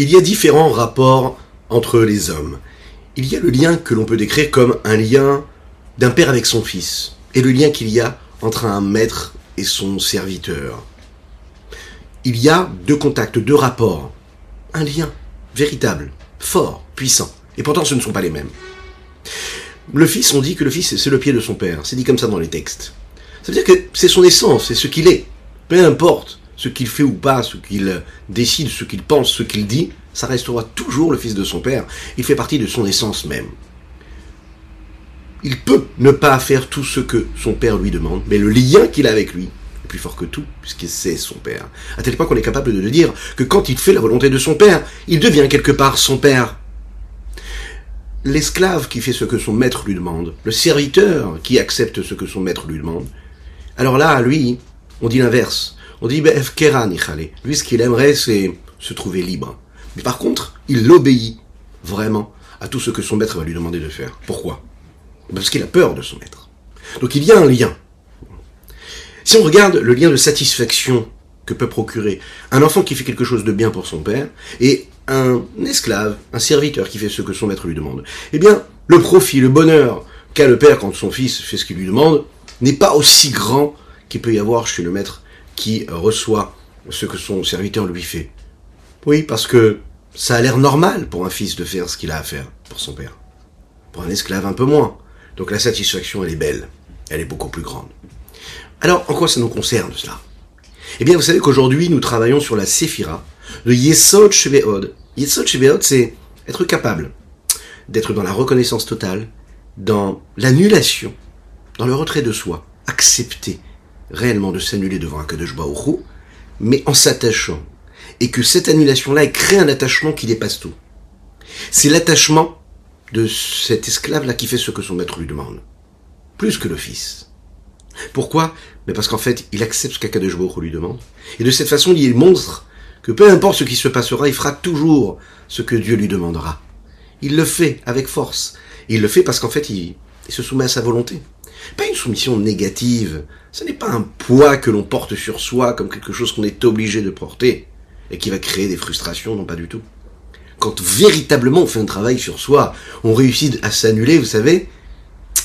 Il 0.00 0.08
y 0.08 0.16
a 0.16 0.20
différents 0.20 0.70
rapports 0.70 1.36
entre 1.70 1.98
les 1.98 2.30
hommes. 2.30 2.60
Il 3.16 3.26
y 3.26 3.34
a 3.34 3.40
le 3.40 3.50
lien 3.50 3.76
que 3.76 3.94
l'on 3.94 4.04
peut 4.04 4.16
décrire 4.16 4.52
comme 4.52 4.78
un 4.84 4.96
lien 4.96 5.44
d'un 5.98 6.10
père 6.10 6.28
avec 6.28 6.46
son 6.46 6.62
fils, 6.62 7.16
et 7.34 7.42
le 7.42 7.50
lien 7.50 7.70
qu'il 7.70 7.88
y 7.88 7.98
a 7.98 8.16
entre 8.40 8.64
un 8.64 8.80
maître 8.80 9.34
et 9.56 9.64
son 9.64 9.98
serviteur. 9.98 10.84
Il 12.24 12.36
y 12.36 12.48
a 12.48 12.70
deux 12.86 12.94
contacts, 12.94 13.40
deux 13.40 13.56
rapports, 13.56 14.12
un 14.72 14.84
lien 14.84 15.10
véritable, 15.56 16.12
fort, 16.38 16.84
puissant, 16.94 17.34
et 17.56 17.64
pourtant 17.64 17.84
ce 17.84 17.96
ne 17.96 18.00
sont 18.00 18.12
pas 18.12 18.22
les 18.22 18.30
mêmes. 18.30 18.50
Le 19.92 20.06
fils, 20.06 20.32
on 20.32 20.40
dit 20.40 20.54
que 20.54 20.62
le 20.62 20.70
fils 20.70 20.96
c'est 20.96 21.10
le 21.10 21.18
pied 21.18 21.32
de 21.32 21.40
son 21.40 21.56
père, 21.56 21.80
c'est 21.82 21.96
dit 21.96 22.04
comme 22.04 22.18
ça 22.18 22.28
dans 22.28 22.38
les 22.38 22.46
textes. 22.46 22.92
Ça 23.42 23.50
veut 23.50 23.54
dire 23.54 23.64
que 23.64 23.88
c'est 23.94 24.06
son 24.06 24.22
essence, 24.22 24.68
c'est 24.68 24.76
ce 24.76 24.86
qu'il 24.86 25.08
est. 25.08 25.26
Peu 25.66 25.84
importe 25.84 26.37
ce 26.58 26.68
qu'il 26.68 26.88
fait 26.88 27.04
ou 27.04 27.12
pas, 27.12 27.42
ce 27.42 27.56
qu'il 27.56 28.02
décide, 28.28 28.68
ce 28.68 28.84
qu'il 28.84 29.02
pense, 29.02 29.30
ce 29.30 29.44
qu'il 29.44 29.66
dit, 29.66 29.92
ça 30.12 30.26
restera 30.26 30.64
toujours 30.64 31.12
le 31.12 31.16
fils 31.16 31.34
de 31.34 31.44
son 31.44 31.60
père. 31.60 31.86
Il 32.18 32.24
fait 32.24 32.34
partie 32.34 32.58
de 32.58 32.66
son 32.66 32.84
essence 32.84 33.24
même. 33.24 33.46
Il 35.44 35.60
peut 35.60 35.86
ne 35.98 36.10
pas 36.10 36.38
faire 36.40 36.68
tout 36.68 36.82
ce 36.82 36.98
que 36.98 37.28
son 37.36 37.52
père 37.52 37.78
lui 37.78 37.92
demande, 37.92 38.22
mais 38.26 38.38
le 38.38 38.50
lien 38.50 38.88
qu'il 38.88 39.06
a 39.06 39.12
avec 39.12 39.34
lui 39.34 39.44
est 39.44 39.88
plus 39.88 40.00
fort 40.00 40.16
que 40.16 40.24
tout, 40.24 40.42
puisqu'il 40.60 40.88
c'est 40.88 41.16
son 41.16 41.36
père. 41.36 41.68
À 41.96 42.02
tel 42.02 42.16
point 42.16 42.26
qu'on 42.26 42.34
est 42.34 42.42
capable 42.42 42.74
de 42.74 42.88
dire 42.88 43.12
que 43.36 43.44
quand 43.44 43.68
il 43.68 43.78
fait 43.78 43.92
la 43.92 44.00
volonté 44.00 44.28
de 44.28 44.38
son 44.38 44.56
père, 44.56 44.82
il 45.06 45.20
devient 45.20 45.46
quelque 45.48 45.70
part 45.70 45.96
son 45.96 46.18
père. 46.18 46.58
L'esclave 48.24 48.88
qui 48.88 49.00
fait 49.00 49.12
ce 49.12 49.24
que 49.24 49.38
son 49.38 49.52
maître 49.52 49.84
lui 49.86 49.94
demande, 49.94 50.34
le 50.42 50.50
serviteur 50.50 51.38
qui 51.44 51.60
accepte 51.60 52.02
ce 52.02 52.14
que 52.14 52.26
son 52.26 52.40
maître 52.40 52.66
lui 52.66 52.78
demande, 52.78 53.06
alors 53.76 53.96
là, 53.96 54.20
lui, 54.20 54.58
on 55.00 55.08
dit 55.08 55.18
l'inverse. 55.18 55.77
On 56.00 56.06
dit, 56.06 56.20
ben, 56.20 56.42
lui, 57.44 57.56
ce 57.56 57.64
qu'il 57.64 57.80
aimerait, 57.80 58.14
c'est 58.14 58.52
se 58.78 58.94
trouver 58.94 59.22
libre. 59.22 59.58
Mais 59.96 60.02
par 60.02 60.18
contre, 60.18 60.54
il 60.68 60.90
obéit 60.90 61.38
vraiment 61.82 62.32
à 62.60 62.68
tout 62.68 62.80
ce 62.80 62.90
que 62.90 63.02
son 63.02 63.16
maître 63.16 63.38
va 63.38 63.44
lui 63.44 63.54
demander 63.54 63.80
de 63.80 63.88
faire. 63.88 64.18
Pourquoi? 64.26 64.62
Parce 65.34 65.50
qu'il 65.50 65.62
a 65.62 65.66
peur 65.66 65.94
de 65.94 66.02
son 66.02 66.18
maître. 66.18 66.48
Donc 67.00 67.14
il 67.14 67.24
y 67.24 67.32
a 67.32 67.38
un 67.38 67.46
lien. 67.46 67.76
Si 69.24 69.36
on 69.36 69.42
regarde 69.42 69.76
le 69.76 69.94
lien 69.94 70.10
de 70.10 70.16
satisfaction 70.16 71.08
que 71.44 71.54
peut 71.54 71.68
procurer 71.68 72.20
un 72.50 72.62
enfant 72.62 72.82
qui 72.82 72.94
fait 72.94 73.04
quelque 73.04 73.24
chose 73.24 73.44
de 73.44 73.52
bien 73.52 73.70
pour 73.70 73.86
son 73.86 73.98
père 73.98 74.28
et 74.60 74.86
un 75.06 75.42
esclave, 75.64 76.16
un 76.32 76.38
serviteur 76.38 76.88
qui 76.88 76.98
fait 76.98 77.08
ce 77.08 77.22
que 77.22 77.32
son 77.32 77.46
maître 77.46 77.66
lui 77.66 77.74
demande, 77.74 78.04
eh 78.32 78.38
bien, 78.38 78.62
le 78.86 79.00
profit, 79.00 79.40
le 79.40 79.48
bonheur 79.48 80.04
qu'a 80.34 80.46
le 80.46 80.58
père 80.58 80.78
quand 80.78 80.94
son 80.94 81.10
fils 81.10 81.40
fait 81.40 81.56
ce 81.56 81.64
qu'il 81.64 81.76
lui 81.76 81.86
demande, 81.86 82.24
n'est 82.60 82.74
pas 82.74 82.94
aussi 82.94 83.30
grand 83.30 83.74
qu'il 84.08 84.20
peut 84.20 84.32
y 84.32 84.38
avoir 84.38 84.66
chez 84.66 84.82
le 84.82 84.90
maître 84.90 85.22
qui 85.58 85.86
reçoit 85.90 86.56
ce 86.88 87.04
que 87.04 87.18
son 87.18 87.42
serviteur 87.42 87.84
lui 87.84 88.02
fait. 88.02 88.30
Oui, 89.06 89.22
parce 89.22 89.48
que 89.48 89.80
ça 90.14 90.36
a 90.36 90.40
l'air 90.40 90.56
normal 90.56 91.08
pour 91.08 91.26
un 91.26 91.30
fils 91.30 91.56
de 91.56 91.64
faire 91.64 91.90
ce 91.90 91.96
qu'il 91.96 92.12
a 92.12 92.18
à 92.18 92.22
faire 92.22 92.46
pour 92.68 92.78
son 92.78 92.92
père. 92.92 93.18
Pour 93.92 94.04
un 94.04 94.08
esclave 94.08 94.46
un 94.46 94.52
peu 94.52 94.64
moins. 94.64 94.96
Donc 95.36 95.50
la 95.50 95.58
satisfaction, 95.58 96.22
elle 96.22 96.32
est 96.32 96.36
belle. 96.36 96.68
Elle 97.10 97.20
est 97.20 97.24
beaucoup 97.24 97.48
plus 97.48 97.62
grande. 97.62 97.88
Alors, 98.80 99.04
en 99.10 99.14
quoi 99.14 99.26
ça 99.26 99.40
nous 99.40 99.48
concerne 99.48 99.92
cela? 99.96 100.20
Eh 101.00 101.04
bien, 101.04 101.16
vous 101.16 101.22
savez 101.22 101.40
qu'aujourd'hui, 101.40 101.88
nous 101.88 102.00
travaillons 102.00 102.38
sur 102.38 102.54
la 102.54 102.64
séphira, 102.64 103.24
le 103.64 103.74
Yesod 103.74 104.30
Sheveod. 104.30 104.94
Yesod 105.16 105.48
Sheveod, 105.48 105.82
c'est 105.82 106.14
être 106.46 106.64
capable 106.64 107.10
d'être 107.88 108.12
dans 108.12 108.22
la 108.22 108.32
reconnaissance 108.32 108.86
totale, 108.86 109.28
dans 109.76 110.22
l'annulation 110.36 111.12
dans 111.78 111.86
le 111.86 111.94
retrait 111.94 112.22
de 112.22 112.32
soi, 112.32 112.64
accepter 112.86 113.60
réellement 114.10 114.52
de 114.52 114.58
s'annuler 114.58 114.98
devant 114.98 115.20
un 115.20 115.24
Kadosh 115.24 115.54
Baruch 115.54 116.00
mais 116.60 116.82
en 116.86 116.94
s'attachant. 116.94 117.62
Et 118.20 118.30
que 118.30 118.42
cette 118.42 118.68
annulation-là 118.68 119.26
crée 119.28 119.58
un 119.58 119.68
attachement 119.68 120.12
qui 120.12 120.26
dépasse 120.26 120.58
tout. 120.58 120.72
C'est 121.70 121.88
l'attachement 121.88 122.60
de 123.12 123.26
cet 123.26 123.86
esclave-là 123.86 124.34
qui 124.34 124.46
fait 124.46 124.58
ce 124.58 124.70
que 124.70 124.82
son 124.82 124.94
maître 124.94 125.18
lui 125.18 125.26
demande. 125.26 125.60
Plus 126.36 126.58
que 126.58 126.68
le 126.68 126.76
fils. 126.76 127.30
Pourquoi? 128.12 128.54
Mais 128.86 128.92
parce 128.92 129.08
qu'en 129.08 129.18
fait, 129.18 129.46
il 129.52 129.62
accepte 129.62 129.94
ce 129.94 129.98
qu'Akadosh 129.98 130.36
Baruch 130.36 130.56
lui 130.56 130.70
demande. 130.70 130.98
Et 131.38 131.44
de 131.44 131.50
cette 131.50 131.68
façon, 131.68 131.92
il 131.94 132.14
montre 132.14 132.66
que 133.02 133.12
peu 133.12 133.30
importe 133.30 133.58
ce 133.58 133.64
qui 133.64 133.76
se 133.76 133.88
passera, 133.88 134.28
il 134.28 134.34
fera 134.34 134.52
toujours 134.52 135.18
ce 135.46 135.62
que 135.62 135.76
Dieu 135.76 135.96
lui 135.96 136.08
demandera. 136.08 136.60
Il 137.22 137.36
le 137.36 137.44
fait 137.44 137.80
avec 137.86 138.06
force. 138.06 138.54
il 138.88 139.00
le 139.00 139.08
fait 139.08 139.22
parce 139.22 139.40
qu'en 139.40 139.50
fait, 139.50 139.70
il 139.70 139.96
se 140.28 140.42
soumet 140.42 140.64
à 140.64 140.68
sa 140.68 140.80
volonté. 140.80 141.20
Pas 141.76 141.86
une 141.86 141.94
soumission 141.94 142.38
négative. 142.38 143.24
Ce 143.52 143.64
n'est 143.64 143.72
pas 143.72 143.90
un 143.90 144.02
poids 144.02 144.56
que 144.56 144.70
l'on 144.70 144.82
porte 144.82 145.14
sur 145.14 145.40
soi 145.40 145.72
comme 145.72 145.88
quelque 145.88 146.12
chose 146.12 146.32
qu'on 146.32 146.44
est 146.44 146.64
obligé 146.64 147.02
de 147.02 147.10
porter 147.10 147.66
et 148.10 148.18
qui 148.18 148.30
va 148.30 148.38
créer 148.38 148.68
des 148.68 148.76
frustrations, 148.76 149.36
non 149.36 149.44
pas 149.44 149.56
du 149.56 149.68
tout. 149.68 149.82
Quand 150.58 150.80
véritablement 150.80 151.62
on 151.62 151.66
fait 151.66 151.80
un 151.80 151.84
travail 151.84 152.18
sur 152.18 152.38
soi, 152.38 152.74
on 153.04 153.14
réussit 153.14 153.58
à 153.62 153.70
s'annuler, 153.70 154.18
vous 154.18 154.24
savez, 154.24 154.68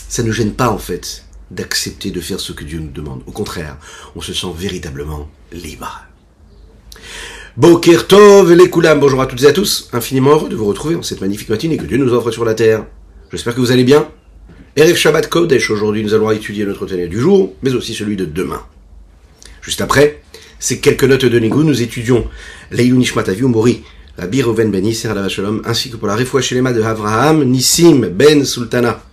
ça 0.07 0.23
ne 0.23 0.31
gêne 0.31 0.53
pas 0.53 0.69
en 0.69 0.77
fait 0.77 1.25
d'accepter 1.51 2.09
de 2.09 2.19
faire 2.19 2.39
ce 2.39 2.51
que 2.51 2.63
Dieu 2.63 2.79
nous 2.79 2.91
demande. 2.91 3.21
Au 3.27 3.31
contraire, 3.31 3.77
on 4.15 4.21
se 4.21 4.33
sent 4.33 4.47
véritablement 4.57 5.29
libre. 5.51 6.05
Boker 7.55 8.07
les 8.47 8.95
bonjour 8.95 9.21
à 9.21 9.27
toutes 9.27 9.43
et 9.43 9.47
à 9.47 9.53
tous, 9.53 9.89
infiniment 9.93 10.31
heureux 10.31 10.49
de 10.49 10.55
vous 10.55 10.65
retrouver 10.65 10.95
en 10.95 11.03
cette 11.03 11.21
magnifique 11.21 11.49
matinée 11.49 11.77
que 11.77 11.85
Dieu 11.85 11.97
nous 11.97 12.11
offre 12.11 12.31
sur 12.31 12.45
la 12.45 12.55
terre. 12.55 12.85
J'espère 13.31 13.53
que 13.53 13.59
vous 13.59 13.71
allez 13.71 13.83
bien, 13.83 14.07
Erev 14.75 14.95
Shabbat 14.95 15.29
Kodesh, 15.29 15.69
aujourd'hui 15.69 16.03
nous 16.03 16.15
allons 16.15 16.31
étudier 16.31 16.65
notre 16.65 16.87
Tania 16.87 17.05
du 17.05 17.19
jour, 17.19 17.53
mais 17.61 17.75
aussi 17.75 17.93
celui 17.93 18.15
de 18.15 18.25
demain. 18.25 18.65
Juste 19.61 19.81
après, 19.81 20.23
ces 20.57 20.79
quelques 20.79 21.03
notes 21.03 21.25
de 21.25 21.37
Nigou, 21.37 21.61
nous 21.61 21.83
étudions 21.83 22.27
Leilou 22.71 22.97
Nishmat 22.97 23.25
Mori, 23.41 23.83
Rabbi 24.17 24.41
Reuven 24.41 24.71
Ben 24.71 24.83
Yisser 24.83 25.13
Shalom, 25.29 25.61
ainsi 25.65 25.91
que 25.91 25.95
pour 25.95 26.07
la 26.07 26.15
Refoua 26.15 26.41
Shelema 26.41 26.73
de 26.73 26.81
Avraham, 26.81 27.43
Nissim 27.43 28.09
Ben 28.09 28.43
Sultana. 28.45 29.03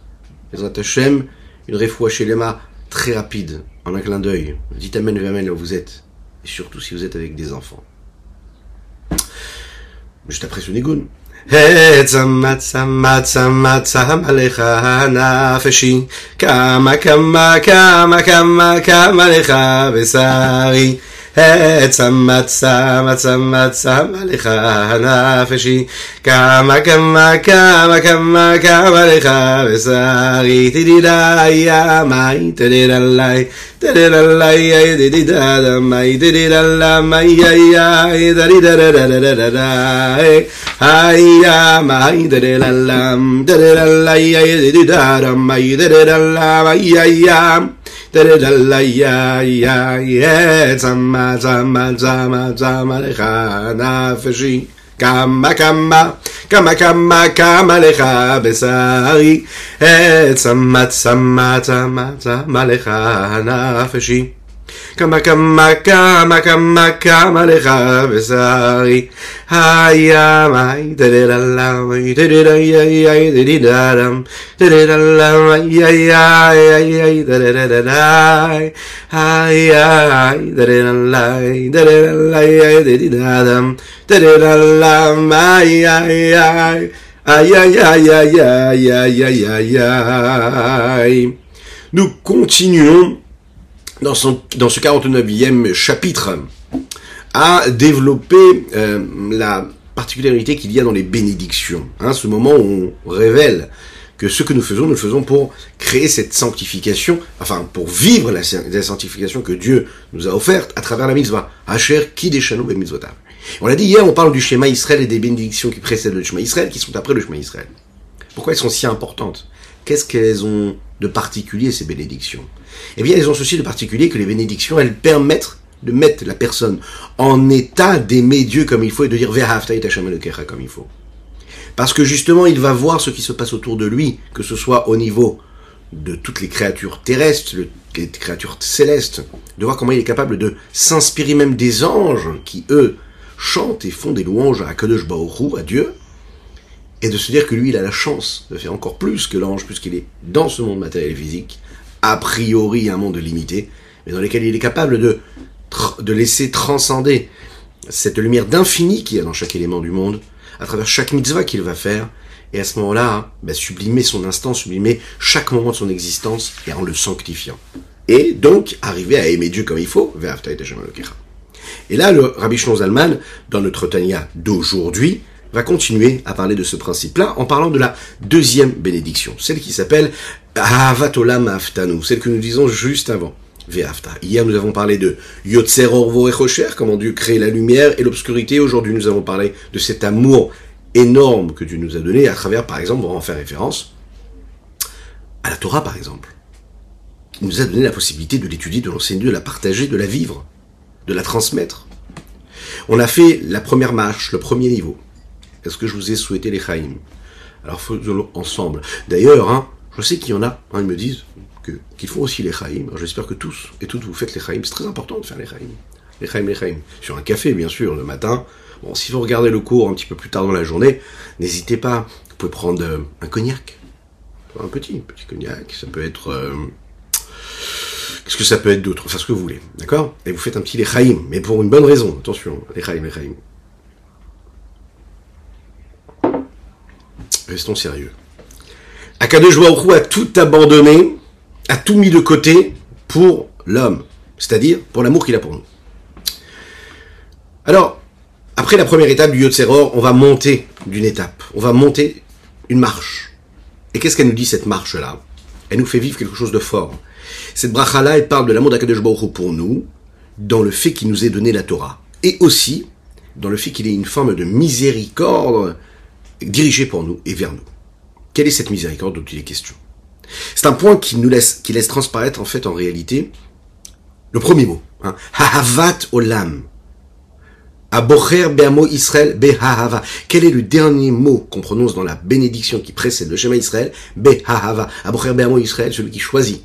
Bezrat 0.51 0.73
Hashem, 0.79 1.27
une 1.69 1.77
Refoua 1.77 2.09
Shelema 2.09 2.63
très 2.89 3.13
rapide, 3.13 3.61
en 3.85 3.95
un 3.95 4.01
clin 4.01 4.19
d'œil. 4.19 4.57
Dites 4.75 4.97
Amen 4.97 5.19
Amen 5.19 5.45
là 5.45 5.53
où 5.53 5.57
vous 5.57 5.75
êtes, 5.75 6.05
et 6.43 6.49
surtout 6.49 6.81
si 6.81 6.95
vous 6.95 7.05
êtes 7.05 7.17
avec 7.17 7.35
des 7.35 7.53
enfants. 7.53 7.85
Juste 10.27 10.45
après 10.45 10.63
ce 10.63 10.71
Nigoun, 10.71 11.07
צמצה 12.05 12.85
מצה 12.85 13.49
מצה 13.49 14.03
המלך 14.03 14.63
הנפשי. 14.65 16.01
כמה 16.39 16.97
כמה 16.97 17.55
כמה 17.63 18.23
כמה 18.23 18.81
כמה 18.81 19.29
לך 19.29 19.55
בשרי. 19.95 20.97
עצמת 21.37 22.49
סם, 22.49 23.07
עצמת 23.09 23.73
סם, 23.73 24.07
הליך 24.21 24.49
הנפשי. 24.53 25.85
כמה, 26.25 26.81
כמה, 26.81 27.33
כמה, 27.43 28.01
כמה, 28.03 28.55
כמה 28.63 29.07
לך 29.07 29.29
בשרי. 29.67 30.71
תדידי 30.71 31.49
ימי, 31.51 32.53
תדיד 32.55 32.91
עלי. 32.91 33.45
תדיד 33.79 34.13
עלי, 34.13 34.57
ידידי 34.57 35.39
מאי 48.16 48.22
איי 48.22 48.38
תדידדדדדדדה 48.40 48.78
היה 48.78 49.38
מאי 49.38 49.46
תדידלם 49.46 49.46
תדידלי 49.46 49.46
תדידה 49.46 49.64
מאי 49.64 49.64
תדידלה 49.64 49.76
מאי 49.98 50.26
איי 50.26 50.76
צמא 50.76 51.38
צמא 51.38 51.92
צמא 51.98 52.52
צמא 52.56 52.94
לך 52.94 53.24
נפשי 53.76 54.66
כמה 55.00 55.54
כמה 55.54 56.10
כמה 56.50 56.76
כמה 56.76 57.24
כמה 57.36 57.80
לך 57.80 58.04
בשרי 58.44 59.46
צמא 60.36 60.86
צמא 60.86 61.60
צמא 61.60 62.10
צמא 62.20 62.60
לך 62.64 62.92
נפשי 63.46 64.26
כמה 65.00 65.20
כמה 65.20 65.74
כמה 65.84 66.42
כמה 66.42 66.92
כמה 66.92 67.46
לך 67.46 67.70
בשרי 68.12 69.08
היה 69.50 70.48
מאי 70.52 70.94
דדללם 70.96 71.92
דדדאי 72.16 73.32
דדדדם 73.32 74.22
דדדלם 74.60 75.52
איי 75.52 76.16
איי 76.16 77.04
איי 77.04 77.24
דדדדאי 77.24 78.70
היה 79.12 80.32
דדדלאי 80.56 81.70
דדדלאי 81.70 82.84
דדדדם 82.84 83.74
דדדלם 84.10 85.32
איי 85.34 85.88
איי 85.88 86.40
איי 86.40 86.88
Aïe 87.28 87.56
aïe 87.56 87.80
aïe 87.80 88.10
aïe 88.12 88.40
aïe 88.40 88.92
aïe 88.92 89.24
aïe 89.24 89.46
aïe 89.48 89.78
aïe. 89.80 91.34
Nous 91.92 92.10
continuons 92.22 93.18
dans, 94.03 94.15
son, 94.15 94.41
dans 94.57 94.69
ce 94.69 94.81
49e 94.81 95.73
chapitre, 95.73 96.39
à 97.35 97.71
développer 97.71 98.67
euh, 98.75 99.05
la 99.31 99.69
particularité 99.95 100.57
qu'il 100.57 100.73
y 100.73 100.81
a 100.81 100.85
dans 100.85 100.93
les 100.93 101.03
bénédictions. 101.03 101.87
Hein, 102.01 102.13
ce 102.13 102.27
moment 102.27 102.57
où 102.57 102.93
on 103.05 103.11
révèle 103.11 103.69
que 104.17 104.29
ce 104.29 104.43
que 104.43 104.53
nous 104.53 104.63
faisons, 104.63 104.83
nous 104.83 104.91
le 104.91 104.97
faisons 104.97 105.23
pour 105.23 105.53
créer 105.79 106.07
cette 106.07 106.35
sanctification, 106.35 107.21
enfin 107.41 107.69
pour 107.73 107.87
vivre 107.87 108.31
la, 108.31 108.43
sanctification 108.43 109.41
que 109.41 109.53
Dieu 109.53 109.87
nous 110.13 110.29
a 110.29 110.35
offerte 110.35 110.73
à 110.77 110.83
travers 110.83 111.07
la 111.07 111.15
mitzvah. 111.15 111.51
On 113.61 113.67
l'a 113.67 113.77
dit 113.77 113.85
hier, 113.85 114.07
on 114.07 114.13
parle 114.13 114.33
du 114.33 114.41
schéma 114.41 114.69
Israël 114.69 115.01
et 115.01 115.07
des 115.07 115.19
bénédictions 115.19 115.71
qui 115.71 115.81
précèdent 115.81 116.15
le 116.15 116.23
schéma 116.23 116.43
Israël, 116.43 116.69
qui 116.69 116.79
sont 116.79 116.95
après 116.97 117.15
le 117.15 117.23
schéma 117.23 117.37
Israël. 117.37 117.67
Pourquoi 118.35 118.53
elles 118.53 118.59
sont 118.59 118.69
si 118.69 118.87
importantes? 118.87 119.49
Qu'est-ce 119.87 120.05
qu'elles 120.05 120.45
ont 120.45 120.77
de 121.01 121.09
particulier, 121.09 121.73
ces 121.73 121.87
bénédictions? 121.87 122.45
Eh 122.97 123.03
bien, 123.03 123.17
elles 123.17 123.29
ont 123.29 123.35
ceci 123.35 123.57
de 123.57 123.63
particulier 123.63 124.09
que 124.09 124.19
les 124.19 124.27
bénédictions, 124.27 124.79
elles 124.79 124.95
permettent 124.95 125.59
de 125.83 125.93
mettre 125.93 126.25
la 126.27 126.35
personne 126.35 126.79
en 127.19 127.49
état 127.49 127.99
d'aimer 127.99 128.45
Dieu 128.45 128.65
comme 128.65 128.85
il 128.85 128.91
faut 128.91 129.05
et 129.05 129.09
de 129.09 129.17
dire 129.17 129.31
comme 130.47 130.61
il 130.61 130.69
faut. 130.69 130.87
Parce 131.77 131.93
que 131.93 132.05
justement, 132.05 132.47
il 132.47 132.61
va 132.61 132.73
voir 132.73 133.01
ce 133.01 133.11
qui 133.11 133.23
se 133.23 133.33
passe 133.33 133.53
autour 133.53 133.77
de 133.77 133.87
lui, 133.87 134.19
que 134.35 134.43
ce 134.43 134.57
soit 134.57 134.89
au 134.89 134.97
niveau 134.97 135.39
de 135.93 136.15
toutes 136.15 136.41
les 136.41 136.49
créatures 136.49 137.01
terrestres, 137.03 137.57
les 137.97 138.09
créatures 138.09 138.57
célestes, 138.61 139.25
de 139.59 139.65
voir 139.65 139.77
comment 139.77 139.93
il 139.93 139.99
est 139.99 140.05
capable 140.05 140.39
de 140.39 140.57
s'inspirer 140.73 141.35
même 141.35 141.57
des 141.57 141.85
anges 141.85 142.29
qui, 142.45 142.65
eux, 142.71 142.97
chantent 143.37 143.85
et 143.85 143.91
font 143.91 144.13
des 144.13 144.25
louanges 144.25 144.63
à 144.63 144.75
Kadosh 144.75 145.07
Baoru, 145.07 145.59
à 145.59 145.63
Dieu, 145.63 145.95
et 147.03 147.09
de 147.09 147.17
se 147.17 147.33
dire 147.33 147.47
que 147.47 147.55
lui, 147.55 147.71
il 147.71 147.77
a 147.77 147.83
la 147.83 147.91
chance 147.91 148.47
de 148.51 148.59
faire 148.59 148.73
encore 148.73 148.99
plus 148.99 149.27
que 149.27 149.39
l'ange, 149.39 149.65
puisqu'il 149.65 149.95
est 149.95 150.05
dans 150.23 150.49
ce 150.49 150.61
monde 150.63 150.79
matériel 150.79 151.13
et 151.13 151.15
physique, 151.15 151.59
a 152.03 152.17
priori 152.17 152.89
un 152.89 152.97
monde 152.97 153.17
limité, 153.17 153.69
mais 154.07 154.13
dans 154.13 154.21
lequel 154.21 154.45
il 154.45 154.55
est 154.55 154.61
capable 154.61 154.99
de, 154.99 155.21
de 156.01 156.13
laisser 156.13 156.51
transcender 156.51 157.29
cette 157.89 158.19
lumière 158.19 158.47
d'infini 158.47 159.05
qu'il 159.05 159.19
y 159.19 159.21
a 159.21 159.25
dans 159.25 159.33
chaque 159.33 159.57
élément 159.57 159.81
du 159.81 159.91
monde, 159.91 160.21
à 160.59 160.67
travers 160.67 160.87
chaque 160.87 161.13
mitzvah 161.13 161.45
qu'il 161.45 161.63
va 161.63 161.75
faire, 161.75 162.09
et 162.53 162.61
à 162.61 162.65
ce 162.65 162.79
moment-là, 162.81 163.33
bah, 163.43 163.55
sublimer 163.55 164.03
son 164.03 164.25
instant, 164.25 164.55
sublimer 164.55 165.01
chaque 165.19 165.53
moment 165.53 165.71
de 165.71 165.77
son 165.77 165.89
existence, 165.89 166.53
et 166.67 166.73
en 166.73 166.83
le 166.83 166.95
sanctifiant. 166.95 167.59
Et 168.09 168.33
donc, 168.33 168.77
arriver 168.83 169.19
à 169.19 169.29
aimer 169.29 169.51
Dieu 169.51 169.63
comme 169.63 169.79
il 169.79 169.87
faut, 169.87 170.15
et 171.89 171.97
là, 171.97 172.13
le 172.13 172.25
Rabbi 172.25 172.57
Shlomo 172.57 172.79
Zalman, 172.79 173.19
dans 173.49 173.61
notre 173.61 173.87
Tanya 173.87 174.29
d'aujourd'hui, 174.35 175.21
va 175.53 175.63
continuer 175.63 176.23
à 176.25 176.35
parler 176.35 176.55
de 176.55 176.63
ce 176.63 176.77
principe-là 176.77 177.35
en 177.37 177.45
parlant 177.45 177.71
de 177.71 177.79
la 177.79 177.97
deuxième 178.21 178.71
bénédiction, 178.71 179.35
celle 179.39 179.61
qui 179.61 179.73
s'appelle 179.73 180.13
Ahavat 180.55 181.17
Olam 181.17 181.49
Aftanu, 181.49 182.03
celle 182.03 182.19
que 182.19 182.29
nous 182.29 182.39
disons 182.41 182.69
juste 182.69 183.11
avant. 183.11 183.35
Hier, 184.23 184.45
nous 184.45 184.57
avons 184.57 184.73
parlé 184.73 184.99
de 184.99 185.17
Yotzer 185.45 185.87
Orvo 185.87 186.29
Echocher, 186.29 186.71
comment 186.77 186.97
Dieu 186.97 187.13
crée 187.13 187.39
la 187.39 187.49
lumière 187.49 187.95
et 187.99 188.03
l'obscurité. 188.03 188.59
Aujourd'hui, 188.59 188.93
nous 188.93 189.07
avons 189.07 189.23
parlé 189.23 189.55
de 189.73 189.79
cet 189.79 190.03
amour 190.03 190.51
énorme 190.95 191.53
que 191.53 191.63
Dieu 191.63 191.79
nous 191.79 191.97
a 191.97 192.01
donné 192.01 192.27
à 192.27 192.35
travers, 192.35 192.67
par 192.67 192.79
exemple, 192.79 193.05
on 193.05 193.11
va 193.11 193.15
en 193.15 193.21
faire 193.21 193.37
référence 193.37 193.95
à 195.45 195.51
la 195.51 195.57
Torah, 195.57 195.85
par 195.85 195.97
exemple. 195.97 196.35
Il 197.41 197.47
nous 197.47 197.61
a 197.61 197.65
donné 197.65 197.85
la 197.85 197.93
possibilité 197.93 198.39
de 198.39 198.49
l'étudier, 198.49 198.81
de 198.81 198.91
l'enseigner, 198.91 199.25
de 199.25 199.31
la 199.31 199.41
partager, 199.41 199.87
de 199.87 199.97
la 199.97 200.07
vivre, 200.07 200.45
de 201.07 201.15
la 201.15 201.23
transmettre. 201.23 201.87
On 202.89 202.99
a 202.99 203.07
fait 203.07 203.41
la 203.45 203.61
première 203.61 203.93
marche, 203.93 204.33
le 204.33 204.41
premier 204.41 204.69
niveau. 204.69 204.99
Est-ce 205.65 205.77
que 205.77 205.87
je 205.87 205.95
vous 205.95 206.11
ai 206.11 206.17
souhaité 206.17 206.51
les 206.51 206.59
Chaïm? 206.59 206.97
Alors 207.65 207.81
faisons-le 207.81 208.25
ensemble. 208.35 208.81
D'ailleurs, 209.09 209.49
hein, 209.49 209.69
je 209.97 210.03
sais 210.03 210.19
qu'il 210.19 210.31
y 210.31 210.33
en 210.35 210.43
a, 210.43 210.61
hein, 210.73 210.81
ils 210.81 210.87
me 210.87 210.97
disent 210.97 211.25
qu'il 211.99 212.09
faut 212.09 212.21
aussi 212.21 212.43
les 212.43 212.53
Chaïm. 212.53 212.91
J'espère 212.97 213.27
que 213.27 213.35
tous 213.35 213.71
et 213.81 213.87
toutes 213.87 214.05
vous 214.05 214.15
faites 214.15 214.35
les 214.35 214.41
Chaïm. 214.41 214.65
C'est 214.65 214.75
très 214.75 214.87
important 214.87 215.19
de 215.19 215.27
faire 215.27 215.39
les 215.39 215.47
Chaïm. 215.47 215.69
Les 216.21 216.27
Chaïm, 216.27 216.47
les 216.47 216.55
Chaïm. 216.55 216.81
Sur 217.01 217.17
un 217.17 217.23
café, 217.23 217.55
bien 217.55 217.69
sûr, 217.69 217.95
le 217.95 218.05
matin. 218.05 218.45
Bon, 218.83 218.95
si 218.95 219.13
vous 219.13 219.21
regardez 219.21 219.51
le 219.51 219.61
cours 219.61 219.89
un 219.89 219.95
petit 219.95 220.07
peu 220.07 220.15
plus 220.15 220.31
tard 220.31 220.47
dans 220.47 220.53
la 220.53 220.65
journée, 220.65 221.01
n'hésitez 221.39 221.77
pas. 221.77 222.07
Vous 222.31 222.37
pouvez 222.37 222.51
prendre 222.51 222.83
euh, 222.83 222.99
un 223.21 223.27
cognac. 223.27 223.79
Un 224.59 224.69
petit, 224.69 225.01
petit 225.01 225.27
cognac. 225.27 225.73
Ça 225.73 225.87
peut 225.87 226.03
être... 226.03 226.29
Euh, 226.29 226.55
qu'est-ce 228.25 228.37
que 228.37 228.45
ça 228.45 228.59
peut 228.59 228.71
être 228.71 228.83
d'autre? 228.83 229.03
Enfin, 229.07 229.19
ce 229.19 229.27
que 229.27 229.33
vous 229.33 229.41
voulez. 229.41 229.61
D'accord? 229.79 230.15
Et 230.25 230.33
vous 230.33 230.39
faites 230.39 230.57
un 230.57 230.63
petit 230.63 230.77
les 230.79 230.85
Chaïm. 230.85 231.27
Mais 231.29 231.41
pour 231.41 231.63
une 231.63 231.71
bonne 231.71 231.85
raison. 231.85 232.17
Attention, 232.19 232.63
les 232.75 232.83
Chaïm, 232.83 233.05
les 233.05 233.11
Chaïm. 233.11 233.35
Restons 237.49 237.75
sérieux. 237.75 238.13
Akadosh 239.23 239.59
Baruch 239.59 239.93
a 239.93 240.01
tout 240.01 240.31
abandonné, 240.37 241.17
a 241.69 241.77
tout 241.77 241.95
mis 241.95 242.09
de 242.09 242.21
côté 242.21 242.75
pour 243.07 243.51
l'homme, 243.67 244.05
c'est-à-dire 244.39 244.79
pour 244.93 245.03
l'amour 245.03 245.27
qu'il 245.27 245.35
a 245.35 245.39
pour 245.39 245.53
nous. 245.53 245.63
Alors, 247.67 248.01
après 248.57 248.79
la 248.79 248.87
première 248.87 249.11
étape 249.11 249.33
du 249.33 249.43
Yotzeror, 249.43 249.95
on 249.95 250.01
va 250.01 250.15
monter 250.15 250.67
d'une 250.87 251.05
étape, 251.05 251.43
on 251.55 251.61
va 251.61 251.75
monter 251.75 252.23
une 252.71 252.79
marche. 252.79 253.33
Et 253.93 253.99
qu'est-ce 253.99 254.17
qu'elle 254.17 254.29
nous 254.29 254.33
dit 254.33 254.47
cette 254.47 254.65
marche-là? 254.65 255.21
Elle 255.69 255.81
nous 255.81 255.87
fait 255.87 255.99
vivre 255.99 256.17
quelque 256.17 256.35
chose 256.35 256.51
de 256.51 256.59
fort. 256.59 256.95
Cette 257.55 257.73
bracha-là, 257.73 258.17
elle 258.17 258.27
parle 258.27 258.47
de 258.47 258.55
l'amour 258.55 258.71
d'Akadosh 258.71 259.03
Baruch 259.03 259.33
pour 259.33 259.53
nous, 259.53 259.85
dans 260.39 260.63
le 260.63 260.71
fait 260.71 260.95
qu'il 260.95 261.09
nous 261.09 261.27
ait 261.27 261.31
donné 261.31 261.53
la 261.53 261.63
Torah, 261.63 262.01
et 262.23 262.39
aussi 262.41 262.87
dans 263.37 263.51
le 263.51 263.59
fait 263.59 263.71
qu'il 263.71 263.87
ait 263.87 263.95
une 263.95 264.07
forme 264.07 264.35
de 264.35 264.45
miséricorde 264.45 265.77
dirigé 266.41 266.87
pour 266.87 267.03
nous 267.05 267.21
et 267.27 267.35
vers 267.35 267.53
nous. 267.53 267.61
Quelle 268.35 268.47
est 268.47 268.53
cette 268.53 268.71
miséricorde 268.71 269.15
dont 269.15 269.25
il 269.31 269.39
est 269.39 269.43
question? 269.43 269.75
C'est 270.55 270.67
un 270.67 270.73
point 270.73 270.97
qui 270.97 271.17
nous 271.17 271.29
laisse, 271.29 271.61
qui 271.63 271.73
laisse 271.73 271.89
transparaître 271.89 272.41
en 272.41 272.45
fait 272.45 272.67
en 272.67 272.73
réalité 272.73 273.33
le 274.33 274.41
premier 274.41 274.67
mot. 274.67 274.83
Hein. 275.03 275.15
Olam. 276.13 276.63
Abocher 277.93 278.49
be'amo 278.51 278.87
Israël 278.87 279.37
be'hahava. 279.37 280.03
Quel 280.29 280.45
est 280.45 280.51
le 280.51 280.63
dernier 280.63 281.11
mot 281.11 281.39
qu'on 281.51 281.61
prononce 281.61 281.95
dans 281.95 282.05
la 282.05 282.15
bénédiction 282.15 282.79
qui 282.79 282.93
précède 282.93 283.29
le 283.29 283.37
schéma 283.37 283.57
Israël? 283.57 283.91
Be'hahava. 284.17 284.89
Abocher 285.05 285.33
be'amo 285.33 285.59
Israël, 285.59 285.93
celui 285.93 286.11
qui 286.11 286.21
choisit 286.21 286.63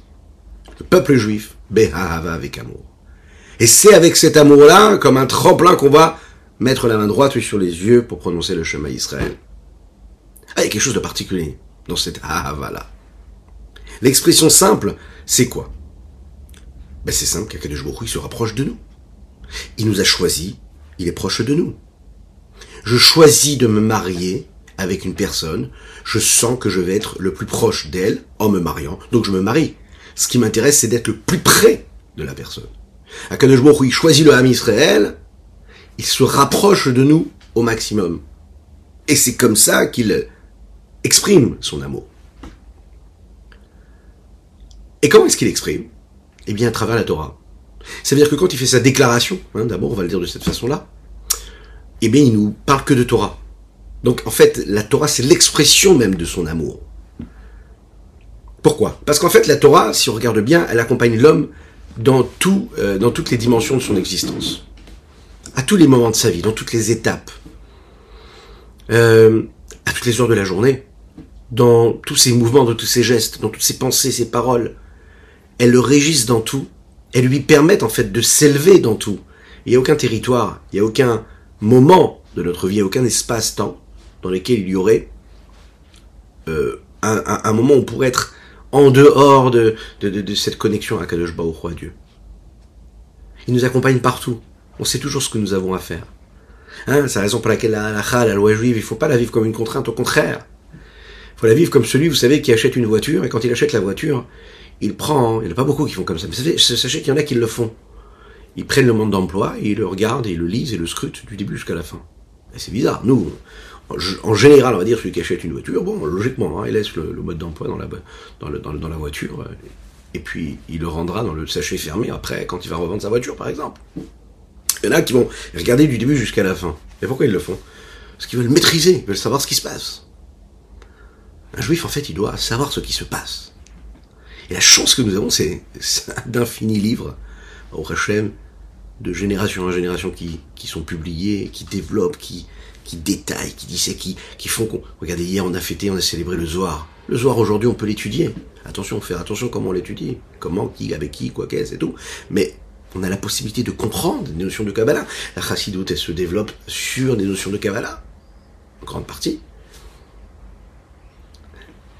le 0.77 0.85
peuple 0.85 1.15
juif, 1.15 1.55
be'hahava 1.71 2.33
avec 2.33 2.59
amour. 2.59 2.83
Et 3.59 3.65
c'est 3.65 3.93
avec 3.93 4.17
cet 4.17 4.37
amour-là, 4.37 4.97
comme 4.97 5.17
un 5.17 5.25
tremplin 5.25 5.75
qu'on 5.75 5.89
va 5.89 6.19
mettre 6.59 6.87
la 6.87 6.97
main 6.97 7.07
droite 7.07 7.39
sur 7.39 7.57
les 7.57 7.85
yeux 7.85 8.05
pour 8.05 8.19
prononcer 8.19 8.53
le 8.53 8.63
chemin 8.63 8.89
Israël. 8.89 9.35
Ah, 10.55 10.61
il 10.61 10.63
y 10.65 10.67
a 10.67 10.69
quelque 10.69 10.81
chose 10.81 10.93
de 10.93 10.99
particulier 10.99 11.57
dans 11.87 11.95
cette 11.95 12.19
ahava-là. 12.23 12.89
L'expression 14.01 14.49
simple, 14.49 14.95
c'est 15.25 15.47
quoi? 15.47 15.71
Ben, 17.05 17.11
C'est 17.11 17.25
simple, 17.25 17.47
qu'Akadosh 17.47 17.83
Baruch 17.83 17.99
il 18.03 18.09
se 18.09 18.17
rapproche 18.17 18.55
de 18.55 18.63
nous. 18.63 18.77
Il 19.77 19.87
nous 19.87 20.01
a 20.01 20.03
choisis, 20.03 20.55
il 20.97 21.07
est 21.07 21.13
proche 21.13 21.41
de 21.41 21.53
nous. 21.53 21.75
Je 22.83 22.97
choisis 22.97 23.57
de 23.57 23.67
me 23.67 23.81
marier 23.81 24.47
avec 24.77 25.05
une 25.05 25.13
personne, 25.13 25.69
je 26.03 26.19
sens 26.19 26.57
que 26.59 26.69
je 26.69 26.81
vais 26.81 26.95
être 26.95 27.15
le 27.19 27.33
plus 27.33 27.45
proche 27.45 27.89
d'elle 27.89 28.23
en 28.39 28.49
me 28.49 28.59
mariant, 28.59 28.99
donc 29.11 29.25
je 29.25 29.31
me 29.31 29.41
marie. 29.41 29.75
Ce 30.15 30.27
qui 30.27 30.37
m'intéresse, 30.37 30.79
c'est 30.79 30.87
d'être 30.87 31.07
le 31.07 31.17
plus 31.17 31.39
près 31.39 31.85
de 32.17 32.23
la 32.23 32.33
personne. 32.33 32.67
Akadosh 33.29 33.61
Baruch 33.61 33.87
il 33.87 33.91
choisit 33.91 34.25
le 34.25 34.33
Ham 34.33 34.45
Israël, 34.45 35.17
il 35.97 36.05
se 36.05 36.23
rapproche 36.23 36.87
de 36.87 37.03
nous 37.03 37.31
au 37.55 37.61
maximum. 37.61 38.21
Et 39.07 39.15
c'est 39.15 39.35
comme 39.35 39.55
ça 39.55 39.87
qu'il 39.87 40.27
exprime 41.05 41.55
son 41.61 41.81
amour. 41.81 42.05
Et 45.01 45.07
comment 45.07 45.27
est-ce 45.27 45.37
qu'il 45.37 45.47
exprime? 45.47 45.85
Eh 46.47 46.53
bien, 46.53 46.67
à 46.67 46.71
travers 46.71 46.95
la 46.95 47.03
Torah. 47.03 47.37
Ça 48.03 48.15
veut 48.15 48.21
dire 48.21 48.29
que 48.29 48.35
quand 48.35 48.51
il 48.51 48.57
fait 48.57 48.65
sa 48.65 48.79
déclaration, 48.79 49.39
hein, 49.53 49.65
d'abord 49.65 49.91
on 49.91 49.95
va 49.95 50.01
le 50.01 50.09
dire 50.09 50.19
de 50.19 50.25
cette 50.25 50.43
façon-là, 50.43 50.87
eh 52.01 52.09
bien 52.09 52.23
il 52.23 52.33
nous 52.33 52.55
parle 52.65 52.83
que 52.83 52.95
de 52.95 53.03
Torah. 53.03 53.37
Donc 54.03 54.23
en 54.25 54.31
fait, 54.31 54.63
la 54.65 54.81
Torah 54.81 55.07
c'est 55.07 55.21
l'expression 55.21 55.95
même 55.95 56.15
de 56.15 56.25
son 56.25 56.47
amour. 56.47 56.79
Pourquoi? 58.63 58.99
Parce 59.05 59.19
qu'en 59.19 59.29
fait, 59.29 59.45
la 59.45 59.57
Torah, 59.57 59.93
si 59.93 60.09
on 60.09 60.15
regarde 60.15 60.39
bien, 60.39 60.65
elle 60.71 60.79
accompagne 60.79 61.19
l'homme 61.19 61.49
euh, 61.99 62.97
dans 62.97 63.11
toutes 63.11 63.29
les 63.29 63.37
dimensions 63.37 63.77
de 63.77 63.81
son 63.81 63.95
existence. 63.95 64.65
À 65.55 65.61
tous 65.61 65.75
les 65.75 65.87
moments 65.87 66.09
de 66.09 66.15
sa 66.15 66.31
vie, 66.31 66.41
dans 66.41 66.51
toutes 66.51 66.73
les 66.73 66.89
étapes. 66.89 67.29
Euh, 68.89 69.43
à 69.85 69.91
toutes 69.91 70.05
les 70.05 70.19
heures 70.19 70.27
de 70.27 70.33
la 70.33 70.43
journée 70.43 70.83
dans 71.51 71.93
tous 71.93 72.15
ses 72.15 72.33
mouvements, 72.33 72.65
dans 72.65 72.75
tous 72.75 72.85
ses 72.85 73.03
gestes, 73.03 73.41
dans 73.41 73.49
toutes 73.49 73.63
ses 73.63 73.77
pensées, 73.77 74.11
ses 74.11 74.29
paroles. 74.29 74.75
Elles 75.57 75.71
le 75.71 75.79
régissent 75.79 76.25
dans 76.25 76.41
tout. 76.41 76.67
Elles 77.13 77.25
lui 77.25 77.39
permettent 77.39 77.83
en 77.83 77.89
fait 77.89 78.11
de 78.11 78.21
s'élever 78.21 78.79
dans 78.79 78.95
tout. 78.95 79.19
Il 79.65 79.71
n'y 79.71 79.75
a 79.75 79.79
aucun 79.79 79.95
territoire, 79.95 80.61
il 80.71 80.75
n'y 80.75 80.79
a 80.81 80.85
aucun 80.85 81.25
moment 81.61 82.21
de 82.35 82.43
notre 82.43 82.67
vie, 82.67 82.81
aucun 82.81 83.05
espace-temps 83.05 83.79
dans 84.21 84.29
lequel 84.29 84.59
il 84.59 84.69
y 84.69 84.75
aurait 84.75 85.09
euh, 86.47 86.81
un, 87.01 87.53
moment 87.53 87.75
où 87.75 87.77
on 87.77 87.83
pourrait 87.83 88.07
être 88.07 88.33
en 88.71 88.91
dehors 88.91 89.51
de, 89.51 89.75
cette 90.35 90.57
connexion 90.57 90.99
à 90.99 91.05
Kadosh 91.05 91.33
au 91.37 91.51
roi 91.51 91.71
Dieu. 91.71 91.93
Il 93.47 93.53
nous 93.53 93.65
accompagne 93.65 93.99
partout. 93.99 94.41
On 94.79 94.83
sait 94.83 94.99
toujours 94.99 95.21
ce 95.21 95.29
que 95.29 95.37
nous 95.37 95.53
avons 95.53 95.73
à 95.73 95.79
faire. 95.79 96.05
Hein, 96.87 97.07
c'est 97.07 97.19
la 97.19 97.21
raison 97.21 97.39
pour 97.39 97.49
laquelle 97.49 97.71
la 97.71 97.91
la 97.91 98.33
loi 98.33 98.53
juive, 98.53 98.75
il 98.75 98.83
faut 98.83 98.95
pas 98.95 99.07
la 99.07 99.17
vivre 99.17 99.31
comme 99.31 99.45
une 99.45 99.53
contrainte, 99.53 99.87
au 99.87 99.93
contraire 99.93 100.45
faut 101.45 101.49
la 101.49 101.53
vivre 101.53 101.69
comme 101.69 101.85
celui, 101.85 102.07
vous 102.07 102.15
savez, 102.15 102.41
qui 102.41 102.51
achète 102.51 102.75
une 102.75 102.87
voiture, 102.87 103.23
et 103.23 103.29
quand 103.29 103.43
il 103.43 103.51
achète 103.51 103.71
la 103.71 103.79
voiture, 103.79 104.25
il 104.81 104.95
prend, 104.95 105.41
il 105.41 105.45
n'y 105.45 105.49
en 105.49 105.51
a 105.51 105.55
pas 105.55 105.63
beaucoup 105.63 105.85
qui 105.85 105.93
font 105.93 106.03
comme 106.03 106.17
ça, 106.17 106.27
mais 106.27 106.57
sachez 106.57 107.01
qu'il 107.01 107.09
y 107.09 107.11
en 107.11 107.17
a 107.17 107.23
qui 107.23 107.35
le 107.35 107.45
font. 107.45 107.71
Ils 108.55 108.65
prennent 108.65 108.87
le 108.87 108.93
mode 108.93 109.11
d'emploi, 109.11 109.55
ils 109.61 109.77
le 109.77 109.85
regardent, 109.85 110.25
et 110.25 110.31
ils 110.31 110.39
le 110.39 110.47
lisent, 110.47 110.73
et 110.73 110.77
le 110.77 110.87
scrutent 110.87 111.23
du 111.27 111.37
début 111.37 111.55
jusqu'à 111.55 111.75
la 111.75 111.83
fin. 111.83 112.01
c'est 112.55 112.71
bizarre. 112.71 113.01
Nous, 113.05 113.31
en 114.23 114.33
général, 114.33 114.73
on 114.73 114.79
va 114.79 114.83
dire, 114.85 114.97
celui 114.97 115.11
qui 115.11 115.21
achète 115.21 115.43
une 115.43 115.51
voiture, 115.51 115.83
bon, 115.83 116.03
logiquement, 116.03 116.61
hein, 116.61 116.67
il 116.67 116.73
laisse 116.73 116.95
le, 116.95 117.13
mode 117.21 117.37
d'emploi 117.37 117.67
dans 117.67 117.77
la, 117.77 117.87
dans, 118.39 118.89
la 118.89 118.97
voiture, 118.97 119.47
et 120.15 120.19
puis 120.19 120.57
il 120.67 120.79
le 120.79 120.87
rendra 120.87 121.23
dans 121.23 121.33
le 121.33 121.45
sachet 121.45 121.77
fermé 121.77 122.09
après, 122.09 122.47
quand 122.47 122.65
il 122.65 122.69
va 122.69 122.77
revendre 122.77 123.03
sa 123.03 123.09
voiture, 123.09 123.35
par 123.35 123.49
exemple. 123.49 123.81
Il 124.83 124.89
y 124.89 124.89
en 124.89 124.95
a 124.95 125.01
qui 125.03 125.13
vont 125.13 125.29
regarder 125.55 125.85
du 125.85 125.99
début 125.99 126.17
jusqu'à 126.17 126.43
la 126.43 126.55
fin. 126.55 126.75
Et 127.03 127.07
pourquoi 127.07 127.27
ils 127.27 127.31
le 127.31 127.39
font? 127.39 127.57
Parce 128.17 128.27
qu'ils 128.27 128.39
veulent 128.39 128.49
maîtriser, 128.49 128.99
ils 128.99 129.05
veulent 129.05 129.17
savoir 129.17 129.41
ce 129.41 129.47
qui 129.47 129.55
se 129.55 129.61
passe. 129.61 130.04
Un 131.55 131.61
juif, 131.61 131.85
en 131.85 131.87
fait, 131.87 132.09
il 132.09 132.15
doit 132.15 132.37
savoir 132.37 132.71
ce 132.71 132.79
qui 132.79 132.93
se 132.93 133.03
passe. 133.03 133.53
Et 134.49 134.53
la 134.53 134.59
chance 134.59 134.93
que 134.93 135.01
nous 135.01 135.15
avons, 135.15 135.29
c'est 135.29 135.63
d'infinis 136.25 136.79
livres, 136.79 137.17
au 137.71 137.89
Hachem, 137.91 138.31
de 139.01 139.13
génération 139.13 139.63
en 139.63 139.71
génération 139.71 140.11
qui, 140.11 140.39
qui 140.55 140.67
sont 140.67 140.81
publiés, 140.81 141.49
qui 141.51 141.65
développent, 141.65 142.17
qui, 142.17 142.45
qui 142.83 142.97
détaillent, 142.97 143.53
qui 143.53 143.65
disent, 143.65 143.95
qui, 143.97 144.15
qui 144.37 144.47
font 144.47 144.65
qu'on... 144.65 144.81
Regardez, 145.01 145.23
hier, 145.23 145.45
on 145.45 145.53
a 145.53 145.59
fêté, 145.59 145.89
on 145.89 145.95
a 145.95 146.01
célébré 146.01 146.37
le 146.37 146.45
Zohar. 146.45 146.87
Le 147.07 147.17
Zohar, 147.17 147.37
aujourd'hui, 147.37 147.67
on 147.67 147.73
peut 147.73 147.85
l'étudier. 147.85 148.33
Attention, 148.65 148.99
faire 149.01 149.19
attention 149.19 149.49
comment 149.49 149.69
on 149.69 149.73
l'étudie. 149.73 150.17
Comment, 150.39 150.67
qui, 150.67 150.93
avec 150.93 151.11
qui, 151.11 151.31
quoi 151.31 151.47
qu'est-ce 151.47 151.73
et 151.73 151.77
tout. 151.77 151.95
Mais 152.29 152.55
on 152.95 153.03
a 153.03 153.09
la 153.09 153.17
possibilité 153.17 153.63
de 153.63 153.71
comprendre 153.71 154.23
des 154.23 154.43
notions 154.43 154.63
de 154.63 154.71
Kabbalah. 154.71 155.05
La 155.35 155.41
chassidoute, 155.41 155.91
elle 155.91 155.97
se 155.97 156.11
développe 156.11 156.51
sur 156.67 157.17
des 157.17 157.25
notions 157.25 157.51
de 157.51 157.57
Kabbalah. 157.57 158.03
En 158.81 158.85
grande 158.85 159.07
partie. 159.07 159.39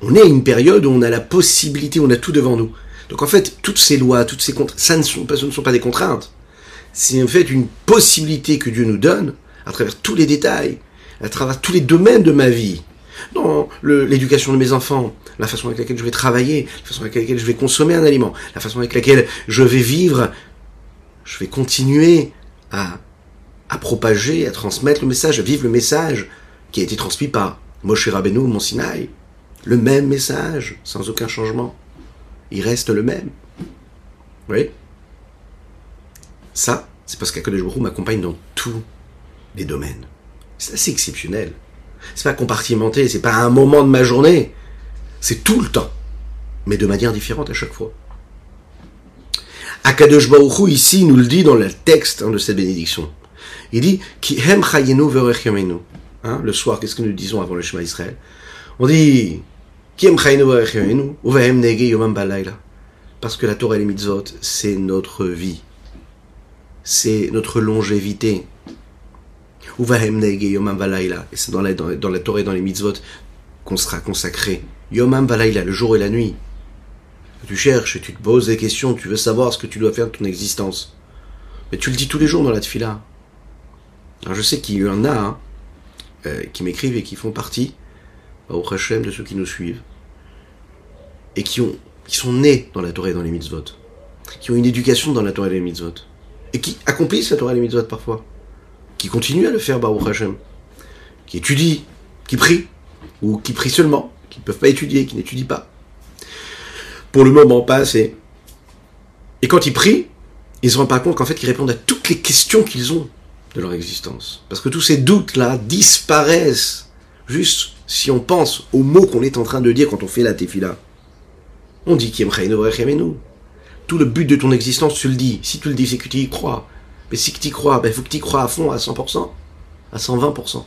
On 0.08 0.14
est 0.14 0.22
à 0.22 0.26
une 0.26 0.44
période 0.44 0.86
où 0.86 0.92
on 0.92 1.02
a 1.02 1.10
la 1.10 1.20
possibilité, 1.20 2.00
on 2.00 2.12
a 2.12 2.16
tout 2.16 2.32
devant 2.32 2.56
nous. 2.56 2.72
Donc 3.10 3.24
en 3.24 3.26
fait, 3.26 3.58
toutes 3.64 3.80
ces 3.80 3.98
lois, 3.98 4.24
toutes 4.24 4.42
ces 4.42 4.54
contraintes, 4.54 4.80
ça 4.80 4.96
ne 4.98 5.02
sont 5.02 5.26
ce 5.28 5.46
ne 5.48 5.52
sont 5.52 5.64
pas 5.64 5.72
des 5.72 5.80
contraintes. 5.80 6.32
C'est 6.94 7.24
en 7.24 7.28
fait 7.28 7.50
une 7.50 7.66
possibilité 7.88 8.60
que 8.60 8.70
Dieu 8.70 8.86
nous 8.86 8.98
donne 8.98 9.34
à 9.66 9.72
travers 9.72 9.96
tous 9.96 10.14
les 10.14 10.28
détails, 10.28 10.78
à 11.22 11.30
travers 11.30 11.60
tous 11.60 11.72
les 11.74 11.82
domaines 11.82 12.22
de 12.22 12.32
ma 12.32 12.50
vie. 12.50 12.84
Dans 13.34 13.68
l'éducation 13.82 14.54
de 14.54 14.58
mes 14.58 14.74
enfants, 14.74 15.16
la 15.40 15.48
façon 15.48 15.68
avec 15.68 15.80
laquelle 15.80 15.98
je 15.98 16.04
vais 16.04 16.12
travailler, 16.12 16.68
la 16.84 16.88
façon 16.88 17.02
avec 17.02 17.16
laquelle 17.16 17.40
je 17.40 17.46
vais 17.46 17.56
consommer 17.56 17.96
un 17.96 18.04
aliment, 18.04 18.34
la 18.54 18.62
façon 18.62 18.78
avec 18.78 18.94
laquelle 18.94 19.26
je 19.48 19.64
vais 19.64 19.80
vivre, 19.80 20.32
je 21.24 21.40
vais 21.40 21.48
continuer 21.48 22.32
à, 22.72 23.00
à 23.70 23.78
propager, 23.80 24.46
à 24.46 24.52
transmettre 24.52 25.02
le 25.02 25.08
message, 25.08 25.40
à 25.40 25.44
vivre 25.44 25.64
le 25.64 25.70
message 25.70 26.30
qui 26.72 26.82
a 26.82 26.84
été 26.84 26.96
transmis 26.96 27.28
par 27.28 27.60
Moshe 27.84 28.08
Rabbeinu, 28.08 28.42
mon 28.42 28.60
Sinaï 28.60 29.10
le 29.66 29.78
même 29.78 30.08
message, 30.08 30.80
sans 30.84 31.10
aucun 31.10 31.28
changement. 31.28 31.76
Il 32.52 32.62
reste 32.62 32.90
le 32.90 33.04
même. 33.04 33.30
Vous 33.60 33.66
voyez? 34.48 34.72
Ça, 36.54 36.88
c'est 37.06 37.20
parce 37.20 37.32
qu'Akadosh 37.32 37.62
Baruch 37.62 37.78
m'accompagne 37.78 38.22
dans 38.22 38.36
tous 38.54 38.82
les 39.56 39.66
domaines. 39.66 40.06
C'est 40.58 40.74
assez 40.74 40.92
exceptionnel. 40.92 41.52
C'est 42.14 42.24
pas 42.24 42.34
compartimenté, 42.34 43.10
c'est 43.10 43.22
pas 43.22 43.34
un 43.34 43.50
moment 43.50 43.84
de 43.84 43.90
ma 43.90 44.04
journée. 44.04 44.54
C'est 45.20 45.44
tout 45.44 45.60
le 45.60 45.68
temps. 45.68 45.90
Mais 46.68 46.78
de 46.78 46.86
manière 46.86 47.12
différente 47.12 47.50
à 47.50 47.54
chaque 47.54 47.74
fois. 47.74 47.92
Akadosh 49.84 50.30
Baruch 50.30 50.70
ici, 50.70 51.06
nous 51.06 51.16
le 51.16 51.26
dit 51.26 51.44
dans 51.44 51.56
le 51.56 51.72
texte 51.72 52.22
hein, 52.22 52.30
de 52.30 52.38
cette 52.38 52.56
bénédiction. 52.56 53.12
Il 53.72 53.82
dit, 53.82 54.00
Ki 54.22 54.40
hem 54.40 54.64
hein, 56.24 56.42
Le 56.44 56.54
soir, 56.54 56.80
qu'est-ce 56.80 56.96
que 56.96 57.02
nous 57.02 57.12
disons 57.12 57.42
avant 57.42 57.56
le 57.56 57.62
chemin 57.62 57.82
d'Israël 57.82 58.16
On 58.80 58.88
dit, 58.88 59.42
parce 63.22 63.38
que 63.38 63.46
la 63.46 63.56
Torah 63.56 63.78
et 63.78 63.80
les 63.80 63.86
mitzvot, 63.86 64.26
c'est 64.42 64.76
notre 64.76 65.26
vie. 65.26 65.62
C'est 66.84 67.30
notre 67.32 67.62
longévité. 67.62 68.46
Et 69.80 69.84
c'est 71.34 71.52
dans 71.52 71.62
la, 71.62 71.74
dans, 71.74 72.10
la 72.10 72.20
Torah 72.20 72.42
et 72.42 72.44
dans 72.44 72.52
les 72.52 72.62
mitzvot 72.62 72.94
qu'on 73.64 73.78
sera 73.78 74.00
consacré. 74.00 74.64
Yomam 74.92 75.28
Balayla, 75.28 75.64
le 75.64 75.72
jour 75.72 75.96
et 75.96 76.00
la 76.00 76.10
nuit. 76.10 76.36
Tu 77.48 77.56
cherches, 77.56 78.02
tu 78.02 78.14
te 78.14 78.22
poses 78.22 78.48
des 78.48 78.58
questions, 78.58 78.96
tu 78.96 79.08
veux 79.08 79.16
savoir 79.16 79.54
ce 79.54 79.58
que 79.58 79.68
tu 79.68 79.80
dois 79.80 79.94
faire 79.94 80.08
de 80.08 80.12
ton 80.12 80.26
existence. 80.26 80.98
Mais 81.72 81.78
tu 81.78 81.90
le 81.90 81.96
dis 81.96 82.10
tous 82.10 82.20
les 82.20 82.28
jours 82.28 82.44
dans 82.44 82.52
la 82.52 82.60
tefila. 82.60 83.02
Alors 84.26 84.36
je 84.36 84.42
sais 84.42 84.60
qu'il 84.60 84.76
y 84.76 84.90
en 84.90 85.06
a 85.06 85.12
hein, 85.12 85.38
euh, 86.26 86.44
qui 86.52 86.64
m'écrivent 86.64 86.98
et 86.98 87.04
qui 87.04 87.16
font 87.16 87.32
partie 87.32 87.76
au 88.50 88.64
Hachem 88.74 89.04
de 89.04 89.12
ceux 89.12 89.24
qui 89.24 89.36
nous 89.36 89.46
suivent, 89.46 89.82
et 91.36 91.44
qui, 91.44 91.62
ont, 91.62 91.76
qui 92.08 92.18
sont 92.18 92.34
nés 92.34 92.70
dans 92.74 92.82
la 92.82 92.92
Torah 92.92 93.10
et 93.10 93.14
dans 93.14 93.22
les 93.22 93.32
mitzvot, 93.32 93.66
qui 94.40 94.52
ont 94.52 94.56
une 94.56 94.66
éducation 94.66 95.12
dans 95.12 95.22
la 95.22 95.32
Torah 95.32 95.48
et 95.48 95.52
les 95.52 95.60
mitzvot, 95.60 95.94
et 96.54 96.62
qui 96.62 96.78
accomplissent 96.86 97.32
la 97.32 97.38
Torah 97.38 97.52
et 97.52 97.56
les 97.56 97.62
mitzvot 97.62 97.84
parfois, 97.84 98.24
qui 98.98 99.08
continuent 99.08 99.48
à 99.48 99.52
le 99.52 99.60
faire 99.60 99.80
Baruch 99.80 100.08
Hashem, 100.08 100.36
qui 101.26 101.38
étudient, 101.38 101.78
qui 102.28 102.38
prient, 102.38 102.68
ou 103.22 103.38
qui 103.38 103.54
prient 103.54 103.70
seulement, 103.70 104.14
qui 104.30 104.40
ne 104.40 104.46
peuvent 104.46 104.58
pas 104.58 104.68
étudier, 104.68 105.06
qui 105.06 105.16
n'étudient 105.16 105.46
pas. 105.46 105.70
Pour 107.12 107.24
le 107.24 107.32
moment, 107.32 107.62
pas 107.62 107.78
assez. 107.78 108.16
Et 109.42 109.48
quand 109.48 109.66
ils 109.66 109.74
prient, 109.74 110.08
ils 110.62 110.72
se 110.72 110.78
rendent 110.78 110.90
pas 110.90 111.00
compte 111.00 111.16
qu'en 111.16 111.26
fait, 111.26 111.42
ils 111.44 111.46
répondent 111.46 111.70
à 111.70 111.76
toutes 111.76 112.10
les 112.10 112.18
questions 112.18 112.64
qu'ils 112.64 112.94
ont 112.94 113.08
de 113.54 113.62
leur 113.62 113.74
existence. 113.74 114.44
Parce 114.50 114.62
que 114.62 114.70
tous 114.70 114.82
ces 114.82 114.98
doutes-là 114.98 115.58
disparaissent 115.58 116.90
juste 117.28 117.75
si 117.88 118.12
on 118.12 118.20
pense 118.20 118.68
aux 118.74 118.84
mots 118.84 119.06
qu'on 119.06 119.22
est 119.22 119.38
en 119.38 119.44
train 119.44 119.62
de 119.62 119.72
dire 119.72 119.90
quand 119.90 120.04
on 120.04 120.08
fait 120.08 120.24
la 120.24 120.34
tefila. 120.34 120.78
On 121.86 121.96
dit. 121.96 122.12
Tout 123.88 123.98
le 124.00 124.06
but 124.06 124.26
de 124.26 124.36
ton 124.36 124.52
existence, 124.52 124.96
tu 124.96 125.08
le 125.08 125.16
dis. 125.16 125.40
Si 125.44 125.60
tu 125.60 125.70
le 125.70 125.76
dis, 125.76 125.86
c'est 125.86 125.98
que 125.98 126.10
tu 126.10 126.18
y 126.18 126.30
crois. 126.30 126.68
Mais 127.12 127.18
si 127.18 127.32
tu 127.32 127.48
y 127.48 127.52
crois, 127.52 127.78
il 127.78 127.84
ben, 127.84 127.94
faut 127.94 128.02
que 128.02 128.10
tu 128.10 128.18
y 128.18 128.20
crois 128.20 128.42
à 128.44 128.48
fond, 128.48 128.72
à 128.72 128.78
100%, 128.78 129.30
à 129.92 129.98
120%. 129.98 130.64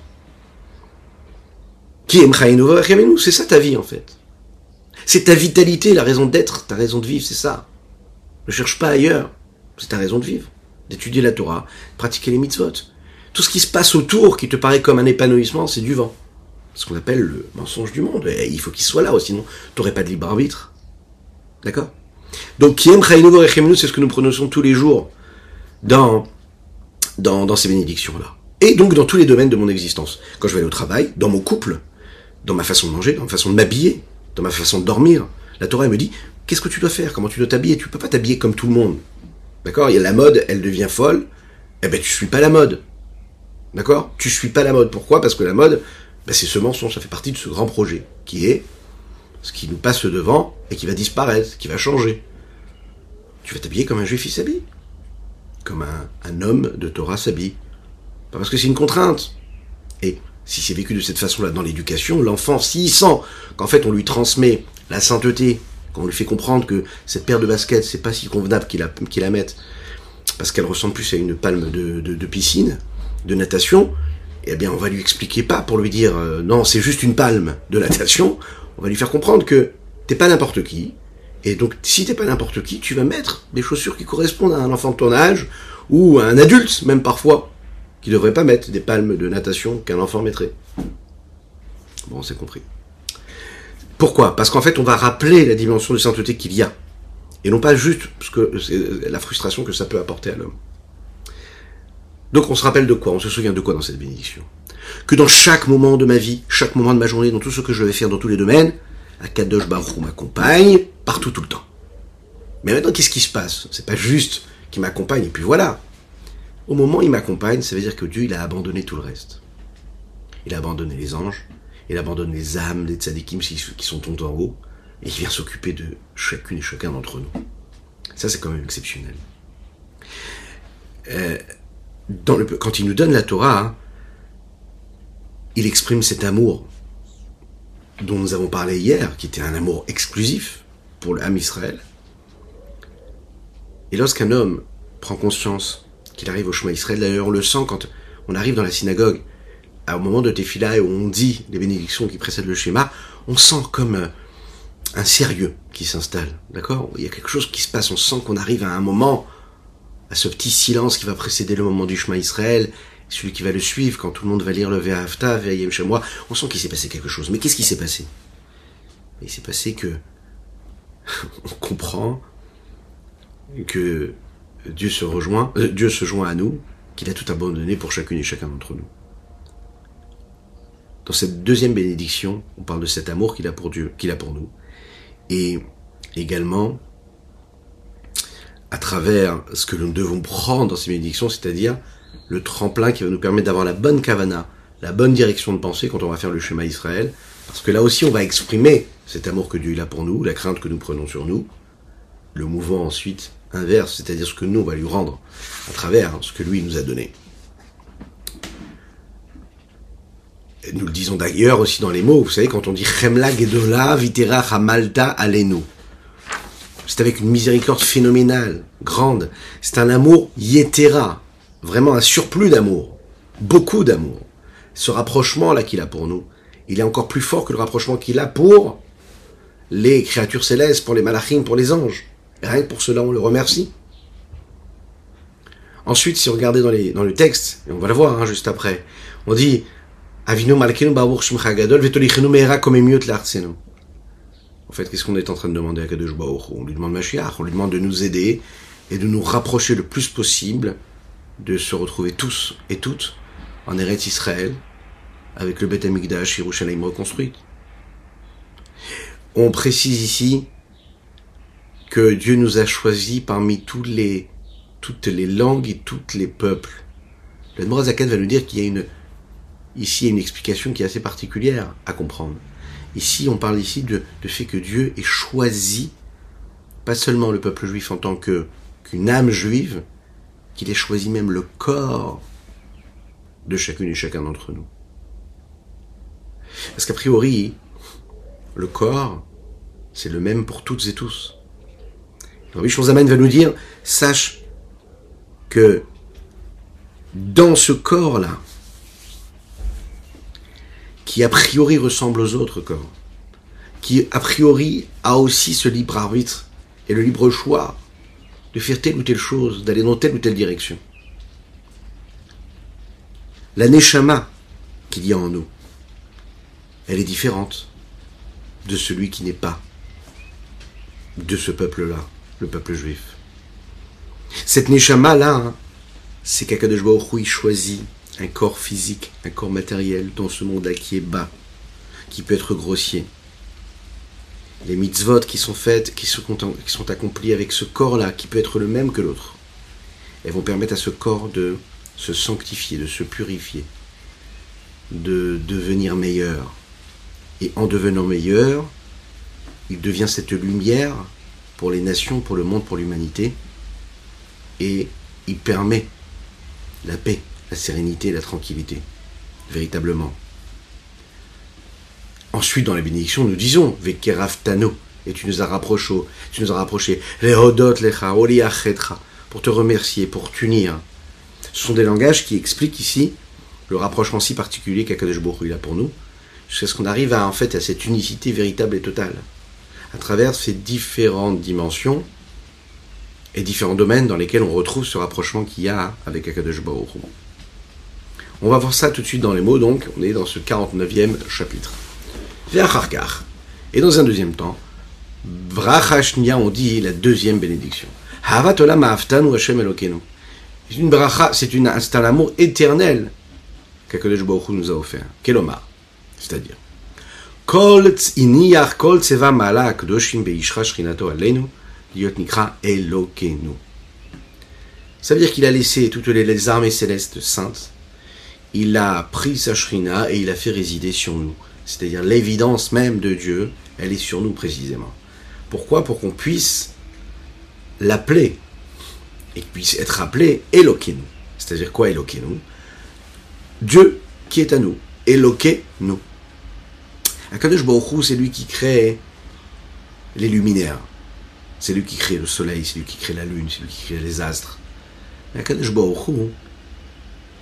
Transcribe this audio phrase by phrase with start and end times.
[3.18, 4.16] C'est ça ta vie en fait.
[5.04, 7.66] C'est ta vitalité, la raison d'être, ta raison de vivre, c'est ça.
[8.46, 9.30] Ne cherche pas ailleurs.
[9.76, 10.48] C'est ta raison de vivre.
[10.88, 11.66] D'étudier la Torah,
[11.98, 12.72] pratiquer les mitzvot.
[13.32, 16.14] Tout ce qui se passe autour, qui te paraît comme un épanouissement, c'est du vent
[16.78, 18.28] ce qu'on appelle le mensonge du monde.
[18.28, 19.44] Et il faut qu'il soit là, sinon
[19.74, 20.72] tu n'aurais pas de libre arbitre.
[21.64, 21.90] D'accord?
[22.60, 25.10] Donc, Kiem c'est ce que nous prononçons tous les jours
[25.82, 26.24] dans,
[27.56, 28.36] ces bénédictions-là.
[28.60, 30.20] Et donc dans tous les domaines de mon existence.
[30.38, 31.80] Quand je vais aller au travail, dans mon couple,
[32.44, 34.04] dans ma façon de manger, dans ma façon de m'habiller,
[34.36, 35.26] dans ma façon de dormir.
[35.58, 36.12] La Torah me dit,
[36.46, 37.12] qu'est-ce que tu dois faire?
[37.12, 37.76] Comment tu dois t'habiller?
[37.76, 38.98] Tu peux pas t'habiller comme tout le monde.
[39.64, 39.90] D'accord?
[39.90, 41.26] Il y a la mode, elle devient folle.
[41.82, 42.82] Eh ben, tu suis pas la mode.
[43.74, 44.14] D'accord?
[44.16, 44.92] Tu suis pas la mode.
[44.92, 45.20] Pourquoi?
[45.20, 45.82] Parce que la mode,
[46.28, 48.62] ben, c'est ce mensonge, ça fait partie de ce grand projet, qui est
[49.40, 52.22] ce qui nous passe devant et qui va disparaître, qui va changer.
[53.44, 54.60] Tu vas t'habiller comme un juif s'habille,
[55.64, 57.54] comme un, homme de Torah s'habille.
[58.30, 59.36] Pas parce que c'est une contrainte.
[60.02, 63.20] Et si c'est vécu de cette façon-là dans l'éducation, l'enfant, s'il sent
[63.56, 65.62] qu'en fait on lui transmet la sainteté,
[65.94, 68.90] qu'on lui fait comprendre que cette paire de baskets, c'est pas si convenable qu'il la,
[69.16, 69.56] la mette,
[70.36, 72.78] parce qu'elle ressemble plus à une palme de piscine,
[73.24, 73.94] de natation,
[74.50, 77.14] eh bien, on va lui expliquer pas pour lui dire euh, non, c'est juste une
[77.14, 78.38] palme de natation.
[78.78, 79.70] On va lui faire comprendre que
[80.06, 80.94] t'es pas n'importe qui.
[81.44, 84.58] Et donc, si t'es pas n'importe qui, tu vas mettre des chaussures qui correspondent à
[84.58, 85.48] un enfant de ton âge
[85.90, 87.50] ou à un adulte, même parfois,
[88.00, 90.52] qui devrait pas mettre des palmes de natation qu'un enfant mettrait.
[92.08, 92.62] Bon, c'est compris.
[93.98, 94.36] Pourquoi?
[94.36, 96.72] Parce qu'en fait, on va rappeler la dimension de sainteté qu'il y a.
[97.44, 98.50] Et non pas juste parce que
[99.08, 100.54] la frustration que ça peut apporter à l'homme.
[102.32, 103.12] Donc on se rappelle de quoi?
[103.12, 104.42] On se souvient de quoi dans cette bénédiction?
[105.06, 107.60] Que dans chaque moment de ma vie, chaque moment de ma journée, dans tout ce
[107.60, 108.72] que je vais faire dans tous les domaines,
[109.20, 111.64] Akadosh Baruch m'accompagne partout tout le temps.
[112.64, 113.68] Mais maintenant, qu'est-ce qui se passe?
[113.70, 115.80] C'est pas juste qu'il m'accompagne et puis voilà.
[116.66, 119.02] Au moment où il m'accompagne, ça veut dire que Dieu, il a abandonné tout le
[119.02, 119.40] reste.
[120.46, 121.46] Il a abandonné les anges,
[121.88, 124.56] il abandonne les âmes des tzadikim qui sont tout en haut,
[125.02, 127.30] et il vient s'occuper de chacune et chacun d'entre nous.
[128.14, 129.14] Ça, c'est quand même exceptionnel.
[131.10, 131.38] Euh,
[132.08, 133.74] le, quand il nous donne la Torah,
[135.56, 136.66] il exprime cet amour
[138.02, 140.62] dont nous avons parlé hier, qui était un amour exclusif
[141.00, 141.80] pour l'âme Israël.
[143.90, 144.62] Et lorsqu'un homme
[145.00, 145.86] prend conscience
[146.16, 147.88] qu'il arrive au chemin Israël, d'ailleurs on le sent quand
[148.28, 149.22] on arrive dans la synagogue,
[149.92, 152.92] au moment de Tefila où on dit les bénédictions qui précèdent le schéma,
[153.26, 154.08] on sent comme euh,
[154.94, 156.90] un sérieux qui s'installe, d'accord?
[156.96, 159.26] Il y a quelque chose qui se passe, on sent qu'on arrive à un moment,
[160.10, 162.70] à ce petit silence qui va précéder le moment du chemin Israël,
[163.08, 166.02] celui qui va le suivre, quand tout le monde va lire le Ve'afta, Ve'ayem moi,
[166.30, 167.30] on sent qu'il s'est passé quelque chose.
[167.30, 168.06] Mais qu'est-ce qui s'est passé?
[169.22, 169.96] Il s'est passé que
[171.44, 172.20] on comprend
[173.66, 174.12] que
[174.66, 176.60] Dieu se rejoint, euh, Dieu se joint à nous,
[176.96, 178.84] qu'il a tout abandonné pour chacune et chacun d'entre nous.
[181.06, 184.16] Dans cette deuxième bénédiction, on parle de cet amour qu'il a pour Dieu, qu'il a
[184.16, 184.50] pour nous,
[185.30, 185.60] et
[186.16, 186.78] également
[188.70, 191.78] à travers ce que nous devons prendre dans ces bénédictions, c'est-à-dire
[192.28, 194.46] le tremplin qui va nous permettre d'avoir la bonne kavana,
[194.82, 197.12] la bonne direction de pensée quand on va faire le schéma Israël.
[197.46, 200.34] Parce que là aussi, on va exprimer cet amour que Dieu a pour nous, la
[200.34, 201.46] crainte que nous prenons sur nous.
[202.34, 205.18] Le mouvement ensuite inverse, c'est-à-dire ce que nous, on va lui rendre
[205.68, 207.12] à travers ce que lui nous a donné.
[210.74, 213.96] nous le disons d'ailleurs aussi dans les mots, vous savez, quand on dit Chemla Gedola
[213.96, 215.62] Vitera Hamalta Alenu.
[216.88, 219.30] C'est avec une miséricorde phénoménale, grande.
[219.60, 221.22] C'est un amour yetera,
[221.62, 222.96] vraiment un surplus d'amour,
[223.42, 224.20] beaucoup d'amour.
[224.72, 226.24] Ce rapprochement-là qu'il a pour nous,
[226.66, 228.80] il est encore plus fort que le rapprochement qu'il a pour
[229.70, 232.04] les créatures célestes, pour les malachim, pour les anges.
[232.42, 233.70] Rien que pour cela, on le remercie.
[235.84, 238.82] Ensuite, si vous regardez dans, le texte, et on va le voir hein, juste après,
[239.26, 239.64] on dit
[244.68, 246.10] En fait, qu'est-ce qu'on est en train de demander à Kadosh
[246.50, 248.42] On lui demande Mashiach, on lui demande de nous aider
[248.90, 250.76] et de nous rapprocher le plus possible
[251.38, 253.16] de se retrouver tous et toutes
[253.66, 254.54] en Eretz Israël,
[255.36, 257.34] avec le Beth Amikdash, Yerushalayim reconstruite.
[259.34, 260.46] On précise ici
[261.90, 264.28] que Dieu nous a choisis parmi les,
[264.80, 266.82] toutes les langues et tous les peuples.
[267.56, 268.82] Le Zakat va nous dire qu'il y a
[269.76, 272.34] ici, une explication qui est assez particulière à comprendre.
[272.96, 275.92] Ici, on parle ici de, fait que Dieu ait choisi,
[276.84, 278.46] pas seulement le peuple juif en tant que,
[278.84, 279.82] qu'une âme juive,
[280.54, 282.20] qu'il ait choisi même le corps
[283.46, 284.66] de chacune et chacun d'entre nous.
[286.70, 287.54] Parce qu'a priori,
[288.54, 289.24] le corps,
[289.92, 291.34] c'est le même pour toutes et tous.
[292.54, 294.40] Rabbi Shonzaman va nous dire, sache
[295.48, 295.82] que
[297.14, 298.38] dans ce corps-là,
[301.08, 302.92] qui a priori ressemble aux autres corps,
[303.80, 306.48] qui a priori a aussi ce libre arbitre
[306.86, 307.78] et le libre choix
[308.52, 310.78] de faire telle ou telle chose, d'aller dans telle ou telle direction.
[313.56, 314.28] La neshama
[314.90, 315.46] qu'il y a en nous,
[316.88, 317.68] elle est différente
[318.68, 319.58] de celui qui n'est pas
[321.16, 322.06] de ce peuple-là,
[322.40, 323.16] le peuple juif.
[324.44, 325.54] Cette neshama-là, hein,
[326.22, 326.82] c'est qu'Akadosh
[327.24, 327.82] choisit
[328.20, 331.30] un corps physique, un corps matériel dans ce monde-là qui est bas,
[332.10, 333.04] qui peut être grossier,
[334.66, 338.38] les mitzvot qui sont faites, qui sont, qui sont accomplies avec ce corps-là, qui peut
[338.38, 339.36] être le même que l'autre,
[340.24, 341.56] elles vont permettre à ce corps de
[341.96, 343.64] se sanctifier, de se purifier,
[344.90, 346.52] de devenir meilleur.
[347.40, 348.64] Et en devenant meilleur,
[349.70, 350.94] il devient cette lumière
[351.56, 353.32] pour les nations, pour le monde, pour l'humanité,
[354.58, 354.88] et
[355.28, 355.86] il permet
[356.84, 357.20] la paix,
[357.50, 358.78] la sérénité, la tranquillité,
[359.50, 360.12] véritablement.
[362.32, 365.94] Ensuite, dans les bénédictions, nous disons Vekeraftano, et tu nous as rapproché,
[366.32, 368.14] tu nous as rapproché, lecha,
[369.30, 370.78] pour te remercier, pour t'unir.
[371.52, 373.14] Ce sont des langages qui expliquent ici
[373.68, 375.90] le rapprochement si particulier qu'Akadosh a pour nous,
[376.48, 379.14] jusqu'à ce qu'on arrive à, en fait, à cette unicité véritable et totale,
[379.94, 382.04] à travers ces différentes dimensions
[383.34, 386.62] et différents domaines dans lesquels on retrouve ce rapprochement qu'il y a avec Akadosh
[388.40, 390.38] On va voir ça tout de suite dans les mots, donc on est dans ce
[390.38, 391.72] 49e chapitre.
[393.74, 394.56] Et dans un deuxième temps,
[395.24, 397.88] Brachashnia, on dit la deuxième bénédiction.
[398.24, 400.00] Hashem.
[400.70, 403.10] C'est une bracha, c'est un amour éternel
[403.88, 405.04] qu'Akadosh Baruch nous a offert.
[405.22, 405.62] Keloma.
[406.18, 406.56] C'est-à-dire,
[407.46, 407.94] Kol
[408.76, 409.02] kol.
[415.00, 417.70] Ça veut dire qu'il a laissé toutes les armées célestes saintes,
[418.54, 421.34] il a pris sa shrina et il a fait résider sur nous
[421.68, 424.90] c'est-à-dire l'évidence même de Dieu, elle est sur nous précisément.
[425.50, 425.84] Pourquoi?
[425.84, 426.70] Pour qu'on puisse
[427.78, 428.38] l'appeler
[429.36, 430.96] et qu'il puisse être appelé Elohim,
[431.36, 432.06] C'est-à-dire quoi nous
[433.60, 434.78] Dieu qui est à nous.
[435.06, 436.00] Eloquez-nous.
[437.32, 438.98] Akadosh Baruch c'est lui qui crée
[440.16, 440.80] les luminaires.
[441.60, 443.84] C'est lui qui crée le soleil, c'est lui qui crée la lune, c'est lui qui
[443.84, 444.58] crée les astres.
[445.38, 445.72] Akadosh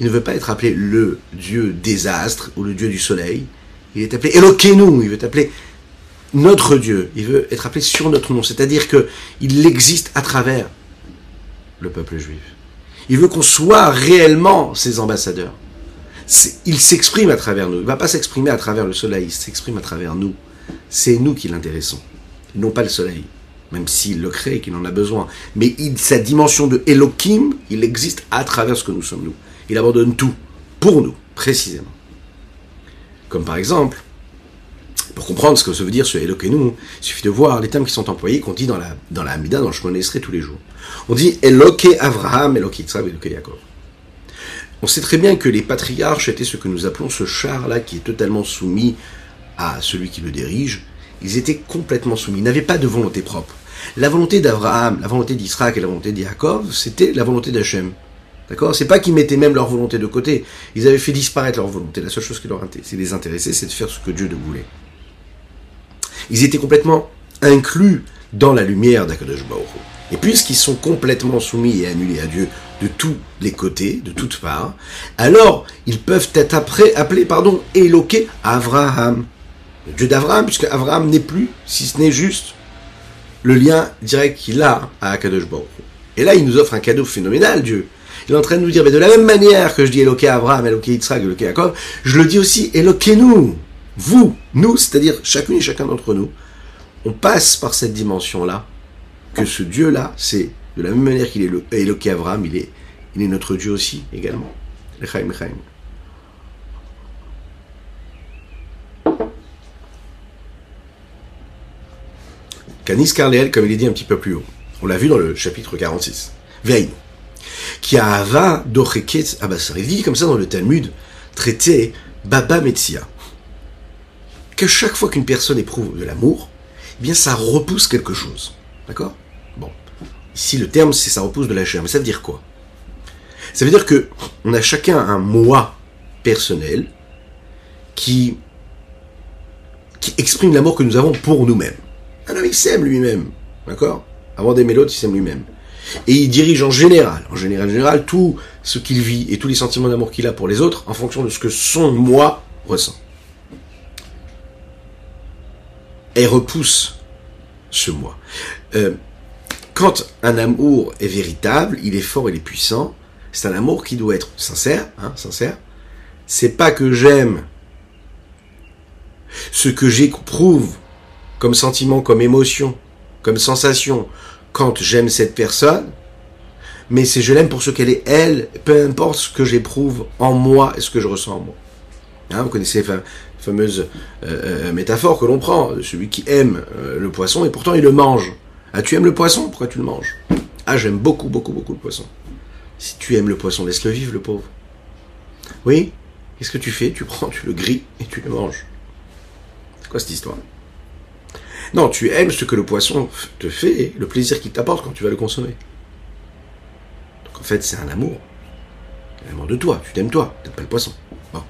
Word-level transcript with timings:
il 0.01 0.07
ne 0.07 0.11
veut 0.11 0.21
pas 0.21 0.35
être 0.35 0.51
appelé 0.51 0.75
le 0.75 1.19
Dieu 1.33 1.75
des 1.83 2.07
astres 2.07 2.51
ou 2.57 2.65
le 2.65 2.75
Dieu 2.75 2.89
du 2.89 2.99
soleil. 2.99 3.47
Il 3.95 4.03
est 4.03 4.13
appelé 4.13 4.37
Eloquez-nous, 4.37 5.03
il 5.03 5.09
veut 5.09 5.25
appeler 5.25 5.51
notre 6.35 6.77
Dieu. 6.77 7.11
Il 7.17 7.27
veut 7.27 7.49
être 7.51 7.67
appelé 7.67 7.81
sur 7.81 8.11
notre 8.11 8.33
nom. 8.35 8.43
C'est-à-dire 8.43 8.89
qu'il 8.89 9.67
existe 9.67 10.11
à 10.15 10.21
travers 10.21 10.69
le 11.81 11.91
peuple 11.91 12.19
juif. 12.19 12.41
Il 13.09 13.19
veut 13.19 13.29
qu'on 13.29 13.43
soit 13.43 13.91
réellement 13.91 14.75
ses 14.75 14.99
ambassadeurs. 14.99 15.55
Il 16.65 16.81
s'exprime 16.81 17.31
à 17.31 17.37
travers 17.37 17.69
nous. 17.69 17.77
Il 17.77 17.83
ne 17.83 17.87
va 17.87 17.97
pas 17.97 18.09
s'exprimer 18.09 18.51
à 18.51 18.57
travers 18.57 18.85
le 18.85 18.93
soleil, 18.93 19.27
il 19.27 19.31
s'exprime 19.33 19.79
à 19.79 19.81
travers 19.81 20.15
nous. 20.15 20.35
C'est 20.91 21.19
nous 21.19 21.35
qui 21.35 21.47
l'intéressons, 21.49 22.01
non 22.57 22.71
pas 22.71 22.83
le 22.83 22.89
soleil, 22.89 23.23
même 23.71 23.87
s'il 23.87 24.21
le 24.21 24.31
crée 24.31 24.57
et 24.57 24.61
qu'il 24.61 24.75
en 24.75 24.85
a 24.85 24.91
besoin. 24.91 25.29
Mais 25.55 25.77
sa 25.97 26.19
dimension 26.19 26.67
de 26.67 26.83
Elohim, 26.89 27.55
il 27.71 27.85
existe 27.85 28.25
à 28.33 28.43
travers 28.43 28.77
ce 28.77 28.83
que 28.83 28.91
nous 28.91 29.03
sommes 29.03 29.23
nous. 29.23 29.35
Il 29.69 29.79
abandonne 29.79 30.17
tout, 30.17 30.35
pour 30.81 31.03
nous, 31.03 31.15
précisément. 31.35 31.93
Comme 33.29 33.45
par 33.45 33.57
exemple, 33.57 34.03
pour 35.15 35.27
comprendre 35.27 35.57
ce 35.57 35.65
que 35.65 35.73
ça 35.73 35.83
veut 35.83 35.91
dire 35.91 36.07
ce 36.07 36.19
Elokeinu, 36.19 36.73
il 37.01 37.05
suffit 37.05 37.23
de 37.23 37.31
voir 37.31 37.61
les 37.61 37.69
termes 37.69 37.87
qui 37.87 37.93
sont 37.93 38.09
employés, 38.11 38.41
qu'on 38.41 38.53
dit 38.53 38.67
dans 38.67 38.77
la, 38.77 38.97
dans 39.11 39.23
la 39.23 39.33
Hamida, 39.33 39.61
dans 39.61 39.69
le 39.69 39.73
Shemon 39.73 39.99
tous 40.23 40.31
les 40.31 40.41
jours. 40.41 40.59
On 41.09 41.15
dit 41.15 41.39
Eloke 41.43 41.89
Avraham, 41.99 42.57
Eloke 42.57 42.81
Yitzhak, 42.81 43.07
Eloke 43.07 43.27
Yaakov. 43.27 43.57
On 44.83 44.87
sait 44.87 45.01
très 45.01 45.17
bien 45.17 45.37
que 45.37 45.49
les 45.49 45.63
patriarches 45.63 46.29
étaient 46.29 46.45
ce 46.45 46.59
que 46.59 46.69
nous 46.69 46.85
appelons 46.85 47.09
ce 47.09 47.25
char-là 47.25 47.81
qui 47.81 47.97
est 47.97 48.01
totalement 48.01 48.45
soumis 48.45 48.95
à 49.57 49.79
celui 49.81 50.11
qui 50.11 50.21
le 50.21 50.31
dirige. 50.31 50.85
Ils 51.23 51.39
étaient 51.39 51.57
complètement 51.57 52.17
soumis, 52.17 52.39
ils 52.39 52.45
n'avaient 52.45 52.61
pas 52.61 52.77
de 52.77 52.87
volonté 52.87 53.23
propre. 53.23 53.55
La 53.97 54.11
volonté 54.11 54.41
d'Abraham, 54.41 54.99
la 55.01 55.09
volonté 55.09 55.35
d'Israël 55.35 55.73
et 55.77 55.81
la 55.81 55.87
volonté 55.87 56.13
d'Yaakov, 56.13 56.73
c'était 56.73 57.13
la 57.15 57.25
volonté 57.25 57.53
d'Hachem. 57.53 57.93
D'accord? 58.49 58.75
C'est 58.75 58.87
pas 58.87 58.99
qu'ils 58.99 59.15
mettaient 59.15 59.37
même 59.37 59.55
leur 59.55 59.69
volonté 59.69 59.99
de 59.99 60.07
côté. 60.07 60.45
Ils 60.75 60.87
avaient 60.87 60.99
fait 60.99 61.13
disparaître 61.13 61.59
leur 61.59 61.69
volonté. 61.69 62.01
La 62.01 62.11
seule 62.11 62.23
chose 62.23 62.41
qui 62.41 62.49
leur 62.49 62.61
les 62.93 63.13
intéressait, 63.13 63.53
c'est 63.53 63.67
de 63.67 63.73
faire 63.73 63.89
ce 63.89 63.99
que 63.99 64.11
Dieu 64.11 64.29
voulait. 64.47 64.65
Ils 66.31 66.45
étaient 66.45 66.59
complètement 66.59 67.11
inclus 67.43 68.05
dans 68.33 68.53
la 68.53 68.63
lumière 68.63 69.07
d'Akadosh 69.07 69.45
Et 70.13 70.17
puisqu'ils 70.17 70.57
sont 70.57 70.75
complètement 70.75 71.41
soumis 71.41 71.83
et 71.83 71.87
annulés 71.87 72.21
à 72.21 72.27
Dieu 72.27 72.49
de 72.83 72.89
tous 72.89 73.17
les 73.41 73.53
côtés, 73.53 74.01
de 74.05 74.13
toutes 74.13 74.39
parts, 74.39 74.75
alors 75.17 75.67
ils 75.87 75.99
peuvent 75.99 76.29
être 76.35 76.55
après, 76.55 76.95
appelés, 76.95 77.25
pardon, 77.25 77.63
éloqués 77.75 78.29
Avraham. 78.45 79.25
Le 79.87 79.93
Dieu 79.93 80.09
d'Avraham, 80.09 80.45
puisque 80.45 80.65
Avraham 80.65 81.09
n'est 81.09 81.21
plus, 81.21 81.49
si 81.65 81.87
ce 81.87 81.99
n'est 81.99 82.11
juste, 82.11 82.55
le 83.43 83.55
lien 83.55 83.91
direct 84.03 84.39
qu'il 84.39 84.63
a 84.63 84.91
à 85.01 85.13
Akadosh 85.13 85.45
Et 86.17 86.25
là, 86.25 86.35
il 86.35 86.45
nous 86.45 86.59
offre 86.59 86.75
un 86.75 86.81
cadeau 86.81 87.05
phénoménal, 87.05 87.63
Dieu. 87.63 87.87
Il 88.29 88.35
est 88.35 88.39
en 88.39 88.43
train 88.43 88.57
de 88.57 88.63
nous 88.63 88.71
dire, 88.71 88.83
mais 88.83 88.91
de 88.91 88.99
la 88.99 89.09
même 89.09 89.25
manière 89.25 89.75
que 89.75 89.87
je 89.87 89.91
dis 89.91 90.01
Eloqué 90.01 90.29
Abraham, 90.29 90.67
Eloqué 90.67 90.93
Yitzhak, 90.93 91.23
Eloqué 91.23 91.47
Jacob, 91.47 91.75
je 92.05 92.19
le 92.19 92.25
dis 92.25 92.39
aussi 92.39 92.71
Eloquez-nous. 92.75 93.57
Vous, 93.99 94.37
nous, 94.53 94.77
c'est-à-dire 94.77 95.15
chacune 95.23 95.57
et 95.57 95.61
chacun 95.61 95.87
d'entre 95.87 96.13
nous, 96.13 96.31
on 97.05 97.13
passe 97.13 97.57
par 97.57 97.73
cette 97.73 97.93
dimension-là, 97.93 98.67
que 99.33 99.45
ce 99.45 99.63
Dieu-là, 99.63 100.13
c'est 100.17 100.51
de 100.77 100.83
la 100.83 100.91
même 100.91 101.03
manière 101.03 101.31
qu'il 101.31 101.43
est 101.43 101.77
Eloqué 101.79 102.11
Abraham, 102.11 102.45
il 102.45 102.57
est, 102.57 102.69
il 103.15 103.23
est 103.23 103.29
notre 103.29 103.57
Dieu 103.57 103.71
aussi, 103.71 104.05
également. 104.13 104.53
Lechaim, 105.01 105.29
lechaim. 105.29 105.51
Canis 112.85 113.13
Carleel, 113.13 113.51
comme 113.51 113.67
il 113.67 113.73
est 113.73 113.77
dit 113.77 113.87
un 113.87 113.93
petit 113.93 114.05
peu 114.05 114.19
plus 114.19 114.35
haut. 114.35 114.45
On 114.83 114.87
l'a 114.87 114.97
vu 114.97 115.09
dans 115.09 115.19
le 115.19 115.35
chapitre 115.35 115.77
46. 115.77 116.33
Veille 116.65 116.91
qui 117.81 117.97
a 117.99 118.15
ava 118.15 118.65
docheket 118.67 119.39
abassar. 119.41 119.79
Il 119.79 119.87
dit 119.87 120.03
comme 120.03 120.17
ça 120.17 120.27
dans 120.27 120.37
le 120.37 120.47
Talmud, 120.47 120.91
traité 121.35 121.93
Baba 122.25 122.61
Metzia, 122.61 123.07
que 124.57 124.67
chaque 124.67 124.95
fois 124.95 125.09
qu'une 125.09 125.25
personne 125.25 125.59
éprouve 125.59 125.99
de 125.99 126.05
l'amour, 126.05 126.49
eh 126.99 127.03
bien 127.03 127.15
ça 127.15 127.35
repousse 127.35 127.89
quelque 127.89 128.15
chose. 128.15 128.55
D'accord? 128.89 129.15
Bon. 129.57 129.71
Ici 130.35 130.59
le 130.59 130.69
terme 130.69 130.93
c'est 130.93 131.11
ça 131.11 131.21
repousse 131.21 131.49
de 131.49 131.55
la 131.55 131.65
chair, 131.65 131.83
mais 131.83 131.89
ça 131.89 131.99
veut 131.99 132.05
dire 132.05 132.23
quoi? 132.23 132.43
Ça 133.53 133.65
veut 133.65 133.71
dire 133.71 133.87
que 133.87 134.09
on 134.45 134.53
a 134.55 134.61
chacun 134.61 134.99
un 134.99 135.19
moi 135.19 135.77
personnel 136.23 136.87
qui 137.95 138.37
qui 140.01 140.15
exprime 140.19 140.55
l'amour 140.55 140.77
que 140.77 140.83
nous 140.83 140.97
avons 140.97 141.13
pour 141.13 141.47
nous-mêmes. 141.47 141.77
Homme 142.29 142.45
il 142.45 142.55
s'aime 142.55 142.85
lui-même, 142.85 143.31
d'accord? 143.67 144.05
Avant 144.37 144.53
d'aimer 144.53 144.75
l'autre, 144.75 144.93
il 144.93 144.97
s'aime 144.97 145.15
lui-même. 145.15 145.45
Et 146.07 146.15
il 146.15 146.29
dirige 146.29 146.63
en 146.63 146.71
général, 146.71 147.25
en 147.31 147.37
général, 147.37 147.69
en 147.69 147.71
général, 147.71 148.05
tout 148.05 148.37
ce 148.63 148.79
qu'il 148.79 149.01
vit 149.01 149.27
et 149.31 149.39
tous 149.39 149.49
les 149.49 149.55
sentiments 149.55 149.89
d'amour 149.89 150.11
qu'il 150.11 150.27
a 150.27 150.33
pour 150.33 150.49
les 150.49 150.61
autres 150.61 150.85
en 150.87 150.95
fonction 150.95 151.23
de 151.23 151.29
ce 151.29 151.39
que 151.39 151.49
son 151.49 151.93
moi 151.93 152.43
ressent. 152.67 152.97
Et 156.15 156.27
repousse 156.27 156.97
ce 157.71 157.91
moi. 157.91 158.17
Euh, 158.75 158.95
quand 159.75 160.07
un 160.23 160.39
amour 160.39 160.95
est 161.01 161.07
véritable, 161.07 161.79
il 161.83 161.95
est 161.95 162.01
fort, 162.01 162.31
il 162.31 162.37
est 162.37 162.41
puissant, 162.41 162.95
c'est 163.33 163.49
un 163.49 163.53
amour 163.53 163.85
qui 163.85 163.97
doit 163.97 164.15
être 164.15 164.31
sincère, 164.37 164.89
hein, 164.99 165.13
sincère. 165.15 165.59
C'est 166.27 166.57
pas 166.57 166.71
que 166.71 166.93
j'aime 166.93 167.45
ce 169.53 169.69
que 169.69 169.89
j'éprouve 169.89 170.77
comme 171.39 171.55
sentiment, 171.55 172.01
comme 172.01 172.23
émotion, 172.23 172.77
comme 173.23 173.37
sensation, 173.37 174.09
quand 174.57 174.83
j'aime 174.83 175.11
cette 175.11 175.35
personne, 175.35 175.91
mais 176.89 177.05
c'est 177.05 177.21
je 177.21 177.35
l'aime 177.35 177.51
pour 177.51 177.63
ce 177.63 177.71
qu'elle 177.71 177.91
est 177.91 178.03
elle, 178.07 178.49
peu 178.65 178.87
importe 178.87 179.17
ce 179.17 179.29
que 179.29 179.45
j'éprouve 179.45 180.07
en 180.19 180.33
moi 180.33 180.73
et 180.79 180.81
ce 180.81 180.91
que 180.91 180.99
je 180.99 181.07
ressens 181.07 181.37
en 181.37 181.41
moi. 181.41 181.55
Hein, 182.31 182.43
vous 182.43 182.49
connaissez 182.49 182.83
la 182.83 183.03
fameuse 183.39 183.89
euh, 184.25 184.69
euh, 184.69 184.73
métaphore 184.73 185.19
que 185.21 185.27
l'on 185.27 185.39
prend, 185.39 185.73
celui 185.83 186.09
qui 186.09 186.25
aime 186.27 186.63
euh, 186.79 186.99
le 186.99 187.11
poisson 187.11 187.45
et 187.45 187.51
pourtant 187.51 187.75
il 187.75 187.83
le 187.83 187.93
mange. 187.93 188.33
Ah, 188.73 188.81
tu 188.81 188.95
aimes 188.95 189.05
le 189.05 189.13
poisson? 189.13 189.51
Pourquoi 189.51 189.67
tu 189.67 189.77
le 189.77 189.85
manges? 189.85 190.15
Ah, 190.65 190.79
j'aime 190.79 190.97
beaucoup, 190.97 191.29
beaucoup, 191.29 191.53
beaucoup 191.53 191.75
le 191.75 191.79
poisson. 191.79 192.07
Si 192.79 192.97
tu 192.97 193.15
aimes 193.17 193.29
le 193.29 193.37
poisson, 193.37 193.67
laisse-le 193.67 193.91
vivre, 193.91 194.15
le 194.15 194.21
pauvre. 194.21 194.45
Oui? 195.67 195.93
Qu'est-ce 196.39 196.51
que 196.51 196.57
tu 196.57 196.71
fais? 196.71 196.93
Tu 196.93 197.05
prends, 197.05 197.29
tu 197.29 197.45
le 197.45 197.53
grilles 197.53 197.83
et 198.01 198.07
tu 198.07 198.23
le 198.23 198.31
manges. 198.31 198.65
C'est 199.83 199.91
quoi 199.91 200.01
cette 200.01 200.13
histoire? 200.13 200.39
Non, 201.75 201.89
tu 201.89 202.11
aimes 202.11 202.31
ce 202.31 202.45
que 202.45 202.57
le 202.57 202.65
poisson 202.65 203.09
te 203.39 203.49
fait, 203.49 203.93
le 203.99 204.07
plaisir 204.07 204.41
qu'il 204.41 204.53
t'apporte 204.53 204.85
quand 204.85 204.93
tu 204.93 205.05
vas 205.05 205.11
le 205.11 205.17
consommer. 205.17 205.55
Donc 207.25 207.41
en 207.41 207.43
fait, 207.43 207.63
c'est 207.63 207.77
un 207.77 207.89
amour. 207.89 208.19
Un 209.27 209.33
amour 209.33 209.47
de 209.47 209.57
toi. 209.57 209.81
Tu 209.85 209.93
t'aimes 209.93 210.11
toi, 210.11 210.35
tu 210.45 210.51
pas 210.51 210.63
le 210.63 210.69
poisson. 210.69 210.93
Bon. 211.33 211.43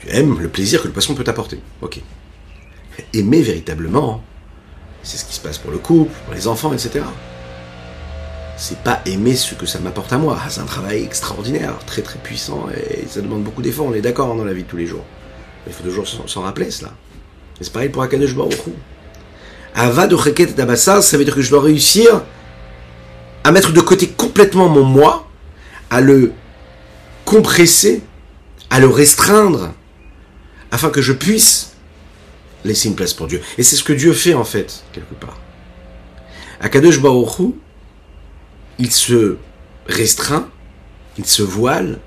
Tu 0.00 0.08
aimes 0.08 0.40
le 0.40 0.48
plaisir 0.48 0.82
que 0.82 0.86
le 0.86 0.92
poisson 0.92 1.14
peut 1.14 1.24
t'apporter. 1.24 1.60
Ok. 1.82 2.00
Aimer 3.12 3.42
véritablement, 3.42 4.22
c'est 5.02 5.16
ce 5.16 5.24
qui 5.24 5.34
se 5.34 5.40
passe 5.40 5.58
pour 5.58 5.70
le 5.70 5.78
couple, 5.78 6.12
pour 6.24 6.34
les 6.34 6.46
enfants, 6.48 6.72
etc. 6.72 7.04
C'est 8.56 8.78
pas 8.78 9.00
aimer 9.06 9.34
ce 9.36 9.54
que 9.54 9.64
ça 9.64 9.78
m'apporte 9.80 10.12
à 10.12 10.18
moi. 10.18 10.38
Ah, 10.38 10.50
c'est 10.50 10.60
un 10.60 10.66
travail 10.66 11.02
extraordinaire, 11.02 11.78
très 11.86 12.02
très 12.02 12.18
puissant, 12.18 12.68
et 12.70 13.06
ça 13.08 13.22
demande 13.22 13.42
beaucoup 13.42 13.62
d'efforts, 13.62 13.86
on 13.86 13.94
est 13.94 14.02
d'accord 14.02 14.30
hein, 14.30 14.36
dans 14.36 14.44
la 14.44 14.52
vie 14.52 14.64
de 14.64 14.68
tous 14.68 14.76
les 14.76 14.86
jours. 14.86 15.04
Il 15.66 15.72
faut 15.72 15.82
toujours 15.82 16.06
s'en 16.06 16.42
rappeler 16.42 16.70
cela. 16.70 16.92
Et 17.60 17.64
c'est 17.64 17.72
pareil 17.72 17.88
pour 17.88 18.02
Akadosh 18.02 18.34
Baruch 18.34 18.58
Ava 19.74 20.06
de 20.06 20.14
Reket 20.14 20.54
d'Abassar, 20.54 21.02
ça 21.02 21.16
veut 21.16 21.24
dire 21.24 21.34
que 21.34 21.42
je 21.42 21.50
dois 21.50 21.62
réussir 21.62 22.22
à 23.44 23.52
mettre 23.52 23.72
de 23.72 23.80
côté 23.80 24.08
complètement 24.08 24.68
mon 24.68 24.84
moi, 24.84 25.28
à 25.90 26.00
le 26.00 26.32
compresser, 27.24 28.02
à 28.68 28.80
le 28.80 28.88
restreindre, 28.88 29.72
afin 30.70 30.90
que 30.90 31.00
je 31.00 31.12
puisse 31.12 31.72
laisser 32.64 32.88
une 32.88 32.96
place 32.96 33.14
pour 33.14 33.26
Dieu. 33.26 33.40
Et 33.58 33.62
c'est 33.62 33.76
ce 33.76 33.84
que 33.84 33.92
Dieu 33.92 34.12
fait 34.12 34.34
en 34.34 34.44
fait, 34.44 34.84
quelque 34.92 35.14
part. 35.14 35.38
Akadosh 36.60 37.00
Baruch 37.00 37.52
il 38.78 38.92
se 38.92 39.36
restreint, 39.86 40.48
il 41.18 41.26
se 41.26 41.42
voile, 41.42 42.00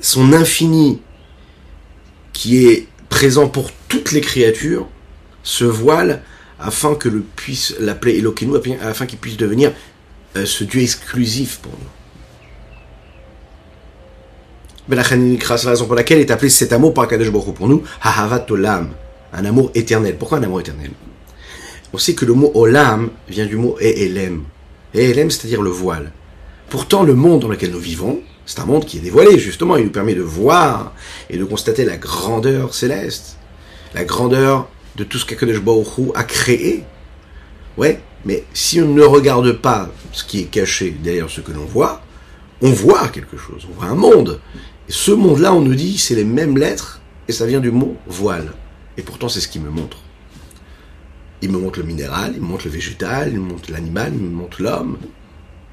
son 0.00 0.32
infini 0.32 1.00
qui 2.32 2.66
est 2.66 2.88
présent 3.08 3.48
pour 3.48 3.70
toutes 3.88 4.12
les 4.12 4.20
créatures 4.20 4.88
se 5.42 5.64
voile 5.64 6.22
afin 6.64 6.94
que 6.94 7.08
le 7.08 7.20
puisse 7.20 7.76
l'appeler 7.78 8.18
Elokeinu, 8.18 8.56
afin 8.82 9.06
qu'il 9.06 9.18
puisse 9.18 9.36
devenir 9.36 9.72
euh, 10.36 10.46
ce 10.46 10.64
Dieu 10.64 10.80
exclusif 10.80 11.58
pour 11.58 11.72
nous. 11.72 11.88
La 14.96 15.02
raison 15.02 15.86
pour 15.86 15.94
laquelle 15.94 16.20
est 16.20 16.30
appelé 16.30 16.50
cet 16.50 16.72
amour 16.72 16.92
par 16.92 17.06
Kadesh 17.08 17.30
Baruch 17.30 17.54
pour 17.54 17.68
nous, 17.68 17.82
Olam, 18.50 18.90
un 19.32 19.44
amour 19.44 19.70
éternel. 19.74 20.16
Pourquoi 20.18 20.38
un 20.38 20.42
amour 20.42 20.60
éternel? 20.60 20.90
On 21.92 21.98
sait 21.98 22.14
que 22.14 22.24
le 22.24 22.34
mot 22.34 22.50
Olam 22.54 23.10
vient 23.28 23.46
du 23.46 23.56
mot 23.56 23.76
E'elem. 23.80 24.44
E'elem, 24.94 25.30
c'est-à-dire 25.30 25.62
le 25.62 25.70
voile. 25.70 26.12
Pourtant, 26.68 27.02
le 27.02 27.14
monde 27.14 27.42
dans 27.42 27.48
lequel 27.48 27.70
nous 27.70 27.78
vivons, 27.78 28.20
C'est 28.46 28.60
un 28.60 28.66
monde 28.66 28.84
qui 28.84 28.98
est 28.98 29.00
dévoilé, 29.00 29.38
justement. 29.38 29.76
Il 29.76 29.84
nous 29.84 29.90
permet 29.90 30.14
de 30.14 30.20
voir 30.22 30.92
et 31.30 31.38
de 31.38 31.44
constater 31.44 31.84
la 31.86 31.96
grandeur 31.96 32.74
céleste, 32.74 33.38
la 33.94 34.04
grandeur 34.04 34.68
de 34.96 35.04
tout 35.04 35.18
ce 35.18 35.24
qu'Akadosh 35.24 35.60
a 36.14 36.24
créé. 36.24 36.84
Ouais, 37.76 38.00
mais 38.24 38.44
si 38.54 38.80
on 38.80 38.94
ne 38.94 39.02
regarde 39.02 39.52
pas 39.52 39.90
ce 40.12 40.24
qui 40.24 40.40
est 40.40 40.44
caché 40.44 40.90
derrière 40.90 41.28
ce 41.28 41.40
que 41.40 41.52
l'on 41.52 41.64
voit, 41.64 42.02
on 42.62 42.70
voit 42.70 43.08
quelque 43.08 43.36
chose, 43.36 43.66
on 43.70 43.80
voit 43.80 43.90
un 43.90 43.96
monde. 43.96 44.40
Et 44.88 44.92
ce 44.92 45.10
monde-là, 45.10 45.52
on 45.52 45.60
nous 45.60 45.74
dit, 45.74 45.98
c'est 45.98 46.14
les 46.14 46.24
mêmes 46.24 46.56
lettres, 46.56 47.00
et 47.28 47.32
ça 47.32 47.46
vient 47.46 47.60
du 47.60 47.70
mot 47.70 47.96
voile. 48.06 48.52
Et 48.96 49.02
pourtant, 49.02 49.28
c'est 49.28 49.40
ce 49.40 49.48
qui 49.48 49.58
me 49.58 49.70
montre. 49.70 49.98
Il 51.42 51.50
me 51.50 51.58
montre 51.58 51.80
le 51.80 51.84
minéral, 51.84 52.32
il 52.34 52.40
me 52.40 52.46
montre 52.46 52.66
le 52.66 52.70
végétal, 52.70 53.30
il 53.32 53.40
me 53.40 53.48
montre 53.48 53.70
l'animal, 53.70 54.12
il 54.14 54.22
me 54.22 54.30
montre 54.30 54.62
l'homme, 54.62 54.98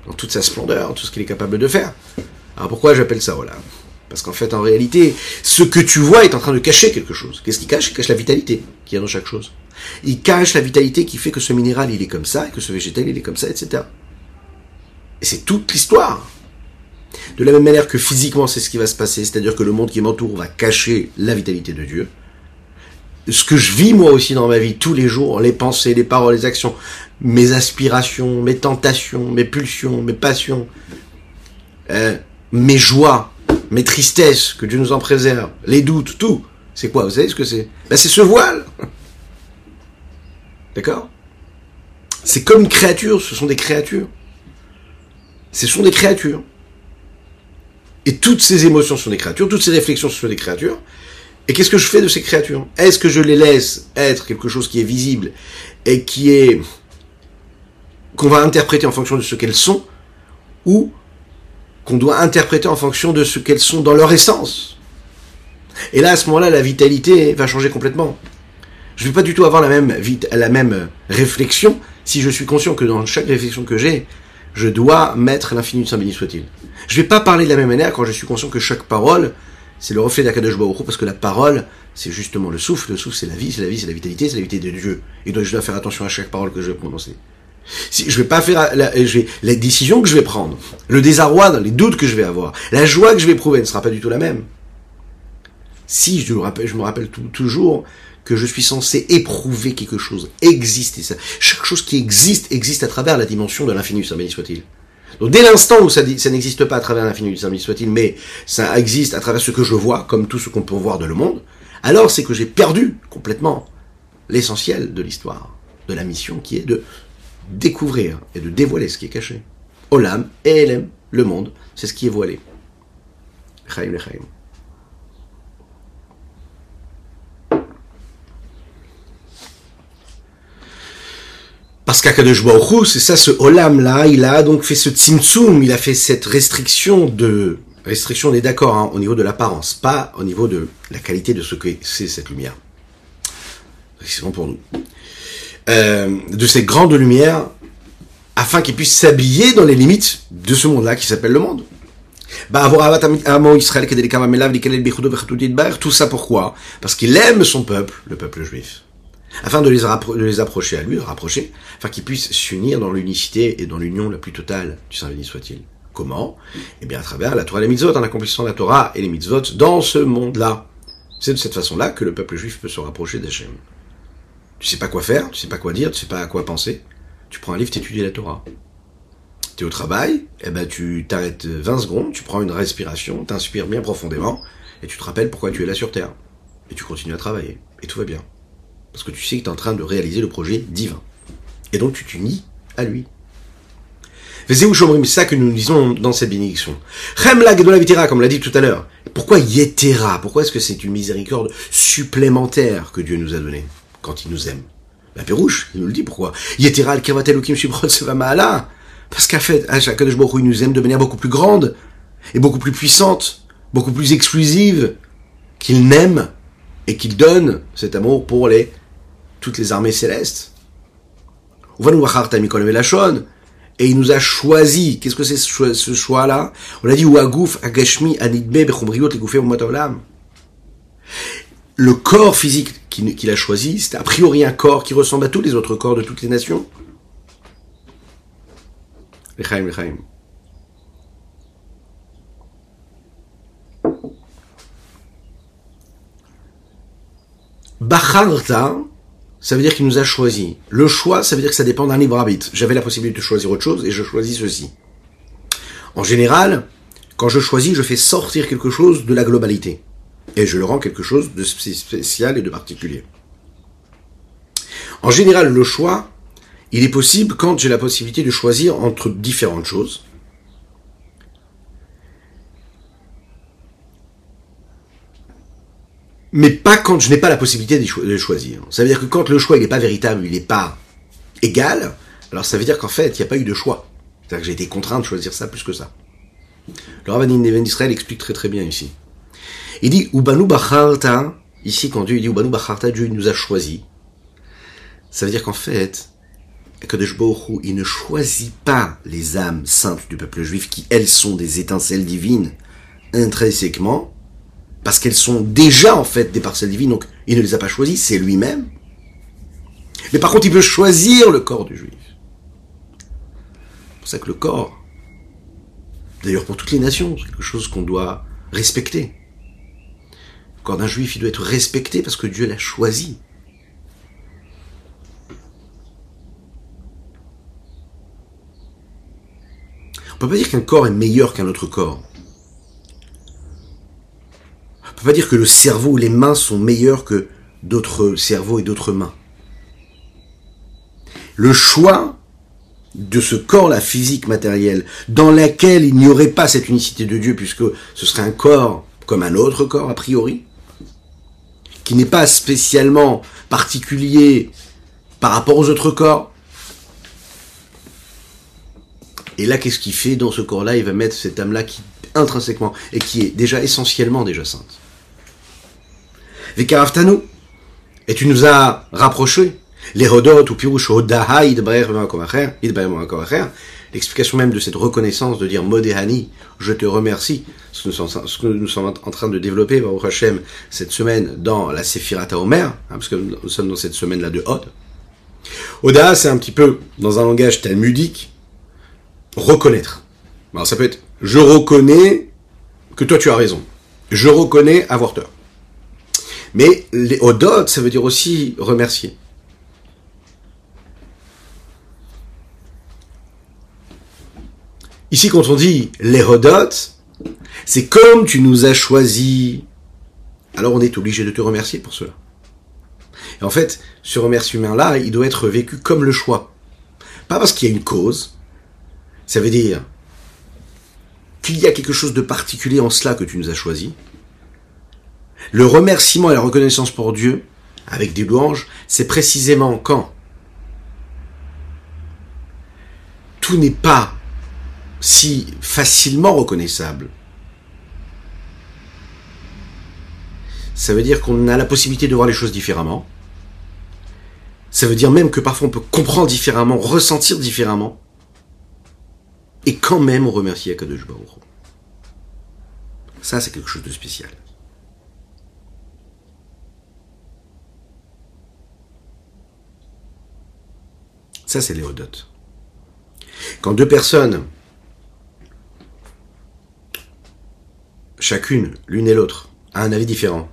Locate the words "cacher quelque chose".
6.59-7.41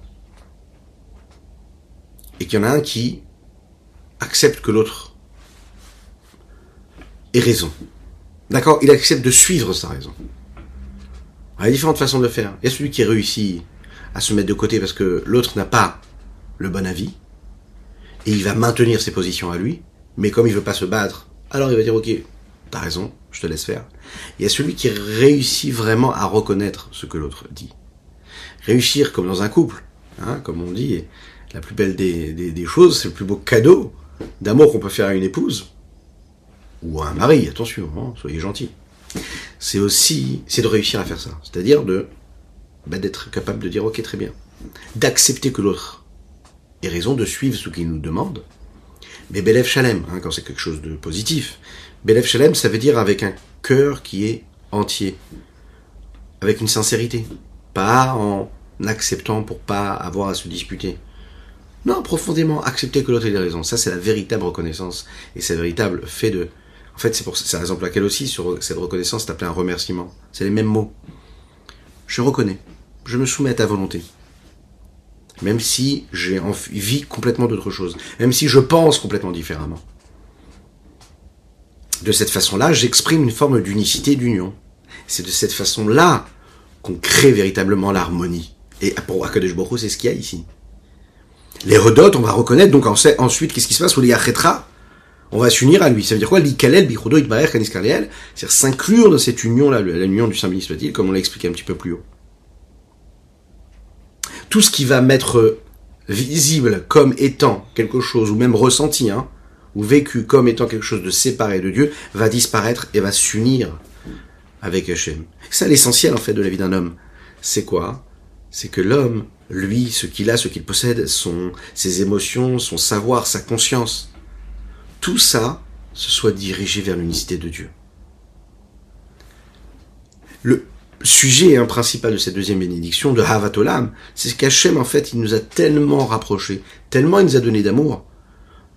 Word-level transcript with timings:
et 2.40 2.46
qu'il 2.46 2.58
y 2.58 2.62
en 2.62 2.66
a 2.66 2.70
un 2.70 2.80
qui 2.80 3.22
accepte 4.18 4.60
que 4.60 4.72
l'autre 4.72 5.14
ait 7.34 7.40
raison, 7.40 7.70
D'accord? 8.50 8.78
Il 8.82 8.90
accepte 8.90 9.22
de 9.22 9.30
suivre 9.30 9.72
sa 9.72 9.88
raison. 9.88 10.12
il 11.58 11.64
y 11.64 11.68
a 11.68 11.70
différentes 11.70 11.98
façons 11.98 12.20
de 12.20 12.28
faire. 12.28 12.54
Il 12.62 12.70
y 12.70 12.72
a 12.72 12.74
celui 12.74 12.90
qui 12.90 13.04
réussit 13.04 13.62
à 14.14 14.20
se 14.20 14.32
mettre 14.32 14.48
de 14.48 14.54
côté 14.54 14.80
parce 14.80 14.92
que 14.92 15.22
l'autre 15.26 15.52
n'a 15.56 15.66
pas 15.66 16.00
le 16.56 16.70
bon 16.70 16.86
avis. 16.86 17.14
Et 18.26 18.32
il 18.32 18.42
va 18.42 18.54
maintenir 18.54 19.00
ses 19.00 19.10
positions 19.10 19.50
à 19.50 19.58
lui. 19.58 19.82
Mais 20.16 20.30
comme 20.30 20.46
il 20.46 20.54
veut 20.54 20.62
pas 20.62 20.74
se 20.74 20.84
battre, 20.84 21.28
alors 21.50 21.70
il 21.70 21.76
va 21.76 21.82
dire, 21.82 21.94
ok, 21.94 22.08
t'as 22.70 22.80
raison, 22.80 23.12
je 23.30 23.40
te 23.40 23.46
laisse 23.46 23.64
faire. 23.64 23.84
Il 24.38 24.42
y 24.42 24.46
a 24.46 24.48
celui 24.48 24.74
qui 24.74 24.88
réussit 24.88 25.72
vraiment 25.72 26.12
à 26.12 26.24
reconnaître 26.24 26.88
ce 26.92 27.06
que 27.06 27.18
l'autre 27.18 27.44
dit. 27.50 27.70
Réussir 28.64 29.12
comme 29.12 29.26
dans 29.26 29.42
un 29.42 29.48
couple, 29.48 29.82
hein, 30.20 30.40
comme 30.44 30.62
on 30.62 30.70
dit, 30.70 31.04
la 31.54 31.60
plus 31.60 31.74
belle 31.74 31.96
des, 31.96 32.66
choses, 32.66 33.00
c'est 33.00 33.08
le 33.08 33.14
plus 33.14 33.24
beau 33.24 33.36
cadeau 33.36 33.92
d'amour 34.40 34.72
qu'on 34.72 34.78
peut 34.78 34.88
faire 34.88 35.06
à 35.06 35.14
une 35.14 35.22
épouse, 35.22 35.70
ou 36.82 37.02
un 37.02 37.14
mari, 37.14 37.48
attention, 37.48 37.90
hein, 37.96 38.14
soyez 38.20 38.40
gentil. 38.40 38.70
C'est 39.58 39.78
aussi, 39.78 40.42
c'est 40.46 40.62
de 40.62 40.66
réussir 40.66 41.00
à 41.00 41.04
faire 41.04 41.20
ça. 41.20 41.30
C'est-à-dire 41.42 41.82
bah, 42.86 42.98
d'être 42.98 43.30
capable 43.30 43.60
de 43.60 43.68
dire, 43.68 43.84
ok, 43.84 44.00
très 44.02 44.18
bien. 44.18 44.32
D'accepter 44.96 45.52
que 45.52 45.62
l'autre 45.62 46.04
ait 46.82 46.88
raison, 46.88 47.14
de 47.14 47.24
suivre 47.24 47.56
ce 47.56 47.68
qu'il 47.68 47.88
nous 47.88 47.98
demande. 47.98 48.42
Mais 49.30 49.42
Belef 49.42 49.68
Shalem, 49.68 50.04
hein, 50.10 50.20
quand 50.22 50.30
c'est 50.30 50.44
quelque 50.44 50.60
chose 50.60 50.80
de 50.80 50.94
positif. 50.94 51.58
Belef 52.04 52.26
Shalem, 52.26 52.54
ça 52.54 52.68
veut 52.68 52.78
dire 52.78 52.98
avec 52.98 53.22
un 53.22 53.34
cœur 53.62 54.02
qui 54.02 54.26
est 54.26 54.44
entier. 54.72 55.16
Avec 56.40 56.60
une 56.60 56.68
sincérité. 56.68 57.26
Pas 57.74 58.14
en 58.14 58.50
acceptant 58.86 59.42
pour 59.42 59.58
pas 59.58 59.92
avoir 59.92 60.28
à 60.28 60.34
se 60.34 60.48
disputer. 60.48 60.98
Non, 61.86 62.02
profondément 62.02 62.62
accepter 62.62 63.02
que 63.04 63.10
l'autre 63.10 63.26
ait 63.26 63.38
raison. 63.38 63.62
Ça, 63.62 63.76
c'est 63.76 63.90
la 63.90 63.96
véritable 63.96 64.44
reconnaissance. 64.44 65.06
Et 65.36 65.40
c'est 65.40 65.54
le 65.54 65.62
véritable 65.62 66.06
fait 66.06 66.30
de, 66.30 66.48
en 66.98 66.98
fait, 66.98 67.14
c'est 67.14 67.22
pour 67.22 67.36
la 67.52 67.58
raison 67.60 67.76
pour 67.76 67.84
laquelle 67.84 68.02
aussi, 68.02 68.26
sur 68.26 68.60
cette 68.60 68.76
reconnaissance, 68.76 69.24
c'est 69.24 69.30
appelé 69.30 69.46
un 69.46 69.52
remerciement. 69.52 70.12
C'est 70.32 70.42
les 70.42 70.50
mêmes 70.50 70.66
mots. 70.66 70.92
Je 72.08 72.22
reconnais. 72.22 72.58
Je 73.04 73.18
me 73.18 73.24
soumets 73.24 73.50
à 73.50 73.54
ta 73.54 73.66
volonté. 73.66 74.02
Même 75.40 75.60
si 75.60 76.06
j'ai 76.12 76.40
envie 76.40 77.02
complètement 77.02 77.46
d'autre 77.46 77.70
chose. 77.70 77.96
Même 78.18 78.32
si 78.32 78.48
je 78.48 78.58
pense 78.58 78.98
complètement 78.98 79.30
différemment. 79.30 79.78
De 82.02 82.12
cette 82.12 82.30
façon-là, 82.30 82.72
j'exprime 82.72 83.24
une 83.24 83.30
forme 83.30 83.60
d'unicité, 83.60 84.16
d'union. 84.16 84.54
C'est 85.06 85.24
de 85.24 85.30
cette 85.30 85.52
façon-là 85.52 86.26
qu'on 86.82 86.94
crée 86.94 87.32
véritablement 87.32 87.92
l'harmonie. 87.92 88.54
Et 88.80 88.94
pour 89.06 89.24
Akadosh 89.26 89.54
Baruch 89.54 89.80
c'est 89.80 89.88
ce 89.88 89.96
qu'il 89.96 90.10
y 90.10 90.12
a 90.12 90.16
ici. 90.16 90.44
Les 91.64 91.76
redotes, 91.76 92.14
on 92.14 92.20
va 92.20 92.30
reconnaître, 92.30 92.70
donc 92.70 92.86
ensuite, 92.86 93.52
qu'est-ce 93.52 93.66
qui 93.66 93.74
se 93.74 93.82
passe 93.82 93.96
Ou 93.96 94.00
les 94.00 94.14
on 95.30 95.38
va 95.38 95.50
s'unir 95.50 95.82
à 95.82 95.90
lui. 95.90 96.04
Ça 96.04 96.14
veut 96.14 96.18
dire 96.18 96.28
quoi? 96.28 96.40
L'ikalel, 96.40 96.88
c'est-à-dire 96.88 98.08
s'inclure 98.48 99.10
dans 99.10 99.18
cette 99.18 99.44
union-là, 99.44 99.80
l'union 99.80 100.28
du 100.28 100.36
Saint 100.36 100.48
béni 100.48 100.92
comme 100.92 101.08
on 101.08 101.12
l'a 101.12 101.18
expliqué 101.18 101.48
un 101.48 101.52
petit 101.52 101.64
peu 101.64 101.74
plus 101.74 101.92
haut. 101.92 102.02
Tout 104.48 104.62
ce 104.62 104.70
qui 104.70 104.84
va 104.84 105.02
mettre 105.02 105.58
visible 106.08 106.84
comme 106.88 107.14
étant 107.18 107.66
quelque 107.74 108.00
chose, 108.00 108.30
ou 108.30 108.36
même 108.36 108.54
ressenti, 108.54 109.10
hein, 109.10 109.28
ou 109.78 109.82
vécu 109.84 110.24
comme 110.24 110.48
étant 110.48 110.66
quelque 110.66 110.82
chose 110.82 111.04
de 111.04 111.10
séparé 111.10 111.60
de 111.60 111.70
Dieu, 111.70 111.92
va 112.12 112.28
disparaître 112.28 112.88
et 112.94 113.00
va 113.00 113.12
s'unir 113.12 113.78
avec 114.60 114.88
Hachem. 114.90 115.24
C'est 115.50 115.68
l'essentiel 115.68 116.14
en 116.14 116.18
fait 116.18 116.32
de 116.34 116.42
la 116.42 116.48
vie 116.48 116.56
d'un 116.56 116.72
homme. 116.72 116.96
C'est 117.40 117.64
quoi? 117.64 118.04
C'est 118.50 118.70
que 118.70 118.80
l'homme, 118.80 119.26
lui, 119.50 119.92
ce 119.92 120.06
qu'il 120.08 120.30
a, 120.30 120.36
ce 120.36 120.48
qu'il 120.48 120.64
possède, 120.64 121.06
son, 121.06 121.52
ses 121.74 122.02
émotions, 122.02 122.58
son 122.58 122.76
savoir, 122.76 123.28
sa 123.28 123.38
conscience, 123.38 124.12
tout 125.00 125.18
ça 125.18 125.62
se 125.94 126.10
soit 126.10 126.32
dirigé 126.32 126.82
vers 126.82 126.96
l'unicité 126.96 127.36
de 127.36 127.48
Dieu. 127.48 127.70
Le 130.42 130.66
sujet 131.04 131.56
hein, 131.56 131.66
principal 131.66 132.14
de 132.14 132.18
cette 132.18 132.34
deuxième 132.34 132.58
bénédiction 132.58 133.12
de 133.12 133.22
Havatolam, 133.22 133.92
c'est 134.16 134.36
qu'Hachem, 134.36 134.76
en 134.76 134.84
fait, 134.84 135.12
il 135.12 135.20
nous 135.20 135.34
a 135.34 135.38
tellement 135.38 136.04
rapprochés, 136.04 136.64
tellement 136.90 137.20
il 137.20 137.26
nous 137.26 137.36
a 137.36 137.40
donné 137.40 137.62
d'amour, 137.62 138.04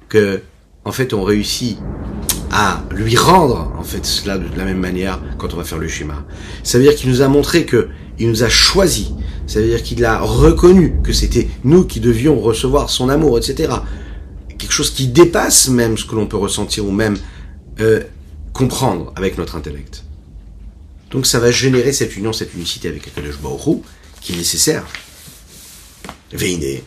que, 0.08 0.43
en 0.84 0.91
fait, 0.91 1.13
on 1.13 1.23
réussit 1.23 1.77
à 2.51 2.84
lui 2.91 3.15
rendre, 3.15 3.71
en 3.77 3.84
fait, 3.84 4.05
cela 4.05 4.38
de 4.38 4.45
la 4.57 4.65
même 4.65 4.79
manière 4.79 5.21
quand 5.38 5.53
on 5.53 5.57
va 5.57 5.63
faire 5.63 5.77
le 5.77 5.88
schéma. 5.88 6.25
Ça 6.63 6.77
veut 6.77 6.84
dire 6.84 6.95
qu'il 6.95 7.09
nous 7.09 7.21
a 7.21 7.27
montré 7.27 7.65
que 7.65 7.89
il 8.19 8.29
nous 8.29 8.43
a 8.43 8.49
choisi. 8.49 9.13
Ça 9.47 9.59
veut 9.59 9.67
dire 9.67 9.82
qu'il 9.84 10.03
a 10.05 10.19
reconnu 10.19 11.01
que 11.03 11.13
c'était 11.13 11.47
nous 11.63 11.86
qui 11.86 11.99
devions 11.99 12.39
recevoir 12.39 12.89
son 12.89 13.09
amour, 13.09 13.38
etc. 13.38 13.73
Quelque 14.57 14.71
chose 14.71 14.91
qui 14.91 15.07
dépasse 15.07 15.69
même 15.69 15.97
ce 15.97 16.05
que 16.05 16.15
l'on 16.15 16.27
peut 16.27 16.38
ressentir 16.38 16.86
ou 16.86 16.91
même 16.91 17.17
euh, 17.79 18.01
comprendre 18.53 19.13
avec 19.15 19.38
notre 19.38 19.55
intellect. 19.55 20.03
Donc 21.09 21.25
ça 21.25 21.39
va 21.39 21.51
générer 21.51 21.93
cette 21.93 22.15
union, 22.15 22.32
cette 22.32 22.53
unicité 22.53 22.88
avec 22.88 23.07
Akadosh 23.07 23.39
Baruch 23.39 23.82
qui 24.21 24.34
est 24.34 24.38
nécessaire. 24.38 24.86
Veine. 26.32 26.79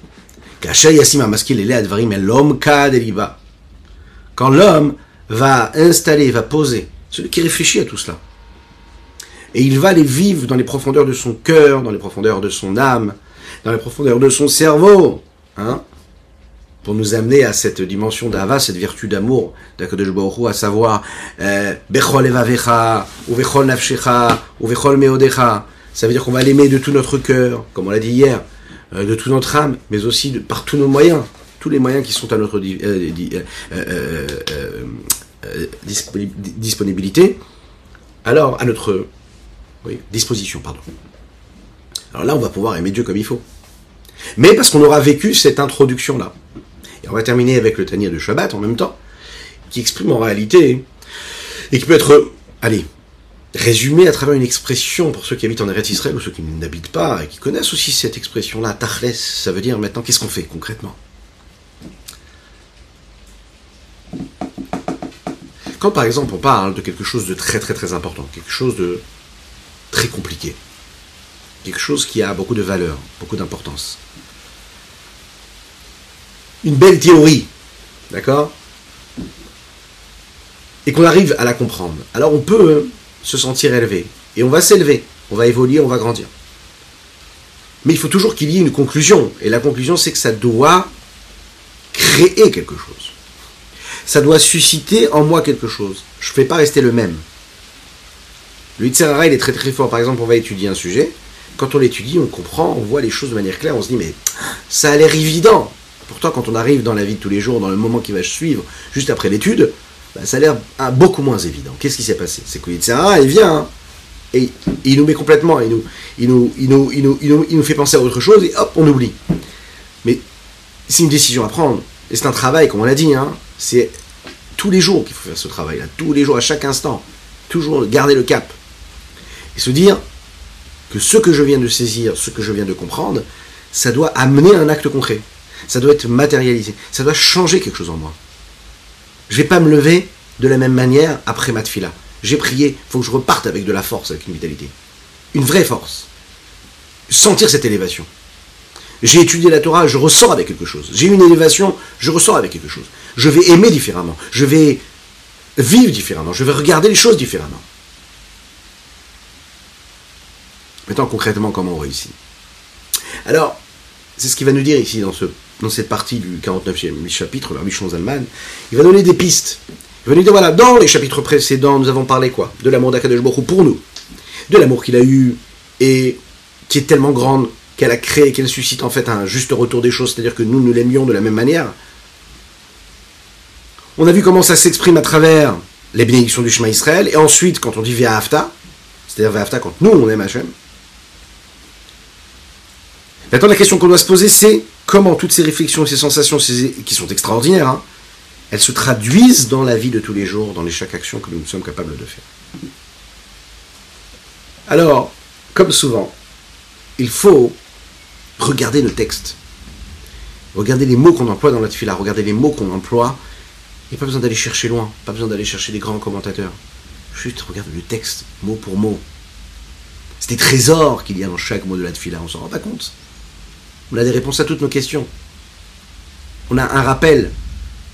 Quand 4.35 4.51
l'homme 4.51 4.95
va 5.28 5.72
installer, 5.74 6.30
va 6.30 6.43
poser, 6.43 6.89
celui 7.11 7.30
qui 7.30 7.41
réfléchit 7.41 7.80
à 7.80 7.85
tout 7.85 7.97
cela, 7.97 8.18
et 9.55 9.62
il 9.62 9.78
va 9.78 9.93
les 9.93 10.03
vivre 10.03 10.47
dans 10.47 10.57
les 10.57 10.64
profondeurs 10.64 11.07
de 11.07 11.12
son 11.12 11.32
cœur, 11.32 11.82
dans 11.82 11.93
les 11.93 11.99
profondeurs 11.99 12.41
de 12.41 12.49
son 12.49 12.76
âme, 12.76 13.14
dans 13.64 13.72
les 13.72 13.78
profondeurs 13.78 14.18
de 14.18 14.28
son 14.28 14.49
cerveau, 14.49 15.22
hein, 15.57 15.82
pour 16.82 16.95
nous 16.95 17.14
amener 17.14 17.45
à 17.45 17.53
cette 17.53 17.80
dimension 17.80 18.28
d'Ava, 18.28 18.59
cette 18.59 18.76
vertu 18.76 19.09
d'amour 19.09 19.55
d'Akadosh 19.78 20.09
à 20.49 20.53
savoir 20.53 21.03
euh, 21.41 21.74
Bechol 21.89 22.26
Evavecha, 22.26 23.07
ou 23.28 23.37
Bechol 23.37 23.66
Nafshecha, 23.66 24.43
ou 24.61 24.68
Bechol 24.68 24.99
Meodecha. 24.99 25.66
Ça 25.95 26.07
veut 26.07 26.12
dire 26.12 26.24
qu'on 26.24 26.32
va 26.32 26.43
l'aimer 26.43 26.68
de 26.68 26.78
tout 26.78 26.93
notre 26.93 27.16
cœur, 27.16 27.64
comme 27.72 27.87
on 27.87 27.91
l'a 27.91 28.01
dit 28.01 28.11
hier, 28.11 28.43
euh, 28.95 29.05
de 29.07 29.14
toute 29.14 29.32
notre 29.32 29.57
âme, 29.57 29.76
mais 29.91 30.05
aussi 30.05 30.32
par 30.32 30.64
tous 30.64 30.76
nos 30.76 30.89
moyens, 30.89 31.22
tous 31.65 31.71
les 31.71 31.79
moyens 31.79 32.07
qui 32.07 32.12
sont 32.12 32.31
à 32.31 32.37
notre 32.37 32.61
disponibilité, 36.59 37.39
alors 38.27 38.61
à 38.61 38.67
notre 38.67 39.07
disposition, 40.12 40.61
pardon. 40.61 40.81
Alors 42.12 42.27
là, 42.27 42.37
on 42.37 42.39
va 42.39 42.51
pouvoir 42.51 42.77
aimer 42.77 42.91
Dieu 42.91 43.03
comme 43.03 43.17
il 43.17 43.25
faut. 43.25 43.41
Mais 44.37 44.53
parce 44.55 44.69
qu'on 44.69 44.83
aura 44.83 45.01
vécu 45.01 45.33
cette 45.33 45.59
introduction-là. 45.59 46.35
Et 47.03 47.09
on 47.09 47.15
va 47.15 47.23
terminer 47.23 47.57
avec 47.57 47.79
le 47.79 47.87
Tania 47.87 48.11
de 48.11 48.19
Shabbat 48.19 48.53
en 48.53 48.61
même 48.61 48.77
temps, 48.77 48.95
qui 49.71 49.81
exprime 49.81 50.12
en 50.12 50.19
réalité, 50.19 50.85
et 51.73 51.79
qui 51.79 51.87
peut 51.87 51.95
être, 51.95 52.31
allez, 52.61 52.85
résumé 53.55 54.07
à 54.07 54.12
travers 54.12 54.35
une 54.35 54.43
expression 54.43 55.12
pour 55.12 55.25
ceux 55.25 55.37
qui 55.37 55.47
habitent 55.47 55.62
en 55.62 55.69
Eretz 55.71 55.89
Israël 55.89 56.15
ou 56.15 56.21
ceux 56.21 56.31
qui 56.31 56.43
n'habitent 56.43 56.93
pas 56.93 57.25
et 57.25 57.27
qui 57.27 57.39
connaissent 57.39 57.73
aussi 57.73 57.91
cette 57.91 58.19
expression-là, 58.19 58.75
Tachles, 58.75 59.15
ça 59.15 59.51
veut 59.51 59.62
dire 59.62 59.79
maintenant 59.79 60.03
qu'est-ce 60.03 60.21
qu'on 60.21 60.29
fait 60.29 60.43
concrètement? 60.43 60.95
Quand 65.85 65.91
par 65.91 66.05
exemple 66.05 66.32
on 66.32 66.39
parle 66.39 66.72
de 66.72 66.80
quelque 66.80 67.05
chose 67.05 67.26
de 67.26 67.35
très 67.35 67.61
très 67.61 67.74
très 67.74 67.93
important, 67.93 68.26
quelque 68.32 68.51
chose 68.51 68.74
de 68.74 69.03
très 69.91 70.09
compliqué, 70.09 70.57
quelque 71.62 71.78
chose 71.78 72.07
qui 72.07 72.22
a 72.22 72.32
beaucoup 72.32 72.55
de 72.55 72.62
valeur, 72.62 72.97
beaucoup 73.20 73.37
d'importance, 73.37 73.99
une 76.64 76.76
belle 76.76 76.99
théorie, 76.99 77.45
d'accord 78.11 78.51
Et 80.87 80.93
qu'on 80.93 81.05
arrive 81.05 81.37
à 81.39 81.45
la 81.45 81.53
comprendre. 81.53 81.99
Alors 82.14 82.32
on 82.32 82.41
peut 82.41 82.70
euh, 82.70 82.89
se 83.22 83.37
sentir 83.37 83.74
élevé. 83.74 84.07
Et 84.39 84.43
on 84.43 84.49
va 84.49 84.62
s'élever. 84.62 85.05
On 85.30 85.37
va 85.37 85.47
évoluer, 85.47 85.80
on 85.80 85.87
va 85.87 85.99
grandir. 85.99 86.26
Mais 87.85 87.93
il 87.93 87.99
faut 87.99 88.09
toujours 88.09 88.35
qu'il 88.35 88.51
y 88.51 88.57
ait 88.57 88.61
une 88.62 88.72
conclusion. 88.72 89.30
Et 89.43 89.51
la 89.51 89.61
conclusion, 89.61 89.99
c'est 89.99 90.12
que 90.12 90.18
ça 90.18 90.32
doit 90.32 90.89
créer 91.93 92.51
quelque 92.51 92.74
chose. 92.74 93.04
Ça 94.07 94.21
doit 94.21 94.39
susciter 94.39 95.09
en 95.13 95.25
moi 95.25 95.41
quelque 95.41 95.69
chose. 95.69 96.05
Je 96.21 96.31
ne 96.31 96.35
fais 96.35 96.45
pas 96.45 96.57
rester 96.57 96.81
le 96.81 96.93
même. 96.93 97.15
Le 98.79 98.87
Yitzhara, 98.87 99.27
il 99.27 99.33
est 99.33 99.39
très 99.39 99.53
très 99.53 99.73
fort. 99.73 99.89
Par 99.89 99.99
exemple, 99.99 100.21
on 100.23 100.27
va 100.27 100.37
étudier 100.37 100.69
un 100.69 100.75
sujet. 100.75 101.11
Quand 101.57 101.75
on 101.75 101.79
l'étudie, 101.79 102.19
on 102.19 102.27
comprend, 102.27 102.75
on 102.77 102.83
voit 102.83 103.01
les 103.01 103.11
choses 103.11 103.31
de 103.31 103.35
manière 103.35 103.59
claire. 103.59 103.77
On 103.77 103.83
se 103.83 103.89
dit, 103.89 103.97
mais 103.97 104.13
ça 104.69 104.93
a 104.93 104.97
l'air 104.97 105.15
évident. 105.15 105.73
Pourtant, 106.09 106.31
quand 106.31 106.49
on 106.49 106.55
arrive 106.55 106.83
dans 106.83 106.95
la 106.95 107.05
vie 107.05 107.15
de 107.15 107.21
tous 107.21 107.29
les 107.29 107.41
jours, 107.41 107.61
dans 107.61 107.69
le 107.69 107.77
moment 107.77 108.01
qui 108.01 108.13
va 108.13 108.23
suivre, 108.23 108.63
juste 108.93 109.11
après 109.11 109.29
l'étude, 109.29 109.73
bah, 110.15 110.23
ça 110.25 110.37
a 110.37 110.41
l'air 110.41 110.57
ah, 110.79 110.91
beaucoup 110.91 111.23
moins 111.23 111.39
évident. 111.39 111.75
Qu'est-ce 111.79 111.97
qui 111.97 112.03
s'est 112.03 112.17
passé? 112.17 112.43
C'est 112.45 112.61
que 112.61 112.71
ah, 112.93 113.19
il 113.21 113.29
vient, 113.29 113.57
hein. 113.57 113.69
et 114.35 114.51
il 114.85 114.99
nous 114.99 115.07
met 115.07 115.15
complètement, 115.15 115.61
il 115.61 115.71
nous, 115.71 115.85
il, 116.19 116.29
nous, 116.29 116.53
il, 116.59 116.69
nous, 116.69 116.91
il, 116.93 117.03
nous, 117.03 117.19
il, 117.49 117.57
nous, 117.57 117.63
fait 117.63 117.75
penser 117.75 117.97
à 117.97 118.01
autre 118.01 118.21
chose, 118.21 118.45
et 118.45 118.55
hop, 118.57 118.73
on 118.77 118.87
oublie. 118.87 119.13
Mais 120.05 120.19
c'est 120.89 121.03
une 121.03 121.09
décision 121.09 121.45
à 121.45 121.49
prendre, 121.49 121.83
et 122.11 122.17
c'est 122.17 122.27
un 122.27 122.33
travail, 122.33 122.69
comme 122.69 122.81
on 122.81 122.85
l'a 122.85 122.95
dit, 122.95 123.15
hein. 123.15 123.35
C'est 123.59 123.91
tous 124.57 124.71
les 124.71 124.81
jours 124.81 125.05
qu'il 125.05 125.15
faut 125.15 125.29
faire 125.29 125.39
ce 125.39 125.49
travail-là, 125.49 125.85
tous 125.97 126.13
les 126.13 126.25
jours, 126.25 126.37
à 126.37 126.41
chaque 126.41 126.65
instant, 126.65 127.03
toujours 127.49 127.87
garder 127.87 128.15
le 128.15 128.23
cap, 128.23 128.53
et 129.57 129.61
se 129.61 129.71
dire 129.71 129.99
que 130.91 130.99
ce 130.99 131.17
que 131.17 131.33
je 131.33 131.43
viens 131.43 131.59
de 131.59 131.69
saisir, 131.69 132.17
ce 132.17 132.31
que 132.31 132.43
je 132.43 132.53
viens 132.53 132.65
de 132.65 132.73
comprendre, 132.73 133.23
ça 133.73 133.93
doit 133.93 134.09
amener 134.09 134.55
un 134.55 134.69
acte 134.69 134.89
concret 134.89 135.21
ça 135.69 135.81
doit 135.81 135.93
être 135.93 136.07
matérialisé, 136.09 136.75
ça 136.93 137.05
doit 137.05 137.15
changer 137.15 137.61
quelque 137.61 137.77
chose 137.77 137.91
en 137.91 137.97
moi. 137.97 138.13
Je 139.29 139.37
vais 139.37 139.45
pas 139.45 139.61
me 139.61 139.71
lever 139.71 140.09
de 140.41 140.49
la 140.49 140.59
même 140.59 140.73
manière 140.73 141.19
après 141.27 141.53
ma 141.53 141.63
tfila. 141.63 141.93
J'ai 142.23 142.37
prié, 142.37 142.69
il 142.69 142.91
faut 142.91 143.01
que 143.01 143.07
je 143.07 143.11
reparte 143.11 143.47
avec 143.47 143.65
de 143.65 143.73
la 143.73 143.83
force, 143.83 144.11
avec 144.11 144.27
une 144.27 144.35
vitalité. 144.35 144.69
Une 145.35 145.45
vraie 145.45 145.65
force. 145.65 146.07
Sentir 147.11 147.51
cette 147.51 147.65
élévation. 147.65 148.07
J'ai 149.05 149.21
étudié 149.21 149.51
la 149.51 149.61
Torah, 149.61 149.87
je 149.87 149.99
ressors 149.99 150.33
avec 150.33 150.49
quelque 150.49 150.65
chose. 150.65 150.89
J'ai 150.93 151.09
une 151.09 151.21
élévation, 151.21 151.77
je 151.99 152.11
ressors 152.11 152.37
avec 152.37 152.51
quelque 152.51 152.69
chose. 152.69 152.87
Je 153.17 153.29
vais 153.29 153.51
aimer 153.51 153.71
différemment. 153.71 154.17
Je 154.31 154.47
vais 154.47 154.81
vivre 155.59 155.93
différemment. 155.93 156.33
Je 156.33 156.43
vais 156.43 156.53
regarder 156.53 156.89
les 156.89 156.95
choses 156.95 157.19
différemment. 157.19 157.61
Maintenant, 160.89 161.05
concrètement, 161.05 161.51
comment 161.51 161.75
on 161.75 161.79
réussit? 161.79 162.11
Alors, 163.27 163.61
c'est 164.17 164.29
ce 164.29 164.37
qu'il 164.37 164.47
va 164.47 164.53
nous 164.53 164.63
dire 164.63 164.79
ici 164.79 165.01
dans 165.01 165.13
ce 165.13 165.27
dans 165.61 165.71
cette 165.71 165.89
partie 165.89 166.19
du 166.19 166.39
49e 166.43 167.09
chapitre, 167.09 167.55
le 167.55 167.63
Michon 167.63 167.89
Zalman, 167.89 168.25
il 168.73 168.79
va 168.79 168.85
donner 168.85 169.03
des 169.03 169.15
pistes. 169.15 169.61
Il 170.07 170.11
va 170.11 170.17
nous 170.17 170.23
dire, 170.23 170.33
voilà, 170.33 170.51
dans 170.51 170.79
les 170.79 170.87
chapitres 170.87 171.21
précédents, 171.21 171.79
nous 171.79 171.89
avons 171.89 172.05
parlé 172.05 172.31
quoi? 172.31 172.53
De 172.63 172.71
l'amour 172.71 172.91
d'Akadosh 172.91 173.21
Baruch 173.21 173.47
pour 173.47 173.65
nous. 173.65 173.79
De 174.51 174.59
l'amour 174.59 174.83
qu'il 174.85 174.97
a 174.97 175.01
eu 175.01 175.37
et 175.81 176.19
qui 176.69 176.79
est 176.79 176.83
tellement 176.83 177.13
grande 177.13 177.49
qu'elle 177.77 177.91
a 177.91 177.97
créé, 177.97 178.33
qu'elle 178.33 178.49
suscite 178.49 178.83
en 178.83 178.91
fait 178.91 179.09
un 179.09 179.27
juste 179.27 179.53
retour 179.53 179.83
des 179.83 179.91
choses, 179.91 180.14
c'est-à-dire 180.14 180.35
que 180.35 180.43
nous, 180.43 180.61
nous 180.61 180.72
l'aimions 180.72 181.05
de 181.05 181.12
la 181.12 181.20
même 181.20 181.35
manière. 181.35 181.72
On 183.99 184.07
a 184.07 184.12
vu 184.12 184.22
comment 184.22 184.43
ça 184.43 184.57
s'exprime 184.57 184.97
à 184.97 185.03
travers 185.03 185.55
les 185.95 186.05
bénédictions 186.05 186.43
du 186.43 186.51
chemin 186.51 186.68
Israël, 186.68 187.09
et 187.09 187.16
ensuite, 187.16 187.61
quand 187.61 187.77
on 187.77 187.83
dit 187.83 187.95
Ve'afta, 187.95 188.51
c'est-à-dire 189.09 189.33
Ve'afta 189.33 189.59
quand 189.59 189.75
nous, 189.81 189.91
on 189.91 190.09
aime 190.09 190.20
Hachem. 190.20 190.47
Maintenant, 193.31 193.49
la 193.49 193.57
question 193.57 193.79
qu'on 193.79 193.89
doit 193.89 193.99
se 193.99 194.07
poser, 194.07 194.29
c'est 194.29 194.62
comment 194.87 195.14
toutes 195.14 195.33
ces 195.33 195.43
réflexions, 195.43 195.87
ces 195.87 195.97
sensations, 195.97 196.39
qui 196.39 196.95
sont 196.95 197.09
extraordinaires, 197.09 197.68
hein, 197.68 197.83
elles 198.51 198.61
se 198.61 198.72
traduisent 198.72 199.49
dans 199.49 199.64
la 199.64 199.77
vie 199.77 199.91
de 199.91 199.99
tous 199.99 200.12
les 200.12 200.27
jours, 200.27 200.53
dans 200.53 200.62
les 200.62 200.70
chaque 200.70 200.95
action 200.95 201.18
que 201.18 201.31
nous 201.31 201.45
sommes 201.47 201.62
capables 201.62 201.97
de 201.97 202.05
faire. 202.05 202.25
Alors, 204.68 205.12
comme 205.55 205.72
souvent, 205.72 206.12
il 206.99 207.09
faut 207.09 207.53
regarder 208.45 208.82
le 208.82 208.92
texte, 208.92 209.36
regarder 210.55 210.86
les 210.86 210.97
mots 210.97 211.12
qu'on 211.12 211.28
emploie 211.28 211.51
dans 211.51 211.61
la 211.61 211.68
tefila, 211.68 211.95
regarder 211.95 212.22
les 212.22 212.32
mots 212.32 212.51
qu'on 212.51 212.70
emploie. 212.72 213.16
Il 213.90 213.95
n'y 213.95 213.99
a 213.99 214.01
pas 214.01 214.07
besoin 214.07 214.20
d'aller 214.20 214.34
chercher 214.34 214.68
loin, 214.68 214.90
pas 215.05 215.12
besoin 215.12 215.28
d'aller 215.28 215.45
chercher 215.45 215.72
des 215.72 215.78
grands 215.78 215.99
commentateurs. 215.99 216.53
Juste 217.14 217.42
regarde 217.42 217.68
le 217.74 217.82
texte, 217.82 218.24
mot 218.42 218.55
pour 218.55 218.76
mot. 218.76 218.99
C'est 220.20 220.30
des 220.30 220.36
trésors 220.36 221.05
qu'il 221.05 221.18
y 221.18 221.24
a 221.24 221.28
dans 221.28 221.36
chaque 221.36 221.64
mot 221.66 221.76
de 221.76 221.82
la 221.82 221.92
tefila, 221.92 222.20
on 222.22 222.28
s'en 222.28 222.40
rend 222.40 222.49
pas 222.49 222.59
compte. 222.59 222.92
On 223.92 223.97
a 223.97 224.05
des 224.05 224.11
réponses 224.11 224.40
à 224.40 224.45
toutes 224.45 224.61
nos 224.61 224.68
questions. 224.68 225.07
On 226.51 226.59
a 226.59 226.64
un 226.64 226.82
rappel 226.82 227.30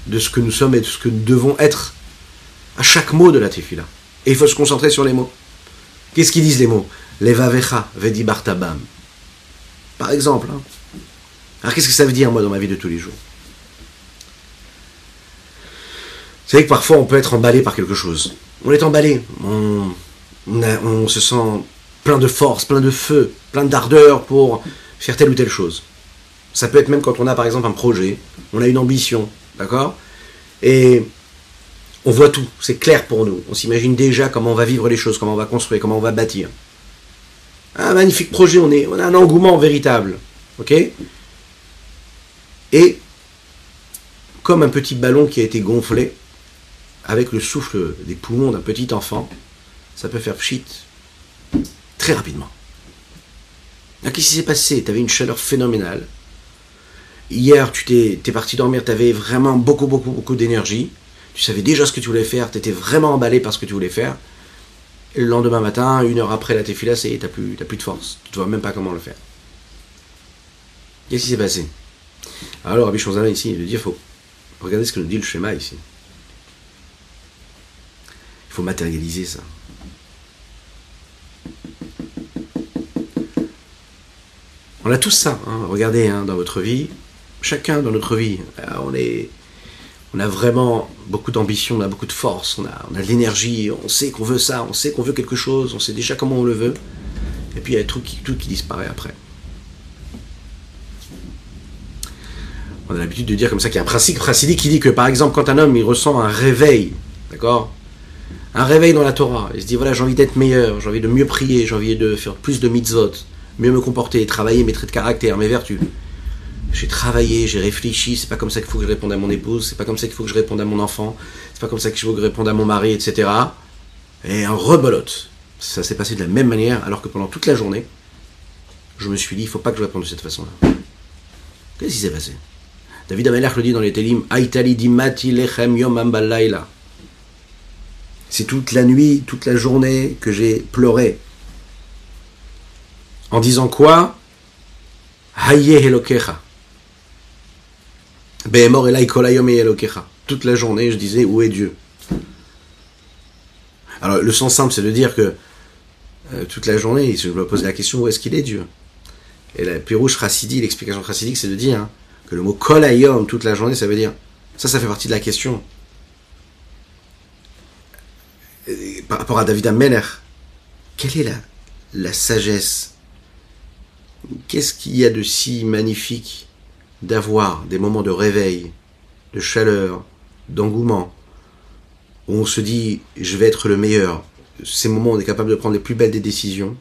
de 0.06 0.18
ce 0.18 0.30
que 0.30 0.40
nous 0.40 0.50
sommes 0.50 0.74
et 0.74 0.80
de 0.80 0.86
ce 0.86 0.98
que 0.98 1.08
nous 1.08 1.22
devons 1.24 1.56
être 1.58 1.94
à 2.78 2.82
chaque 2.82 3.12
mot 3.12 3.32
de 3.32 3.38
la 3.38 3.48
tefila. 3.48 3.84
Et 4.26 4.30
il 4.30 4.36
faut 4.36 4.46
se 4.46 4.54
concentrer 4.54 4.90
sur 4.90 5.04
les 5.04 5.12
mots. 5.12 5.30
Qu'est-ce 6.14 6.32
qu'ils 6.32 6.42
disent 6.44 6.58
les 6.60 6.66
mots? 6.66 6.88
Levavecha 7.20 7.88
vedi 7.96 8.24
bartabam. 8.24 8.78
Par 10.00 10.10
exemple, 10.12 10.48
hein. 10.50 10.60
Alors 11.62 11.74
qu'est-ce 11.74 11.88
que 11.88 11.92
ça 11.92 12.06
veut 12.06 12.12
dire, 12.12 12.32
moi, 12.32 12.40
dans 12.40 12.48
ma 12.48 12.58
vie 12.58 12.68
de 12.68 12.74
tous 12.74 12.88
les 12.88 12.96
jours? 12.96 13.12
Vous 15.52 16.50
savez 16.52 16.64
que 16.64 16.70
parfois, 16.70 16.96
on 16.96 17.04
peut 17.04 17.18
être 17.18 17.34
emballé 17.34 17.60
par 17.60 17.76
quelque 17.76 17.92
chose. 17.92 18.34
On 18.64 18.72
est 18.72 18.82
emballé. 18.82 19.20
On, 19.44 19.92
on 20.48 21.06
se 21.06 21.20
sent 21.20 21.62
plein 22.02 22.16
de 22.16 22.28
force, 22.28 22.64
plein 22.64 22.80
de 22.80 22.90
feu, 22.90 23.34
plein 23.52 23.66
d'ardeur 23.66 24.24
pour 24.24 24.64
faire 24.98 25.18
telle 25.18 25.28
ou 25.28 25.34
telle 25.34 25.50
chose. 25.50 25.82
Ça 26.54 26.68
peut 26.68 26.78
être 26.78 26.88
même 26.88 27.02
quand 27.02 27.20
on 27.20 27.26
a 27.26 27.34
par 27.34 27.44
exemple 27.44 27.66
un 27.66 27.72
projet, 27.72 28.18
on 28.54 28.62
a 28.62 28.68
une 28.68 28.78
ambition, 28.78 29.28
d'accord? 29.58 29.96
Et 30.62 31.04
on 32.06 32.10
voit 32.10 32.30
tout, 32.30 32.46
c'est 32.58 32.76
clair 32.76 33.06
pour 33.06 33.26
nous. 33.26 33.42
On 33.50 33.54
s'imagine 33.54 33.94
déjà 33.94 34.30
comment 34.30 34.52
on 34.52 34.54
va 34.54 34.64
vivre 34.64 34.88
les 34.88 34.96
choses, 34.96 35.18
comment 35.18 35.34
on 35.34 35.36
va 35.36 35.44
construire, 35.44 35.78
comment 35.78 35.98
on 35.98 36.00
va 36.00 36.10
bâtir. 36.10 36.48
Un 37.76 37.94
magnifique 37.94 38.30
projet, 38.30 38.58
on, 38.58 38.70
est, 38.70 38.86
a 38.86 39.06
un 39.06 39.14
engouement 39.14 39.56
véritable, 39.56 40.18
ok? 40.58 40.74
Et 42.72 42.98
comme 44.42 44.62
un 44.62 44.68
petit 44.68 44.94
ballon 44.94 45.26
qui 45.26 45.40
a 45.40 45.44
été 45.44 45.60
gonflé, 45.60 46.12
avec 47.04 47.32
le 47.32 47.40
souffle 47.40 47.94
des 48.06 48.14
poumons 48.14 48.50
d'un 48.50 48.60
petit 48.60 48.92
enfant, 48.92 49.28
ça 49.96 50.08
peut 50.08 50.18
faire 50.18 50.36
pchit 50.36 50.64
très 51.98 52.12
rapidement. 52.12 52.48
Qu'est-ce 54.02 54.12
qui 54.14 54.22
s'est 54.22 54.42
passé? 54.42 54.82
Tu 54.82 54.90
avais 54.90 55.00
une 55.00 55.08
chaleur 55.08 55.38
phénoménale. 55.38 56.06
Hier, 57.30 57.70
tu 57.70 57.84
t'es 57.84 58.32
parti 58.32 58.56
dormir, 58.56 58.84
tu 58.84 58.90
avais 58.90 59.12
vraiment 59.12 59.56
beaucoup, 59.56 59.86
beaucoup, 59.86 60.10
beaucoup 60.10 60.34
d'énergie. 60.34 60.90
Tu 61.34 61.42
savais 61.42 61.62
déjà 61.62 61.86
ce 61.86 61.92
que 61.92 62.00
tu 62.00 62.08
voulais 62.08 62.24
faire, 62.24 62.50
tu 62.50 62.58
étais 62.58 62.72
vraiment 62.72 63.14
emballé 63.14 63.40
par 63.40 63.52
ce 63.52 63.58
que 63.58 63.66
tu 63.66 63.72
voulais 63.72 63.88
faire. 63.88 64.16
Le 65.16 65.24
lendemain 65.24 65.60
matin, 65.60 66.02
une 66.02 66.18
heure 66.18 66.30
après 66.30 66.54
la 66.54 66.62
tefila, 66.62 66.94
c'est 66.94 67.10
tu 67.10 67.18
n'as 67.18 67.28
plus, 67.28 67.56
de 67.56 67.82
force. 67.82 68.18
Tu 68.24 68.30
ne 68.38 68.44
vois 68.44 68.46
même 68.50 68.60
pas 68.60 68.72
comment 68.72 68.92
le 68.92 69.00
faire. 69.00 69.16
Qu'est-ce 71.08 71.24
qui 71.24 71.30
s'est 71.30 71.36
passé? 71.36 71.66
Alors, 72.64 72.86
Rabbi 72.86 72.98
Shonzana 72.98 73.28
ici, 73.28 73.50
il 73.50 73.66
dit 73.66 73.72
il 73.72 73.78
faut 73.78 73.98
regarder 74.60 74.84
ce 74.84 74.92
que 74.92 75.00
nous 75.00 75.06
dit 75.06 75.16
le 75.16 75.24
schéma 75.24 75.52
ici. 75.54 75.76
Il 78.48 78.52
faut 78.52 78.62
matérialiser 78.62 79.24
ça. 79.24 79.40
On 84.84 84.90
a 84.90 84.98
tous 84.98 85.10
ça. 85.10 85.38
Hein. 85.46 85.66
Regardez 85.68 86.08
hein, 86.08 86.24
dans 86.24 86.36
votre 86.36 86.60
vie, 86.60 86.88
chacun 87.42 87.82
dans 87.82 87.90
notre 87.90 88.16
vie, 88.16 88.38
euh, 88.60 88.66
on 88.84 88.94
est, 88.94 89.28
on 90.14 90.18
a 90.18 90.26
vraiment 90.26 90.90
beaucoup 91.08 91.30
d'ambition, 91.30 91.76
on 91.76 91.80
a 91.80 91.88
beaucoup 91.88 92.06
de 92.06 92.12
force, 92.12 92.58
on 92.58 92.64
a, 92.64 93.00
de 93.00 93.06
l'énergie, 93.06 93.70
on 93.70 93.88
sait 93.88 94.10
qu'on 94.10 94.24
veut 94.24 94.38
ça, 94.38 94.66
on 94.68 94.72
sait 94.72 94.92
qu'on 94.92 95.02
veut 95.02 95.12
quelque 95.12 95.36
chose, 95.36 95.74
on 95.74 95.78
sait 95.78 95.92
déjà 95.92 96.16
comment 96.16 96.36
on 96.36 96.44
le 96.44 96.52
veut. 96.52 96.74
Et 97.56 97.60
puis 97.60 97.74
il 97.74 97.76
y 97.76 97.80
a 97.80 97.84
tout 97.84 98.00
qui, 98.00 98.16
qui 98.16 98.48
disparaît 98.48 98.88
après. 98.88 99.14
On 102.88 102.94
a 102.94 102.98
l'habitude 102.98 103.26
de 103.26 103.36
dire 103.36 103.50
comme 103.50 103.60
ça 103.60 103.68
qu'il 103.68 103.76
y 103.76 103.78
a 103.78 103.82
un 103.82 103.84
principe 103.84 104.18
qui 104.18 104.68
dit 104.68 104.80
que 104.80 104.88
par 104.88 105.06
exemple 105.06 105.34
quand 105.34 105.48
un 105.48 105.58
homme 105.58 105.76
il 105.76 105.84
ressent 105.84 106.18
un 106.18 106.28
réveil, 106.28 106.92
d'accord? 107.30 107.72
Un 108.52 108.64
réveil 108.64 108.92
dans 108.92 109.04
la 109.04 109.12
Torah, 109.12 109.50
il 109.54 109.62
se 109.62 109.66
dit 109.66 109.76
voilà 109.76 109.92
j'ai 109.92 110.02
envie 110.02 110.16
d'être 110.16 110.34
meilleur, 110.34 110.80
j'ai 110.80 110.88
envie 110.88 111.00
de 111.00 111.06
mieux 111.06 111.26
prier, 111.26 111.66
j'ai 111.66 111.74
envie 111.76 111.94
de 111.94 112.16
faire 112.16 112.34
plus 112.34 112.58
de 112.58 112.68
mitzvot, 112.68 113.12
mieux 113.60 113.70
me 113.70 113.80
comporter, 113.80 114.26
travailler 114.26 114.64
mes 114.64 114.72
traits 114.72 114.88
de 114.88 114.94
caractère, 114.94 115.36
mes 115.36 115.46
vertus. 115.46 115.78
J'ai 116.72 116.86
travaillé, 116.86 117.46
j'ai 117.46 117.60
réfléchi, 117.60 118.16
c'est 118.16 118.28
pas 118.28 118.36
comme 118.36 118.50
ça 118.50 118.60
qu'il 118.60 118.70
faut 118.70 118.78
que 118.78 118.84
je 118.84 118.88
réponde 118.88 119.12
à 119.12 119.16
mon 119.16 119.28
épouse, 119.30 119.68
c'est 119.68 119.76
pas 119.76 119.84
comme 119.84 119.98
ça 119.98 120.06
qu'il 120.06 120.14
faut 120.14 120.22
que 120.22 120.30
je 120.30 120.34
réponde 120.34 120.60
à 120.60 120.64
mon 120.64 120.78
enfant, 120.78 121.16
c'est 121.52 121.60
pas 121.60 121.68
comme 121.68 121.80
ça 121.80 121.90
qu'il 121.90 122.00
faut 122.00 122.12
que 122.12 122.20
je 122.20 122.26
réponde 122.26 122.48
à 122.48 122.52
mon 122.52 122.64
mari, 122.64 122.92
etc. 122.92 123.28
Et 124.24 124.44
un 124.44 124.54
rebolote. 124.54 125.28
Ça 125.58 125.82
s'est 125.82 125.96
passé 125.96 126.14
de 126.14 126.20
la 126.20 126.28
même 126.28 126.48
manière, 126.48 126.84
alors 126.84 127.02
que 127.02 127.08
pendant 127.08 127.26
toute 127.26 127.46
la 127.46 127.54
journée, 127.54 127.84
je 128.98 129.08
me 129.08 129.16
suis 129.16 129.36
dit, 129.36 129.42
il 129.42 129.48
faut 129.48 129.58
pas 129.58 129.72
que 129.72 129.78
je 129.78 129.82
réponde 129.82 130.02
de 130.02 130.08
cette 130.08 130.20
façon-là. 130.20 130.70
Qu'est-ce 131.78 131.94
qui 131.94 132.00
s'est 132.00 132.10
passé? 132.10 132.32
David 133.08 133.28
Ameller 133.28 133.48
le 133.56 133.62
dit 133.62 133.72
dans 133.72 133.80
les 133.80 133.92
Télim, 133.92 134.22
Aitali 134.30 134.76
dimati 134.76 135.32
lechem 135.32 135.76
yom 135.76 136.14
C'est 138.28 138.44
toute 138.44 138.72
la 138.72 138.84
nuit, 138.84 139.24
toute 139.26 139.46
la 139.46 139.56
journée 139.56 140.16
que 140.20 140.30
j'ai 140.30 140.60
pleuré. 140.60 141.18
En 143.32 143.40
disant 143.40 143.68
quoi? 143.68 144.16
Haye 145.36 145.90
Elokecha. 148.52 150.06
Toute 150.26 150.44
la 150.44 150.54
journée, 150.54 150.90
je 150.90 150.96
disais, 150.96 151.24
où 151.24 151.42
est 151.42 151.48
Dieu? 151.48 151.74
Alors, 154.02 154.18
le 154.18 154.32
sens 154.32 154.54
simple, 154.54 154.72
c'est 154.72 154.82
de 154.82 154.90
dire 154.90 155.14
que 155.14 155.34
euh, 156.32 156.44
toute 156.44 156.66
la 156.66 156.78
journée, 156.78 157.16
je 157.16 157.28
me 157.28 157.46
pose 157.46 157.62
la 157.62 157.72
question, 157.72 158.00
où 158.00 158.08
est-ce 158.08 158.18
qu'il 158.18 158.34
est 158.34 158.42
Dieu? 158.42 158.64
Et 159.56 159.64
la 159.64 159.78
Pirouche 159.78 160.18
Chassidi, 160.18 160.60
l'explication 160.60 161.02
chassidique, 161.02 161.36
c'est 161.36 161.48
de 161.48 161.54
dire 161.54 161.80
hein, 161.80 161.90
que 162.28 162.34
le 162.34 162.42
mot 162.42 162.52
kolayom, 162.52 163.26
toute 163.26 163.44
la 163.44 163.54
journée, 163.54 163.74
ça 163.74 163.86
veut 163.86 163.96
dire, 163.96 164.12
ça, 164.56 164.68
ça 164.68 164.78
fait 164.78 164.86
partie 164.86 165.08
de 165.08 165.12
la 165.12 165.20
question. 165.20 165.62
par 169.08 169.18
rapport 169.18 169.38
à 169.38 169.44
David 169.44 169.66
Ameller, 169.66 170.00
quelle 170.96 171.18
est 171.18 171.32
la 171.94 172.12
sagesse? 172.12 172.94
Qu'est-ce 174.48 174.74
qu'il 174.74 174.96
y 174.96 175.04
a 175.04 175.10
de 175.10 175.22
si 175.22 175.64
magnifique 175.64 176.46
d'avoir 177.02 177.64
des 177.64 177.78
moments 177.78 178.02
de 178.02 178.10
réveil, 178.10 178.72
de 179.34 179.40
chaleur, 179.40 180.04
d'engouement, 180.48 181.14
où 182.28 182.34
on 182.34 182.46
se 182.46 182.60
dit 182.60 183.00
je 183.16 183.36
vais 183.36 183.48
être 183.48 183.68
le 183.68 183.76
meilleur. 183.76 184.24
Ces 184.64 184.88
moments 184.88 185.12
on 185.12 185.20
est 185.20 185.24
capable 185.24 185.50
de 185.50 185.54
prendre 185.54 185.74
les 185.74 185.80
plus 185.80 185.94
belles 185.94 186.10
des 186.10 186.20
décisions, 186.20 186.76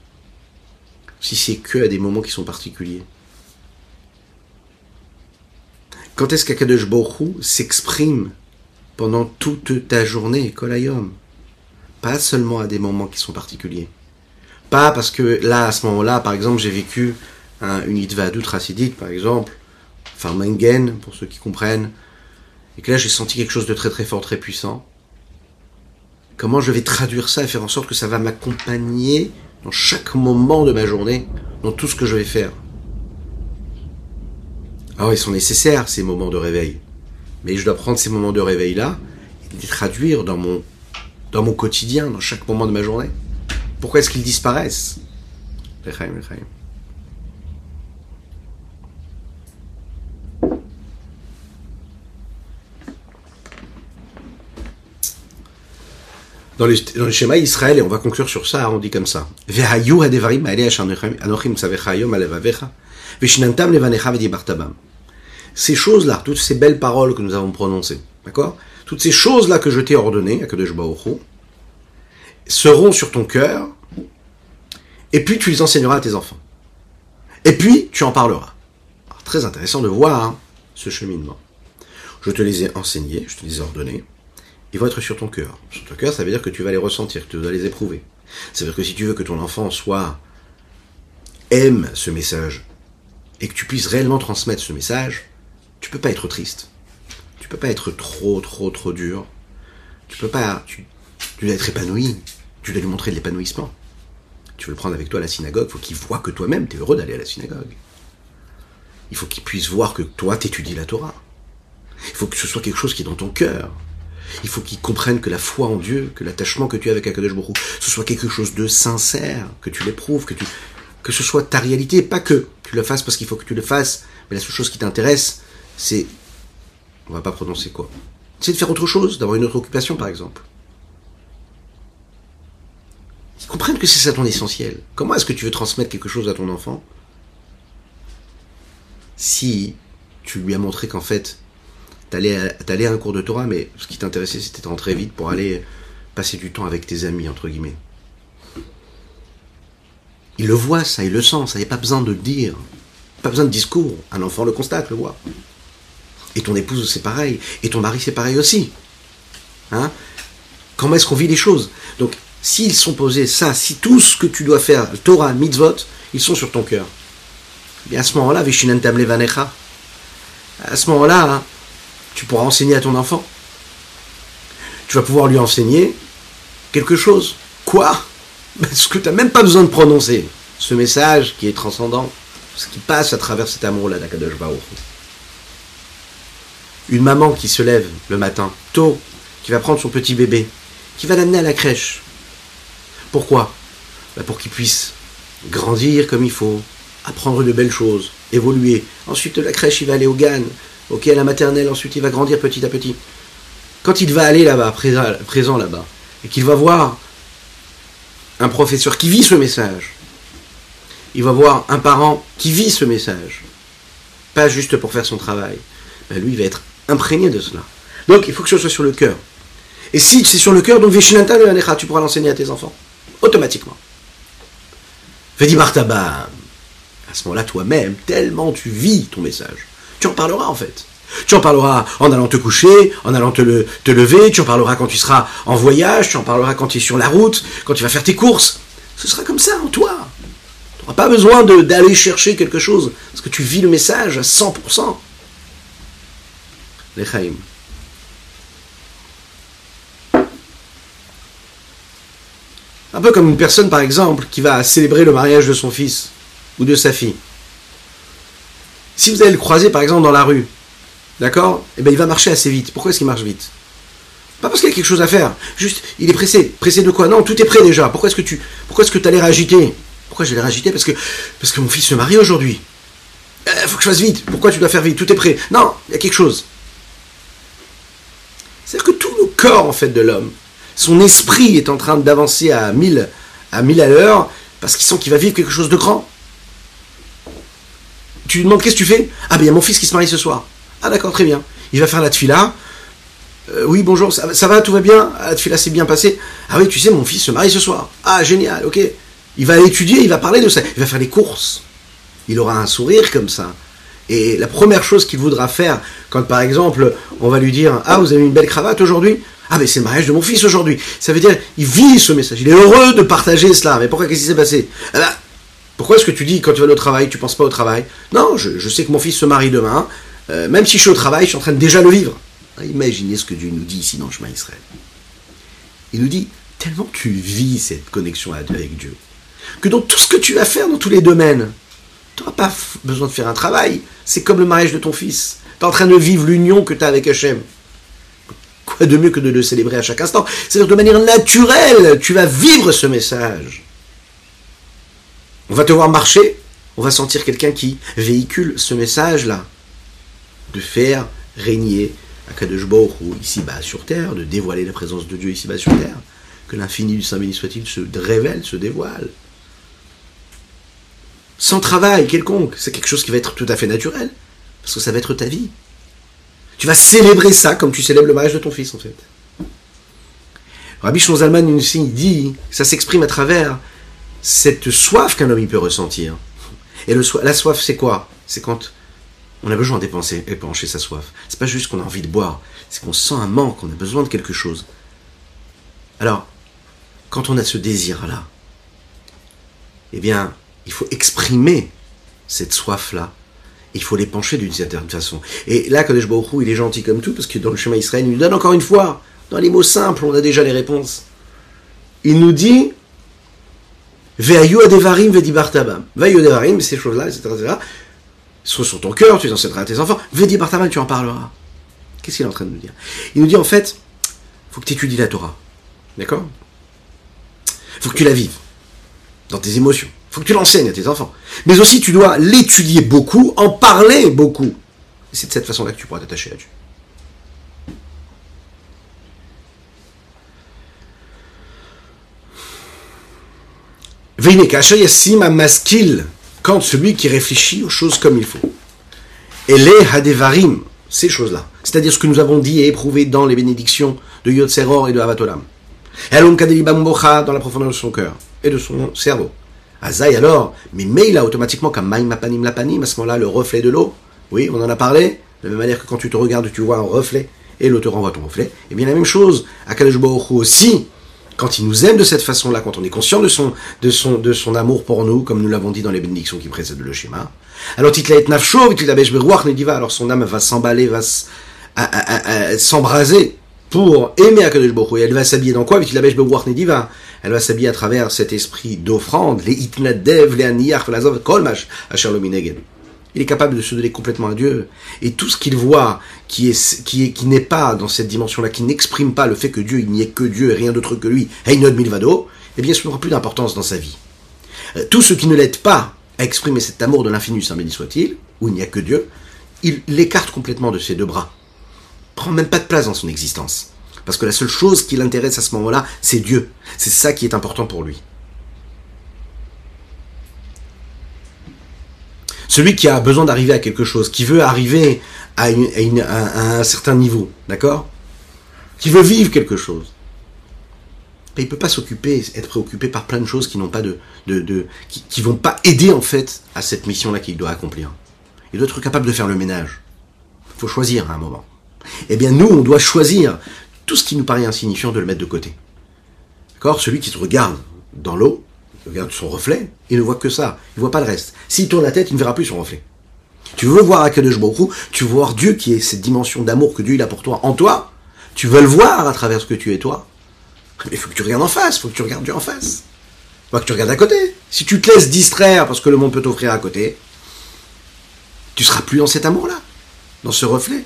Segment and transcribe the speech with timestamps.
[1.22, 3.04] si c'est que à des moments qui sont particuliers.
[6.16, 8.32] Quand est-ce qu'Akadosh Borou s'exprime
[8.98, 11.14] pendant toute ta journée, Kolayom?
[12.02, 13.88] Pas seulement à des moments qui sont particuliers.
[14.70, 17.16] Pas parce que là, à ce moment-là, par exemple, j'ai vécu
[17.62, 19.58] un, une Itva Acidite, par exemple,
[20.20, 21.92] enfin Mengen, pour ceux qui comprennent,
[22.78, 24.86] et que là j'ai senti quelque chose de très très fort, très puissant.
[26.36, 29.32] Comment je vais traduire ça et faire en sorte que ça va m'accompagner
[29.64, 31.26] dans chaque moment de ma journée,
[31.64, 32.52] dans tout ce que je vais faire?
[34.98, 36.80] Alors ils sont nécessaires ces moments de réveil,
[37.46, 39.00] mais je dois prendre ces moments de réveil là
[39.54, 40.62] et les traduire dans mon
[41.32, 43.10] dans mon quotidien, dans chaque moment de ma journée.
[43.80, 45.00] Pourquoi est-ce qu'ils disparaissent?
[56.60, 56.76] Dans le,
[57.10, 59.30] schéma Israël, et on va conclure sur ça, on dit comme ça.
[65.56, 68.58] Ces choses-là, toutes ces belles paroles que nous avons prononcées, d'accord?
[68.86, 70.46] Toutes ces choses-là que je t'ai ordonnées,
[72.46, 73.70] seront sur ton cœur,
[75.14, 76.40] et puis tu les enseigneras à tes enfants.
[77.46, 78.54] Et puis tu en parleras.
[79.24, 80.40] très intéressant de voir hein,
[80.76, 81.38] ce cheminement.
[82.22, 84.04] Je te les ai enseignés, je te les ai ordonnés,
[84.74, 85.58] ils vont être sur ton cœur.
[85.72, 87.66] Sur ton cœur, ça veut dire que tu vas les ressentir, que tu vas les
[87.66, 88.04] éprouver.
[88.54, 90.20] Ça veut dire que si tu veux que ton enfant soit
[91.52, 92.66] aime ce message
[93.42, 95.26] et que tu puisses réellement transmettre ce message,
[95.80, 96.70] tu peux pas être triste.
[97.40, 99.26] Tu peux pas être trop, trop, trop dur.
[100.08, 100.86] Tu peux pas, tu,
[101.42, 102.18] dois être épanoui.
[102.62, 103.74] Tu dois lui montrer de l'épanouissement.
[104.58, 106.68] Tu veux le prendre avec toi à la synagogue, il faut qu'il voit que toi-même,
[106.68, 107.72] tu es heureux d'aller à la synagogue.
[109.10, 111.16] Il faut qu'il puisse voir que toi, t'étudies la Torah.
[112.10, 113.72] Il faut que ce soit quelque chose qui est dans ton cœur.
[114.44, 117.08] Il faut qu'ils comprennent que la foi en Dieu, que l'attachement que tu as avec
[117.08, 120.46] Akadosh Baruch ce soit quelque chose de sincère, que tu l'éprouves, que tu
[121.02, 123.56] que ce soit ta réalité, pas que tu le fasses parce qu'il faut que tu
[123.56, 125.42] le fasses, mais la seule chose qui t'intéresse,
[125.78, 126.06] c'est,
[127.10, 127.90] on va pas prononcer quoi,
[128.40, 130.42] c'est de faire autre chose, d'avoir une autre occupation par exemple.
[133.42, 134.82] Ils comprennent que c'est ça ton essentiel.
[134.96, 136.84] Comment est-ce que tu veux transmettre quelque chose à ton enfant
[139.16, 139.76] si
[140.24, 141.40] tu lui as montré qu'en fait,
[142.10, 142.38] t'allais
[142.68, 145.30] allais à un cours de Torah, mais ce qui t'intéressait, c'était de rentrer vite pour
[145.30, 145.64] aller
[146.16, 147.76] passer du temps avec tes amis, entre guillemets.
[150.38, 152.56] Il le voit, ça, il le sent, ça, il n'y pas besoin de le dire.
[153.22, 153.96] Pas besoin de discours.
[154.12, 155.18] Un enfant le constate, le voit.
[156.36, 157.40] Et ton épouse, c'est pareil.
[157.64, 158.72] Et ton mari, c'est pareil aussi.
[159.72, 159.92] Hein?
[160.78, 161.70] Comment est-ce qu'on vit les choses?
[162.00, 165.76] Donc, s'ils sont posés ça, si tout ce que tu dois faire, Torah, mitzvot,
[166.14, 166.86] ils sont sur ton cœur,
[167.88, 169.52] bien à ce moment-là, Vishinantam Levanecha,
[170.64, 171.44] à ce moment-là, hein,
[172.16, 173.24] tu pourras enseigner à ton enfant.
[174.88, 175.96] Tu vas pouvoir lui enseigner
[176.72, 177.36] quelque chose.
[177.66, 178.04] Quoi?
[178.74, 180.28] Ce que tu n'as même pas besoin de prononcer.
[180.58, 182.12] Ce message qui est transcendant,
[182.56, 184.60] ce qui passe à travers cet amour-là d'Akadosh Baruch.
[186.90, 189.00] Une maman qui se lève le matin, tôt,
[189.44, 190.48] qui va prendre son petit bébé,
[190.98, 192.02] qui va l'amener à la crèche.
[193.12, 193.54] Pourquoi?
[194.18, 194.92] Bah, Pour qu'il puisse
[195.50, 196.62] grandir comme il faut,
[197.06, 198.84] apprendre de belles choses, évoluer.
[199.08, 200.42] Ensuite, la crèche, il va aller au GAN,
[200.90, 202.96] ok, à la maternelle, ensuite il va grandir petit à petit.
[203.84, 204.74] Quand il va aller là-bas,
[205.26, 205.86] présent là-bas,
[206.26, 206.98] et qu'il va voir
[208.40, 209.94] un professeur qui vit ce message,
[211.16, 213.44] il va voir un parent qui vit ce message,
[214.34, 215.58] pas juste pour faire son travail,
[216.10, 217.62] ben lui il va être imprégné de cela.
[218.08, 219.16] Donc il faut que ce soit sur le cœur.
[219.94, 222.74] Et si c'est sur le cœur, donc tu pourras l'enseigner à tes enfants,
[223.22, 223.78] automatiquement.
[225.38, 226.30] Fais Martaba,
[227.10, 229.66] à ce moment-là, toi-même, tellement tu vis ton message,
[230.00, 230.86] tu en parleras en fait.
[231.26, 234.88] Tu en parleras en allant te coucher, en allant te, lever, tu en parleras quand
[234.88, 237.84] tu seras en voyage, tu en parleras quand tu es sur la route, quand tu
[237.84, 238.60] vas faire tes courses.
[238.96, 239.92] Ce sera comme ça en toi.
[240.78, 244.22] Tu n'auras pas besoin d'aller chercher quelque chose, parce que tu vis le message à
[244.22, 244.98] 100%.
[246.98, 247.06] Les
[252.92, 256.10] Un peu comme une personne, par exemple, qui va célébrer le mariage de son fils
[256.60, 257.16] ou de sa fille.
[259.00, 260.46] Si vous allez le croiser, par exemple, dans la rue,
[261.22, 262.72] d'accord Eh bien, il va marcher assez vite.
[262.74, 263.50] Pourquoi est-ce qu'il marche vite?
[264.42, 265.32] Pas parce qu'il a quelque chose à faire.
[265.56, 266.52] Juste, il est pressé.
[266.60, 267.08] Pressé de quoi?
[267.08, 267.88] Non, tout est prêt déjà.
[267.88, 269.74] Pourquoi est-ce que tu, pourquoi est-ce que as l'air agité
[270.10, 270.92] Pourquoi j'ai l'air agité Parce que,
[271.62, 272.60] mon fils se marie aujourd'hui.
[273.48, 274.26] Il euh, faut que je fasse vite.
[274.26, 274.98] Pourquoi tu dois faire vite?
[274.98, 275.38] Tout est prêt.
[275.50, 276.44] Non, il y a quelque chose.
[278.66, 280.30] C'est-à-dire que tout le corps, en fait, de l'homme,
[280.76, 283.08] son esprit est en train d'avancer à 1000
[283.54, 284.30] à 1000 à l'heure
[284.60, 286.06] parce qu'il sent qu'il va vivre quelque chose de grand.
[288.30, 289.10] Tu demandes qu'est-ce que tu fais?
[289.32, 290.46] Ah ben il y a mon fils qui se marie ce soir.
[290.84, 291.42] Ah d'accord, très bien.
[291.74, 292.54] Il va faire la tfila.
[293.52, 295.12] Euh, oui, bonjour, ça, va, tout va bien?
[295.20, 296.20] La tfila s'est bien passée.
[296.48, 297.90] Ah oui, tu sais, mon fils se marie ce soir.
[298.04, 298.80] Ah, génial, ok.
[299.40, 300.62] Il va étudier, il va parler de ça.
[300.62, 301.64] Il va faire les courses.
[302.28, 303.52] Il aura un sourire comme ça.
[304.10, 307.98] Et la première chose qu'il voudra faire, quand par exemple, on va lui dire Ah,
[307.98, 309.18] vous avez une belle cravate aujourd'hui?
[309.50, 310.80] Ah, mais c'est le mariage de mon fils aujourd'hui.
[311.00, 312.40] Ça veut dire, il vit ce message.
[312.42, 313.80] Il est heureux de partager cela.
[313.80, 314.70] Mais pourquoi Qu'est-ce qui s'est passé?
[314.94, 315.18] Ah bah,
[315.80, 317.86] pourquoi est-ce que tu dis quand tu vas au travail, tu penses pas au travail?
[318.12, 319.88] Non, je, sais que mon fils se marie demain.
[320.30, 322.20] Euh, même si je suis au travail, je suis en train de déjà le vivre.
[322.62, 324.60] Imaginez ce que Dieu nous dit ici dans le chemin Israël.
[325.94, 326.28] Il nous dit,
[326.58, 328.94] tellement tu vis cette connexion avec Dieu,
[329.62, 331.50] que dans tout ce que tu vas faire dans tous les domaines,
[332.18, 332.54] tu n'auras pas
[332.84, 333.80] besoin de faire un travail.
[334.04, 335.38] C'est comme le mariage de ton fils.
[335.60, 337.40] Tu es en train de vivre l'union que tu as avec Hachem.
[338.66, 340.26] Quoi de mieux que de le célébrer à chaque instant?
[340.50, 343.64] C'est-à-dire de manière naturelle, tu vas vivre ce message.
[345.50, 346.38] On va te voir marcher,
[346.78, 349.46] on va sentir quelqu'un qui véhicule ce message-là,
[350.54, 351.92] de faire régner
[352.30, 352.66] Akadosh
[353.02, 355.98] ou ici-bas sur terre, de dévoiler la présence de Dieu ici-bas sur terre,
[356.48, 359.10] que l'infini du Saint béni soit-il se révèle, se dévoile.
[361.40, 364.12] Sans travail quelconque, c'est quelque chose qui va être tout à fait naturel,
[364.62, 365.50] parce que ça va être ta vie.
[366.58, 368.96] Tu vas célébrer ça comme tu célèbres le mariage de ton fils, en fait.
[370.82, 373.58] Rabbi Shonzalman dit, ça s'exprime à travers
[374.22, 376.16] cette soif qu'un homme peut ressentir.
[376.88, 378.10] Et le la soif, c'est quoi?
[378.28, 378.72] C'est quand
[379.44, 381.14] on a besoin d'épancher, épancher sa soif.
[381.28, 383.76] C'est pas juste qu'on a envie de boire, c'est qu'on sent un manque, on a
[383.76, 384.66] besoin de quelque chose.
[386.00, 386.28] Alors,
[387.10, 388.24] quand on a ce désir-là,
[389.94, 390.34] eh bien,
[390.66, 391.72] il faut exprimer
[392.28, 393.12] cette soif-là.
[393.74, 395.22] Il faut l'épancher d'une certaine façon.
[395.48, 398.06] Et là, Kadesh Baruch il est gentil comme tout, parce que dans le chemin Israël,
[398.06, 401.04] il nous donne encore une fois, dans les mots simples, on a déjà les réponses.
[402.04, 402.74] Il nous dit,
[404.20, 405.86] Ve'ayu ve'dibartabam.
[405.96, 407.54] Ve'ayu adevarim, ces choses-là, etc., etc.,
[408.44, 409.98] sont sur ton cœur, tu les enseigneras à tes enfants.
[410.14, 411.32] Ve'dibartabam, tu en parleras.
[412.02, 412.74] Qu'est-ce qu'il est en train de nous dire?
[413.16, 413.78] Il nous dit en fait,
[414.52, 415.36] faut que tu étudies la Torah.
[415.98, 416.26] D'accord?
[417.80, 418.36] Faut que tu la vives.
[419.30, 419.88] Dans tes émotions.
[420.12, 421.14] faut que tu l'enseignes à tes enfants.
[421.46, 424.54] Mais aussi, tu dois l'étudier beaucoup, en parler beaucoup.
[425.14, 426.48] C'est de cette façon-là que tu pourras t'attacher à Dieu.
[435.30, 436.06] Maskil,
[436.42, 438.52] quand celui qui réfléchit aux choses comme il faut.
[439.48, 441.48] Et les hadevarim, ces choses-là.
[441.64, 444.94] C'est-à-dire ce que nous avons dit et éprouvé dans les bénédictions de Yod Seror et
[444.94, 445.42] de Avatolam.
[446.12, 448.14] dans la profondeur de son cœur
[448.44, 449.32] et de son cerveau.
[449.82, 453.70] Azaï alors, mais Meila automatiquement comme Maïm Panim Lapanim, à ce moment-là, le reflet de
[453.70, 453.94] l'eau.
[454.32, 455.20] Oui, on en a parlé.
[455.42, 457.80] De la même manière que quand tu te regardes, tu vois un reflet et l'eau
[457.80, 458.46] te renvoie ton reflet.
[458.46, 459.96] Et eh bien la même chose, à Kadosh
[460.32, 460.88] aussi,
[461.40, 464.16] quand il nous aime de cette façon-là, quand on est conscient de son, de son,
[464.16, 466.92] de son amour pour nous, comme nous l'avons dit dans les bénédictions qui précèdent le
[466.92, 467.32] schéma,
[467.78, 467.94] alors
[469.70, 471.00] alors son âme va s'emballer, va
[472.58, 473.38] s'embraser
[473.70, 475.80] pour aimer Akadosh Baruch elle va s'habiller dans quoi?
[475.82, 480.86] Elle va s'habiller à travers cet esprit d'offrande, les itnadev, les aniyach,
[481.24, 481.68] kolmash,
[483.20, 484.70] Il est capable de se donner complètement à Dieu.
[485.02, 486.00] Et tout ce qu'il voit,
[486.30, 489.52] qui est, qui est, qui n'est pas dans cette dimension-là, qui n'exprime pas le fait
[489.52, 492.62] que Dieu, il n'y ait que Dieu et rien d'autre que lui, Heinod Milvado, eh
[492.62, 493.98] bien, ce n'aura plus d'importance dans sa vie.
[494.78, 497.72] Euh, tout ce qui ne l'aide pas à exprimer cet amour de l'infini, saint béni
[497.72, 499.10] soit-il, où il n'y a que Dieu,
[499.64, 501.34] il l'écarte complètement de ses deux bras
[502.16, 503.72] prend même pas de place dans son existence.
[504.06, 506.50] Parce que la seule chose qui l'intéresse à ce moment-là, c'est Dieu.
[506.78, 508.02] C'est ça qui est important pour lui.
[512.50, 515.02] Celui qui a besoin d'arriver à quelque chose, qui veut arriver
[515.38, 517.88] à, un certain niveau, d'accord?
[518.80, 519.94] Qui veut vivre quelque chose.
[521.38, 523.98] il ne peut pas s'occuper, être préoccupé par plein de choses qui n'ont pas de,
[524.90, 527.92] qui, vont pas aider en fait à cette mission-là qu'il doit accomplir.
[528.52, 529.80] Il doit être capable de faire le ménage.
[530.56, 531.46] Il faut choisir à un moment
[532.10, 533.40] eh bien nous, on doit choisir
[533.86, 535.54] tout ce qui nous paraît insignifiant de le mettre de côté.
[536.54, 536.82] D'accord?
[536.82, 537.58] Celui qui se regarde
[537.94, 538.44] dans l'eau,
[538.90, 541.34] regarde son reflet, il ne voit que ça, il ne voit pas le reste.
[541.48, 542.82] S'il tourne la tête, il ne verra plus son reflet.
[543.56, 546.82] Tu veux voir Akadosh Baruch tu veux voir Dieu qui est cette dimension d'amour que
[546.82, 547.92] Dieu a pour toi en toi,
[548.36, 550.08] tu veux le voir à travers ce que tu es toi.
[550.86, 552.40] Mais il faut que tu regardes en face, il faut que tu regardes Dieu en
[552.40, 552.84] face.
[553.52, 554.36] Faut que tu regardes à côté.
[554.50, 556.98] Si tu te laisses distraire parce que le monde peut t'offrir à côté,
[558.56, 559.60] tu seras plus dans cet amour-là,
[560.24, 560.84] dans ce reflet.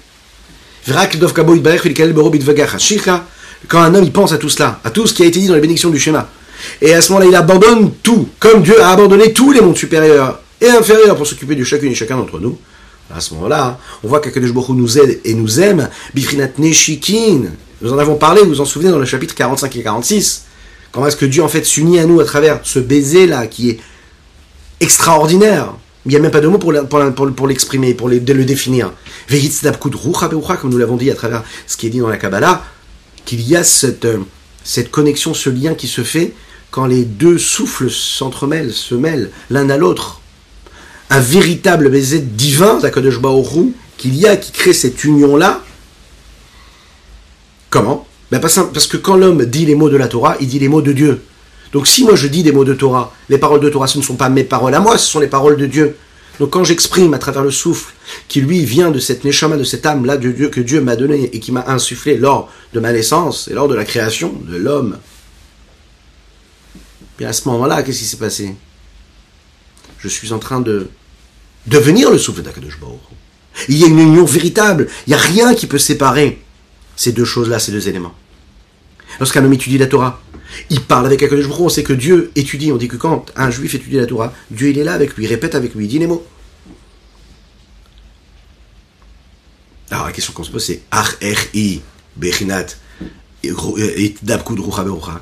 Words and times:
Quand 3.67 3.81
un 3.81 3.95
homme 3.95 4.03
il 4.03 4.11
pense 4.11 4.31
à 4.31 4.37
tout 4.37 4.49
cela, 4.49 4.79
à 4.83 4.91
tout 4.91 5.07
ce 5.07 5.13
qui 5.13 5.23
a 5.23 5.25
été 5.25 5.39
dit 5.39 5.47
dans 5.47 5.55
les 5.55 5.61
bénédictions 5.61 5.89
du 5.89 5.99
schéma, 5.99 6.29
et 6.81 6.93
à 6.93 7.01
ce 7.01 7.11
moment-là 7.11 7.29
il 7.29 7.35
abandonne 7.35 7.91
tout, 8.03 8.29
comme 8.39 8.61
Dieu 8.61 8.81
a 8.81 8.91
abandonné 8.91 9.33
tous 9.33 9.51
les 9.51 9.61
mondes 9.61 9.77
supérieurs 9.77 10.39
et 10.61 10.69
inférieurs 10.69 11.15
pour 11.15 11.27
s'occuper 11.27 11.55
de 11.55 11.63
chacune 11.63 11.91
et 11.91 11.95
chacun 11.95 12.17
d'entre 12.17 12.39
nous, 12.39 12.57
à 13.13 13.19
ce 13.19 13.33
moment-là, 13.35 13.79
on 14.03 14.07
voit 14.07 14.21
qu'Akadosh 14.21 14.53
Baruch 14.53 14.69
nous 14.69 14.97
aide 14.97 15.19
et 15.23 15.33
nous 15.33 15.59
aime, 15.59 15.89
Bifrinat 16.13 16.51
Neshikin, 16.57 17.41
nous 17.81 17.93
en 17.93 17.97
avons 17.97 18.15
parlé, 18.15 18.41
vous 18.41 18.49
vous 18.49 18.61
en 18.61 18.65
souvenez 18.65 18.91
dans 18.91 18.97
le 18.97 19.05
chapitre 19.05 19.35
45 19.35 19.75
et 19.75 19.83
46, 19.83 20.45
comment 20.91 21.07
est-ce 21.07 21.17
que 21.17 21.25
Dieu 21.25 21.43
en 21.43 21.47
fait 21.47 21.65
s'unit 21.65 21.99
à 21.99 22.05
nous 22.05 22.19
à 22.21 22.25
travers 22.25 22.61
ce 22.63 22.79
baiser-là 22.79 23.47
qui 23.47 23.69
est 23.71 23.79
extraordinaire, 24.79 25.73
il 26.05 26.09
n'y 26.09 26.15
a 26.17 26.19
même 26.19 26.31
pas 26.31 26.41
de 26.41 26.47
mots 26.47 26.57
pour, 26.57 27.47
l'exprimer, 27.47 27.93
pour 27.93 28.09
le 28.09 28.19
définir. 28.19 28.91
Comme 29.29 30.71
nous 30.71 30.77
l'avons 30.77 30.97
dit 30.97 31.09
à 31.09 31.15
travers 31.15 31.43
ce 31.65 31.77
qui 31.77 31.87
est 31.87 31.89
dit 31.89 31.99
dans 31.99 32.09
la 32.09 32.17
Kabbalah, 32.17 32.63
qu'il 33.25 33.41
y 33.47 33.55
a 33.55 33.63
cette, 33.63 34.05
euh, 34.05 34.19
cette 34.65 34.91
connexion, 34.91 35.33
ce 35.33 35.49
lien 35.49 35.75
qui 35.75 35.87
se 35.87 36.03
fait 36.03 36.33
quand 36.73 36.87
les 36.87 37.05
deux 37.05 37.37
souffles 37.37 37.91
s'entremêlent, 37.91 38.73
se 38.73 38.95
mêlent 38.95 39.29
l'un 39.51 39.69
à 39.69 39.77
l'autre. 39.77 40.21
Un 41.11 41.19
véritable 41.19 41.91
baiser 41.91 42.17
divin 42.17 42.79
d'Akadosh 42.79 43.19
qu'il 43.95 44.15
y 44.15 44.25
a, 44.25 44.35
qui 44.35 44.51
crée 44.51 44.73
cette 44.73 45.03
union-là. 45.03 45.61
Comment? 47.69 48.07
Ben 48.31 48.39
Parce 48.39 48.87
que 48.87 48.97
quand 48.97 49.17
l'homme 49.17 49.45
dit 49.45 49.67
les 49.67 49.75
mots 49.75 49.91
de 49.91 49.97
la 49.97 50.07
Torah, 50.07 50.35
il 50.41 50.47
dit 50.47 50.57
les 50.57 50.67
mots 50.67 50.81
de 50.81 50.93
Dieu. 50.93 51.21
Donc 51.73 51.85
si 51.85 52.05
moi 52.05 52.15
je 52.15 52.25
dis 52.25 52.41
des 52.41 52.51
mots 52.51 52.65
de 52.65 52.73
Torah, 52.73 53.13
les 53.29 53.37
paroles 53.37 53.59
de 53.59 53.69
Torah, 53.69 53.85
ce 53.85 53.99
ne 53.99 54.03
sont 54.03 54.15
pas 54.15 54.29
mes 54.29 54.43
paroles 54.43 54.73
à 54.73 54.79
moi, 54.79 54.97
ce 54.97 55.05
sont 55.05 55.19
les 55.19 55.27
paroles 55.27 55.57
de 55.57 55.67
Dieu. 55.67 55.95
Donc 56.39 56.49
quand 56.49 56.63
j'exprime 56.63 57.13
à 57.13 57.19
travers 57.19 57.43
le 57.43 57.51
souffle, 57.51 57.93
qui 58.27 58.41
lui 58.41 58.65
vient 58.65 58.89
de 58.89 58.97
cette 58.97 59.25
neshama, 59.25 59.57
de 59.57 59.63
cette 59.63 59.85
âme-là 59.85 60.17
de 60.17 60.31
Dieu 60.31 60.49
que 60.49 60.59
Dieu 60.59 60.81
m'a 60.81 60.95
donné 60.95 61.29
et 61.33 61.39
qui 61.39 61.51
m'a 61.51 61.65
insufflé 61.67 62.17
lors 62.17 62.49
de 62.73 62.79
ma 62.79 62.91
naissance 62.91 63.47
et 63.47 63.53
lors 63.53 63.67
de 63.67 63.75
la 63.75 63.85
création 63.85 64.33
de 64.49 64.57
l'homme, 64.57 64.97
à 67.25 67.33
ce 67.33 67.47
moment-là, 67.49 67.83
qu'est-ce 67.83 67.99
qui 67.99 68.05
s'est 68.05 68.17
passé? 68.17 68.55
Je 69.99 70.07
suis 70.07 70.33
en 70.33 70.39
train 70.39 70.59
de 70.59 70.89
devenir 71.67 72.11
le 72.11 72.17
souffle 72.17 72.41
d'Akadosh. 72.41 72.77
Il 73.69 73.77
y 73.77 73.83
a 73.83 73.87
une 73.87 73.99
union 73.99 74.25
véritable, 74.25 74.87
il 75.07 75.11
n'y 75.11 75.15
a 75.15 75.19
rien 75.19 75.53
qui 75.53 75.67
peut 75.67 75.77
séparer 75.77 76.41
ces 76.95 77.11
deux 77.11 77.25
choses-là, 77.25 77.59
ces 77.59 77.71
deux 77.71 77.87
éléments. 77.87 78.13
Lorsqu'un 79.19 79.43
homme 79.43 79.53
étudie 79.53 79.77
la 79.77 79.87
Torah, 79.87 80.21
il 80.69 80.81
parle 80.81 81.05
avec 81.05 81.21
Akadosh 81.23 81.47
Baruch 81.47 81.61
on 81.61 81.69
sait 81.69 81.83
que 81.83 81.93
Dieu 81.93 82.31
étudie, 82.35 82.71
on 82.71 82.77
dit 82.77 82.87
que 82.87 82.97
quand 82.97 83.31
un 83.35 83.51
juif 83.51 83.73
étudie 83.75 83.97
la 83.97 84.05
Torah, 84.05 84.33
Dieu 84.51 84.69
est 84.69 84.83
là 84.83 84.93
avec 84.93 85.15
lui, 85.15 85.25
il 85.25 85.27
répète 85.27 85.55
avec 85.55 85.75
lui, 85.75 85.85
il 85.85 85.87
dit 85.87 85.99
les 85.99 86.07
mots. 86.07 86.25
Alors 89.91 90.07
la 90.07 90.11
question 90.11 90.33
qu'on 90.33 90.43
se 90.43 90.51
pose 90.51 90.65
c'est 90.65 90.81
i 91.53 91.81
Bechinat 92.15 92.65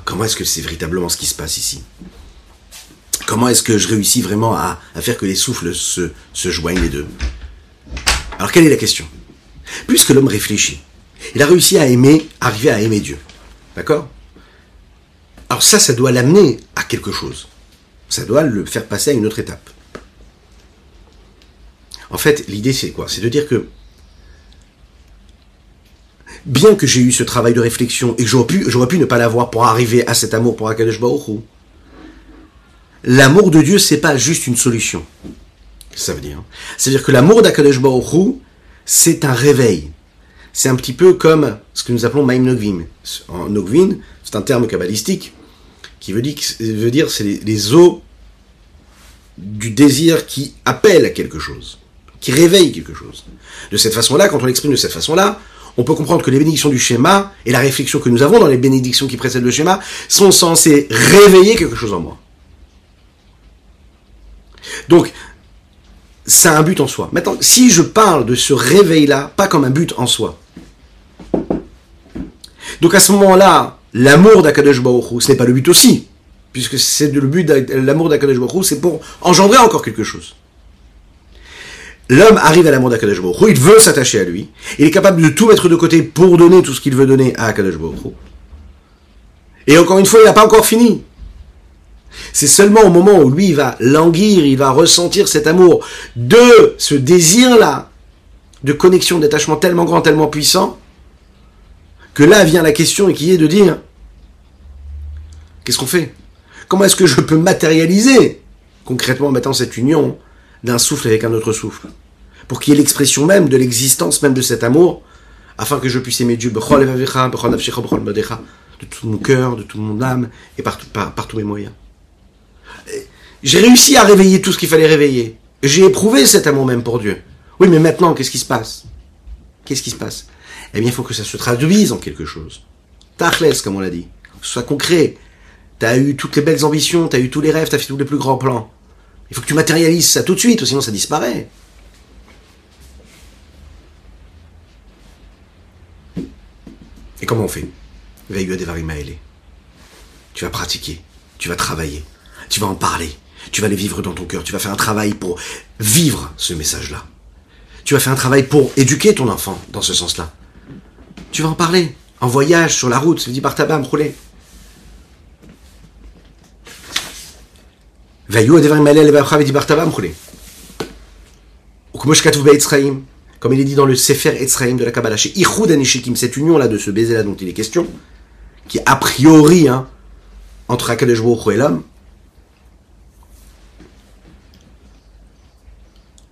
Comment 0.04 0.24
est-ce 0.24 0.36
que 0.36 0.44
c'est 0.44 0.60
véritablement 0.60 1.08
ce 1.08 1.16
qui 1.16 1.26
se 1.26 1.34
passe 1.34 1.56
ici? 1.56 1.82
Comment 3.26 3.48
est-ce 3.48 3.62
que 3.62 3.78
je 3.78 3.88
réussis 3.88 4.22
vraiment 4.22 4.54
à, 4.54 4.78
faire 5.00 5.16
que 5.16 5.26
les 5.26 5.34
souffles 5.34 5.74
se, 5.74 6.12
se 6.32 6.50
joignent 6.50 6.80
les 6.80 6.88
deux? 6.88 7.06
Alors 8.38 8.52
quelle 8.52 8.66
est 8.66 8.70
la 8.70 8.76
question? 8.76 9.06
Puisque 9.86 10.10
l'homme 10.10 10.28
réfléchit, 10.28 10.80
il 11.34 11.42
a 11.42 11.46
réussi 11.46 11.78
à 11.78 11.86
aimer, 11.86 12.28
arriver 12.40 12.70
à 12.70 12.80
aimer 12.80 13.00
Dieu. 13.00 13.18
D'accord? 13.74 14.08
Alors 15.48 15.62
ça, 15.62 15.78
ça 15.78 15.92
doit 15.92 16.12
l'amener 16.12 16.60
à 16.76 16.84
quelque 16.84 17.12
chose. 17.12 17.48
Ça 18.08 18.24
doit 18.24 18.42
le 18.42 18.64
faire 18.64 18.86
passer 18.86 19.10
à 19.10 19.14
une 19.14 19.26
autre 19.26 19.38
étape. 19.38 19.70
En 22.10 22.18
fait, 22.18 22.46
l'idée 22.48 22.72
c'est 22.72 22.90
quoi? 22.90 23.08
C'est 23.08 23.20
de 23.20 23.28
dire 23.28 23.48
que 23.48 23.66
bien 26.44 26.74
que 26.74 26.86
j'ai 26.86 27.00
eu 27.00 27.12
ce 27.12 27.22
travail 27.22 27.54
de 27.54 27.60
réflexion 27.60 28.14
et 28.18 28.24
que 28.24 28.28
j'aurais 28.28 28.88
pu, 28.88 28.98
ne 28.98 29.04
pas 29.04 29.18
l'avoir 29.18 29.50
pour 29.50 29.64
arriver 29.64 30.06
à 30.06 30.14
cet 30.14 30.34
amour 30.34 30.56
pour 30.56 30.68
Akadosh 30.68 31.00
Baruch 31.00 31.40
l'amour 33.04 33.50
de 33.50 33.62
Dieu 33.62 33.78
c'est 33.78 33.98
pas 33.98 34.16
juste 34.16 34.46
une 34.46 34.56
solution. 34.56 35.04
Ça 35.94 36.14
veut 36.14 36.20
dire. 36.20 36.42
C'est-à-dire 36.78 37.02
que 37.02 37.12
l'amour 37.12 37.42
d'Akadosh 37.42 37.80
Baruch 37.80 38.36
c'est 38.84 39.24
un 39.24 39.32
réveil. 39.32 39.90
C'est 40.52 40.68
un 40.68 40.76
petit 40.76 40.92
peu 40.92 41.14
comme 41.14 41.58
ce 41.72 41.82
que 41.82 41.92
nous 41.92 42.04
appelons 42.04 42.24
Maim 42.24 42.40
Nogvin. 42.40 42.82
En 43.28 43.48
Nogvin, 43.48 43.96
c'est 44.22 44.36
un 44.36 44.42
terme 44.42 44.66
kabbalistique 44.66 45.32
qui 46.00 46.12
veut 46.12 46.22
dire, 46.22 46.34
veut 46.60 46.90
dire 46.90 47.10
c'est 47.10 47.24
les, 47.24 47.74
eaux 47.74 48.02
du 49.38 49.70
désir 49.70 50.26
qui 50.26 50.54
appellent 50.64 51.06
à 51.06 51.10
quelque 51.10 51.38
chose, 51.38 51.78
qui 52.20 52.32
réveillent 52.32 52.72
quelque 52.72 52.94
chose. 52.94 53.24
De 53.70 53.76
cette 53.76 53.94
façon-là, 53.94 54.28
quand 54.28 54.42
on 54.42 54.46
l'exprime 54.46 54.72
de 54.72 54.76
cette 54.76 54.92
façon-là, 54.92 55.40
on 55.76 55.84
peut 55.84 55.94
comprendre 55.94 56.22
que 56.22 56.30
les 56.30 56.38
bénédictions 56.38 56.68
du 56.68 56.78
schéma 56.78 57.32
et 57.46 57.52
la 57.52 57.60
réflexion 57.60 57.98
que 57.98 58.08
nous 58.08 58.22
avons 58.22 58.38
dans 58.38 58.46
les 58.46 58.58
bénédictions 58.58 59.06
qui 59.06 59.16
précèdent 59.16 59.44
le 59.44 59.50
schéma 59.50 59.80
sont 60.08 60.30
censées 60.30 60.86
réveiller 60.90 61.56
quelque 61.56 61.76
chose 61.76 61.92
en 61.92 62.00
moi. 62.00 62.18
Donc, 64.88 65.12
c'est 66.26 66.48
un 66.48 66.62
but 66.62 66.80
en 66.80 66.86
soi. 66.86 67.08
Maintenant, 67.12 67.36
si 67.40 67.70
je 67.70 67.82
parle 67.82 68.26
de 68.26 68.34
ce 68.34 68.52
réveil-là, 68.52 69.32
pas 69.36 69.48
comme 69.48 69.64
un 69.64 69.70
but 69.70 69.94
en 69.96 70.06
soi. 70.06 70.38
Donc 72.80 72.94
à 72.94 73.00
ce 73.00 73.12
moment-là, 73.12 73.78
l'amour 73.92 74.42
d'Akadosh 74.42 74.80
Baruch 74.80 75.22
ce 75.22 75.32
n'est 75.32 75.38
pas 75.38 75.44
le 75.44 75.52
but 75.52 75.68
aussi, 75.68 76.08
puisque 76.52 76.78
c'est 76.78 77.12
le 77.12 77.20
but 77.22 77.48
l'amour 77.70 78.08
d'Akadosh 78.08 78.38
Baruch 78.38 78.64
c'est 78.64 78.80
pour 78.80 79.00
engendrer 79.20 79.58
encore 79.58 79.82
quelque 79.82 80.04
chose. 80.04 80.34
L'homme 82.12 82.36
arrive 82.36 82.66
à 82.66 82.70
l'amour 82.70 82.90
d'Akadosh 82.90 83.22
il 83.48 83.58
veut 83.58 83.78
s'attacher 83.78 84.20
à 84.20 84.24
lui, 84.24 84.50
il 84.78 84.84
est 84.84 84.90
capable 84.90 85.22
de 85.22 85.30
tout 85.30 85.46
mettre 85.46 85.70
de 85.70 85.76
côté 85.76 86.02
pour 86.02 86.36
donner 86.36 86.60
tout 86.60 86.74
ce 86.74 86.80
qu'il 86.82 86.94
veut 86.94 87.06
donner 87.06 87.34
à 87.36 87.46
Akadosh. 87.46 87.76
Et 89.66 89.78
encore 89.78 89.98
une 89.98 90.04
fois, 90.04 90.20
il 90.20 90.26
n'a 90.26 90.34
pas 90.34 90.44
encore 90.44 90.66
fini. 90.66 91.04
C'est 92.34 92.48
seulement 92.48 92.82
au 92.82 92.90
moment 92.90 93.18
où 93.18 93.30
lui 93.30 93.54
va 93.54 93.76
languir, 93.80 94.44
il 94.44 94.58
va 94.58 94.72
ressentir 94.72 95.26
cet 95.26 95.46
amour 95.46 95.86
de 96.14 96.74
ce 96.76 96.94
désir-là, 96.94 97.90
de 98.62 98.74
connexion, 98.74 99.18
d'attachement 99.18 99.56
tellement 99.56 99.86
grand, 99.86 100.02
tellement 100.02 100.26
puissant, 100.26 100.78
que 102.12 102.24
là 102.24 102.44
vient 102.44 102.62
la 102.62 102.72
question 102.72 103.08
et 103.08 103.14
qui 103.14 103.32
est 103.32 103.38
de 103.38 103.46
dire, 103.46 103.78
qu'est-ce 105.64 105.78
qu'on 105.78 105.86
fait? 105.86 106.12
Comment 106.68 106.84
est-ce 106.84 106.96
que 106.96 107.06
je 107.06 107.22
peux 107.22 107.38
matérialiser 107.38 108.42
concrètement 108.84 109.30
maintenant 109.30 109.54
cette 109.54 109.78
union 109.78 110.18
d'un 110.62 110.76
souffle 110.76 111.08
avec 111.08 111.24
un 111.24 111.32
autre 111.32 111.54
souffle? 111.54 111.88
Pour 112.48 112.60
qu'il 112.60 112.74
y 112.74 112.76
ait 112.76 112.80
l'expression 112.80 113.26
même 113.26 113.48
de 113.48 113.56
l'existence 113.56 114.22
même 114.22 114.34
de 114.34 114.42
cet 114.42 114.64
amour, 114.64 115.02
afin 115.58 115.78
que 115.78 115.88
je 115.88 115.98
puisse 115.98 116.20
aimer 116.20 116.36
Dieu 116.36 116.50
de 116.50 116.58
tout 118.86 119.06
mon 119.06 119.18
cœur, 119.18 119.56
de 119.56 119.62
toute 119.62 119.80
mon 119.80 120.00
âme 120.02 120.28
et 120.58 120.62
par, 120.62 120.78
tous 121.28 121.36
mes 121.36 121.44
moyens. 121.44 121.72
J'ai 123.42 123.60
réussi 123.60 123.96
à 123.96 124.04
réveiller 124.04 124.40
tout 124.40 124.52
ce 124.52 124.58
qu'il 124.58 124.68
fallait 124.68 124.86
réveiller. 124.86 125.36
J'ai 125.62 125.84
éprouvé 125.84 126.26
cet 126.26 126.46
amour 126.46 126.66
même 126.66 126.82
pour 126.82 126.98
Dieu. 126.98 127.22
Oui, 127.60 127.68
mais 127.68 127.78
maintenant, 127.78 128.14
qu'est-ce 128.14 128.30
qui 128.30 128.38
se 128.38 128.44
passe? 128.44 128.84
Qu'est-ce 129.64 129.82
qui 129.82 129.90
se 129.90 129.96
passe? 129.96 130.26
Eh 130.74 130.80
bien, 130.80 130.88
il 130.88 130.92
faut 130.92 131.04
que 131.04 131.14
ça 131.14 131.22
se 131.22 131.36
traduise 131.36 131.92
en 131.92 131.98
quelque 131.98 132.24
chose. 132.24 132.62
Tachles, 133.16 133.60
comme 133.62 133.76
on 133.76 133.80
l'a 133.80 133.90
dit. 133.90 134.08
Que 134.40 134.46
ce 134.46 134.54
soit 134.54 134.62
concret. 134.64 135.16
Tu 135.78 135.86
as 135.86 135.96
eu 135.96 136.16
toutes 136.16 136.34
les 136.36 136.42
belles 136.42 136.64
ambitions, 136.64 137.08
tu 137.08 137.16
as 137.16 137.20
eu 137.20 137.30
tous 137.30 137.40
les 137.40 137.52
rêves, 137.52 137.68
tu 137.68 137.76
as 137.76 137.78
fait 137.78 137.86
tous 137.86 137.96
les 137.96 138.04
plus 138.04 138.16
grands 138.16 138.38
plans. 138.38 138.72
Il 139.30 139.36
faut 139.36 139.42
que 139.42 139.46
tu 139.46 139.54
matérialises 139.54 140.08
ça 140.08 140.22
tout 140.22 140.34
de 140.34 140.40
suite, 140.40 140.64
sinon 140.64 140.80
ça 140.80 140.90
disparaît. 140.90 141.48
Et 147.22 147.26
comment 147.26 147.44
on 147.44 147.48
fait? 147.48 147.66
Tu 150.34 150.44
vas 150.44 150.50
pratiquer, 150.50 151.00
tu 151.38 151.48
vas 151.48 151.56
travailler, 151.56 152.04
tu 152.48 152.58
vas 152.60 152.66
en 152.66 152.74
parler, 152.74 153.16
tu 153.52 153.62
vas 153.62 153.68
les 153.68 153.76
vivre 153.76 154.02
dans 154.02 154.12
ton 154.12 154.24
cœur, 154.24 154.42
tu 154.42 154.52
vas 154.52 154.58
faire 154.58 154.72
un 154.72 154.76
travail 154.76 155.14
pour 155.14 155.38
vivre 155.78 156.32
ce 156.36 156.52
message-là. 156.52 157.06
Tu 157.84 157.94
vas 157.94 158.00
faire 158.00 158.12
un 158.12 158.16
travail 158.16 158.42
pour 158.44 158.72
éduquer 158.76 159.14
ton 159.14 159.28
enfant 159.28 159.60
dans 159.70 159.82
ce 159.82 159.94
sens-là. 159.94 160.32
Tu 161.30 161.42
vas 161.42 161.48
en 161.48 161.54
parler, 161.54 161.94
en 162.20 162.26
voyage, 162.26 162.74
sur 162.74 162.88
la 162.88 162.98
route, 162.98 163.28
dis 163.28 163.40
par 163.40 163.54
tabac, 163.54 163.78
rouler. 163.78 164.14
Comme 171.92 173.11
il 173.50 173.60
est 173.60 173.64
dit 173.64 173.74
dans 173.74 173.86
le 173.86 173.96
Sefer 173.96 174.40
Etzraim 174.40 174.76
de 174.76 174.84
la 174.84 174.92
Kabbalah, 174.92 175.16
chez 175.16 175.32
Ichud 175.36 176.16
cette 176.16 176.36
union-là 176.36 176.68
de 176.68 176.78
ce 176.78 176.90
baiser-là 176.90 177.24
dont 177.24 177.34
il 177.34 177.48
est 177.48 177.52
question, 177.52 177.86
qui 178.68 178.78
a 178.86 178.96
priori, 178.96 179.68
hein, 179.68 179.88
entre 180.68 180.90
Akadosh 180.90 181.20
et 181.50 181.56
l'homme, 181.56 181.82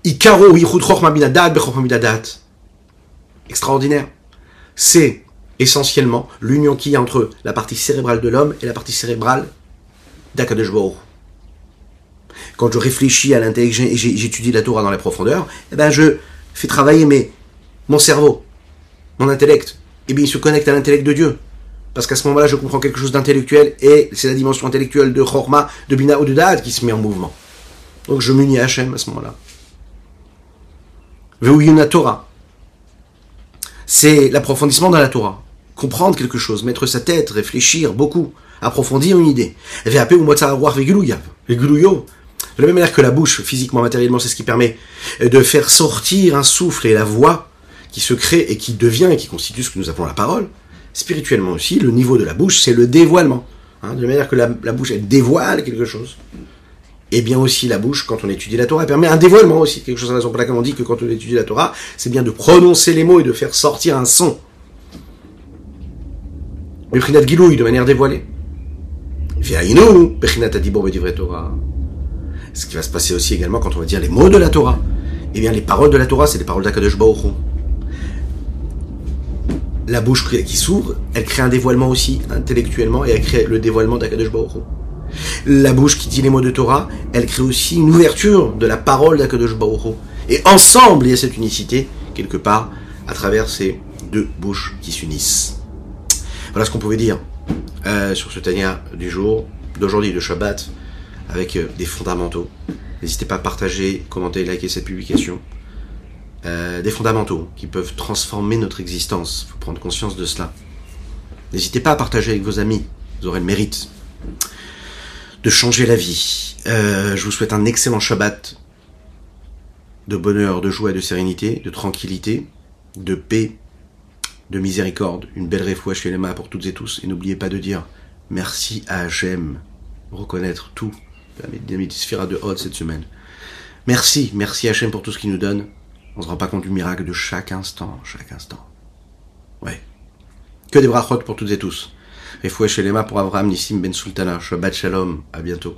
Ikaro 0.04 0.56
Extraordinaire. 3.48 4.06
C'est 4.76 5.24
essentiellement 5.58 6.28
l'union 6.40 6.76
qu'il 6.76 6.92
y 6.92 6.96
a 6.96 7.02
entre 7.02 7.30
la 7.44 7.52
partie 7.52 7.74
cérébrale 7.74 8.20
de 8.20 8.28
l'homme 8.28 8.54
et 8.62 8.66
la 8.66 8.72
partie 8.72 8.92
cérébrale 8.92 9.48
d'Akadosh 10.36 10.70
Quand 12.56 12.72
je 12.72 12.78
réfléchis 12.78 13.34
à 13.34 13.40
l'intelligence 13.40 13.88
et 13.88 13.96
j'étudie 13.96 14.52
la 14.52 14.62
Torah 14.62 14.82
dans 14.82 14.92
les 14.92 14.96
profondeurs, 14.96 15.48
eh 15.72 15.76
ben 15.76 15.90
je 15.90 16.18
fais 16.54 16.68
travailler 16.68 17.04
mes, 17.06 17.30
mon 17.88 17.98
cerveau, 17.98 18.44
mon 19.18 19.28
intellect. 19.28 19.76
Et 20.08 20.12
eh 20.12 20.14
bien 20.14 20.24
il 20.24 20.28
se 20.28 20.38
connecte 20.38 20.68
à 20.68 20.72
l'intellect 20.72 21.04
de 21.04 21.12
Dieu. 21.12 21.38
Parce 21.94 22.06
qu'à 22.06 22.16
ce 22.16 22.26
moment-là, 22.28 22.46
je 22.46 22.56
comprends 22.56 22.78
quelque 22.78 22.98
chose 22.98 23.12
d'intellectuel 23.12 23.74
et 23.80 24.10
c'est 24.12 24.28
la 24.28 24.34
dimension 24.34 24.66
intellectuelle 24.66 25.12
de 25.12 25.22
Chorma, 25.22 25.68
de 25.88 25.96
Bina 25.96 26.20
ou 26.20 26.24
de 26.24 26.34
Dad 26.34 26.62
qui 26.62 26.70
se 26.70 26.86
met 26.86 26.92
en 26.92 26.98
mouvement. 26.98 27.32
Donc 28.06 28.20
je 28.20 28.32
m'unis 28.32 28.58
à 28.58 28.64
Hachem 28.64 28.94
à 28.94 28.98
ce 28.98 29.10
moment-là. 29.10 29.34
Torah. 31.88 32.28
C'est 33.86 34.28
l'approfondissement 34.28 34.90
dans 34.90 34.98
la 34.98 35.08
Torah. 35.08 35.42
Comprendre 35.74 36.16
quelque 36.16 36.38
chose, 36.38 36.62
mettre 36.62 36.86
sa 36.86 37.00
tête, 37.00 37.30
réfléchir 37.30 37.92
beaucoup, 37.92 38.32
approfondir 38.62 39.18
une 39.18 39.26
idée. 39.26 39.56
De 42.56 42.62
la 42.62 42.66
même 42.66 42.76
manière 42.76 42.92
que 42.92 43.00
la 43.00 43.10
bouche, 43.10 43.42
physiquement, 43.42 43.82
matériellement, 43.82 44.18
c'est 44.18 44.28
ce 44.28 44.36
qui 44.36 44.42
permet 44.42 44.76
de 45.20 45.42
faire 45.42 45.70
sortir 45.70 46.36
un 46.36 46.42
souffle 46.42 46.86
et 46.86 46.94
la 46.94 47.04
voix 47.04 47.48
qui 47.90 48.00
se 48.00 48.14
crée 48.14 48.46
et 48.48 48.56
qui 48.56 48.74
devient 48.74 49.08
et 49.10 49.16
qui 49.16 49.26
constitue 49.26 49.62
ce 49.62 49.70
que 49.70 49.78
nous 49.78 49.90
appelons 49.90 50.06
la 50.06 50.14
parole. 50.14 50.48
Spirituellement 50.92 51.52
aussi, 51.52 51.78
le 51.78 51.90
niveau 51.90 52.18
de 52.18 52.24
la 52.24 52.34
bouche, 52.34 52.60
c'est 52.60 52.72
le 52.72 52.86
dévoilement. 52.86 53.46
Hein, 53.82 53.94
de 53.94 54.02
la 54.02 54.08
manière 54.08 54.28
que 54.28 54.36
la, 54.36 54.50
la 54.62 54.72
bouche, 54.72 54.90
elle 54.90 55.08
dévoile 55.08 55.64
quelque 55.64 55.84
chose 55.84 56.16
et 57.12 57.22
bien 57.22 57.38
aussi 57.38 57.66
la 57.66 57.78
bouche, 57.78 58.06
quand 58.06 58.24
on 58.24 58.28
étudie 58.28 58.56
la 58.56 58.66
Torah, 58.66 58.82
elle 58.82 58.88
permet 58.88 59.08
un 59.08 59.16
dévoilement 59.16 59.58
aussi. 59.58 59.82
Quelque 59.82 59.98
chose 59.98 60.12
à 60.12 60.14
raison 60.14 60.28
pour 60.28 60.38
laquelle 60.38 60.54
on 60.54 60.62
dit 60.62 60.74
que 60.74 60.82
quand 60.82 61.02
on 61.02 61.08
étudie 61.08 61.34
la 61.34 61.44
Torah, 61.44 61.72
c'est 61.96 62.10
bien 62.10 62.22
de 62.22 62.30
prononcer 62.30 62.92
les 62.92 63.04
mots 63.04 63.20
et 63.20 63.24
de 63.24 63.32
faire 63.32 63.54
sortir 63.54 63.98
un 63.98 64.04
son. 64.04 64.38
Bechinat 66.92 67.26
Gilouï, 67.26 67.56
de 67.56 67.64
manière 67.64 67.84
dévoilée. 67.84 68.24
Torah. 71.14 71.52
Ce 72.54 72.66
qui 72.66 72.76
va 72.76 72.82
se 72.82 72.90
passer 72.90 73.14
aussi 73.14 73.34
également 73.34 73.60
quand 73.60 73.76
on 73.76 73.80
va 73.80 73.84
dire 73.84 74.00
les 74.00 74.08
mots 74.08 74.28
de 74.28 74.36
la 74.36 74.48
Torah. 74.48 74.78
Eh 75.34 75.40
bien, 75.40 75.52
les 75.52 75.60
paroles 75.60 75.90
de 75.90 75.96
la 75.96 76.06
Torah, 76.06 76.26
c'est 76.26 76.38
les 76.38 76.44
paroles 76.44 76.64
d'Akadosh 76.64 76.98
Baruch 76.98 77.32
La 79.88 80.00
bouche 80.00 80.28
qui 80.44 80.56
s'ouvre, 80.56 80.96
elle 81.14 81.24
crée 81.24 81.42
un 81.42 81.48
dévoilement 81.48 81.88
aussi 81.88 82.20
intellectuellement 82.30 83.04
et 83.04 83.10
elle 83.10 83.22
crée 83.22 83.46
le 83.48 83.58
dévoilement 83.58 83.96
d'Akadosh 83.96 84.30
Baruch 84.30 84.62
la 85.46 85.72
bouche 85.72 85.98
qui 85.98 86.08
dit 86.08 86.22
les 86.22 86.30
mots 86.30 86.40
de 86.40 86.50
Torah, 86.50 86.88
elle 87.12 87.26
crée 87.26 87.42
aussi 87.42 87.76
une 87.76 87.90
ouverture 87.90 88.54
de 88.54 88.66
la 88.66 88.76
parole 88.76 89.18
d'Akadosh 89.18 89.56
Baruch 89.56 89.94
Et 90.28 90.40
ensemble, 90.44 91.06
il 91.06 91.10
y 91.10 91.12
a 91.12 91.16
cette 91.16 91.36
unicité, 91.36 91.88
quelque 92.14 92.36
part, 92.36 92.70
à 93.06 93.12
travers 93.12 93.48
ces 93.48 93.80
deux 94.12 94.28
bouches 94.38 94.76
qui 94.80 94.92
s'unissent. 94.92 95.58
Voilà 96.52 96.64
ce 96.64 96.70
qu'on 96.70 96.78
pouvait 96.78 96.96
dire 96.96 97.18
euh, 97.86 98.14
sur 98.14 98.32
ce 98.32 98.40
Tania 98.40 98.82
du 98.94 99.10
jour, 99.10 99.46
d'aujourd'hui, 99.78 100.12
de 100.12 100.20
Shabbat, 100.20 100.70
avec 101.32 101.56
euh, 101.56 101.68
des 101.78 101.86
fondamentaux. 101.86 102.48
N'hésitez 103.02 103.24
pas 103.24 103.36
à 103.36 103.38
partager, 103.38 104.04
commenter, 104.10 104.44
liker 104.44 104.68
cette 104.68 104.84
publication. 104.84 105.40
Euh, 106.46 106.82
des 106.82 106.90
fondamentaux 106.90 107.48
qui 107.56 107.66
peuvent 107.66 107.94
transformer 107.96 108.56
notre 108.56 108.80
existence. 108.80 109.46
Il 109.46 109.52
faut 109.52 109.58
prendre 109.58 109.80
conscience 109.80 110.16
de 110.16 110.24
cela. 110.24 110.52
N'hésitez 111.52 111.80
pas 111.80 111.92
à 111.92 111.96
partager 111.96 112.30
avec 112.30 112.42
vos 112.42 112.58
amis. 112.58 112.84
Vous 113.20 113.28
aurez 113.28 113.40
le 113.40 113.46
mérite 113.46 113.88
de 115.42 115.50
changer 115.50 115.86
la 115.86 115.96
vie. 115.96 116.56
Euh, 116.66 117.16
je 117.16 117.24
vous 117.24 117.30
souhaite 117.30 117.52
un 117.52 117.64
excellent 117.64 118.00
Shabbat 118.00 118.56
de 120.08 120.16
bonheur, 120.16 120.60
de 120.60 120.70
joie, 120.70 120.92
de 120.92 121.00
sérénité, 121.00 121.60
de 121.64 121.70
tranquillité, 121.70 122.46
de 122.96 123.14
paix, 123.14 123.56
de 124.50 124.58
miséricorde, 124.58 125.28
une 125.36 125.46
belle 125.46 125.62
réfoua 125.62 125.94
chez 125.94 126.10
les 126.10 126.18
mains 126.18 126.32
pour 126.32 126.48
toutes 126.48 126.66
et 126.66 126.72
tous. 126.72 127.00
Et 127.04 127.06
n'oubliez 127.06 127.36
pas 127.36 127.48
de 127.48 127.58
dire 127.58 127.86
merci 128.30 128.82
à 128.88 129.00
Hachem, 129.00 129.60
reconnaître 130.10 130.72
tout, 130.74 130.92
la 131.42 132.26
de 132.26 132.38
Hod 132.42 132.58
cette 132.58 132.74
semaine. 132.74 133.04
Merci, 133.86 134.30
merci 134.34 134.68
Hachem 134.68 134.90
pour 134.90 135.02
tout 135.02 135.12
ce 135.12 135.18
qu'il 135.18 135.30
nous 135.30 135.38
donne. 135.38 135.66
On 136.16 136.22
se 136.22 136.28
rend 136.28 136.36
pas 136.36 136.48
compte 136.48 136.62
du 136.62 136.70
miracle 136.70 137.04
de 137.04 137.12
chaque 137.12 137.52
instant, 137.52 138.00
chaque 138.04 138.32
instant. 138.32 138.64
Ouais. 139.62 139.80
Que 140.70 140.78
des 140.78 140.88
brachot 140.88 141.18
pour 141.18 141.36
toutes 141.36 141.50
et 141.50 141.58
tous. 141.58 141.92
Refoué 142.44 142.68
chez 142.68 142.82
Lema 142.82 143.04
pour 143.04 143.18
Abraham 143.18 143.48
Nissim 143.48 143.80
Ben 143.80 143.92
Sultana. 143.92 144.38
Shabbat 144.38 144.74
Shalom. 144.74 145.22
À 145.32 145.42
bientôt. 145.42 145.76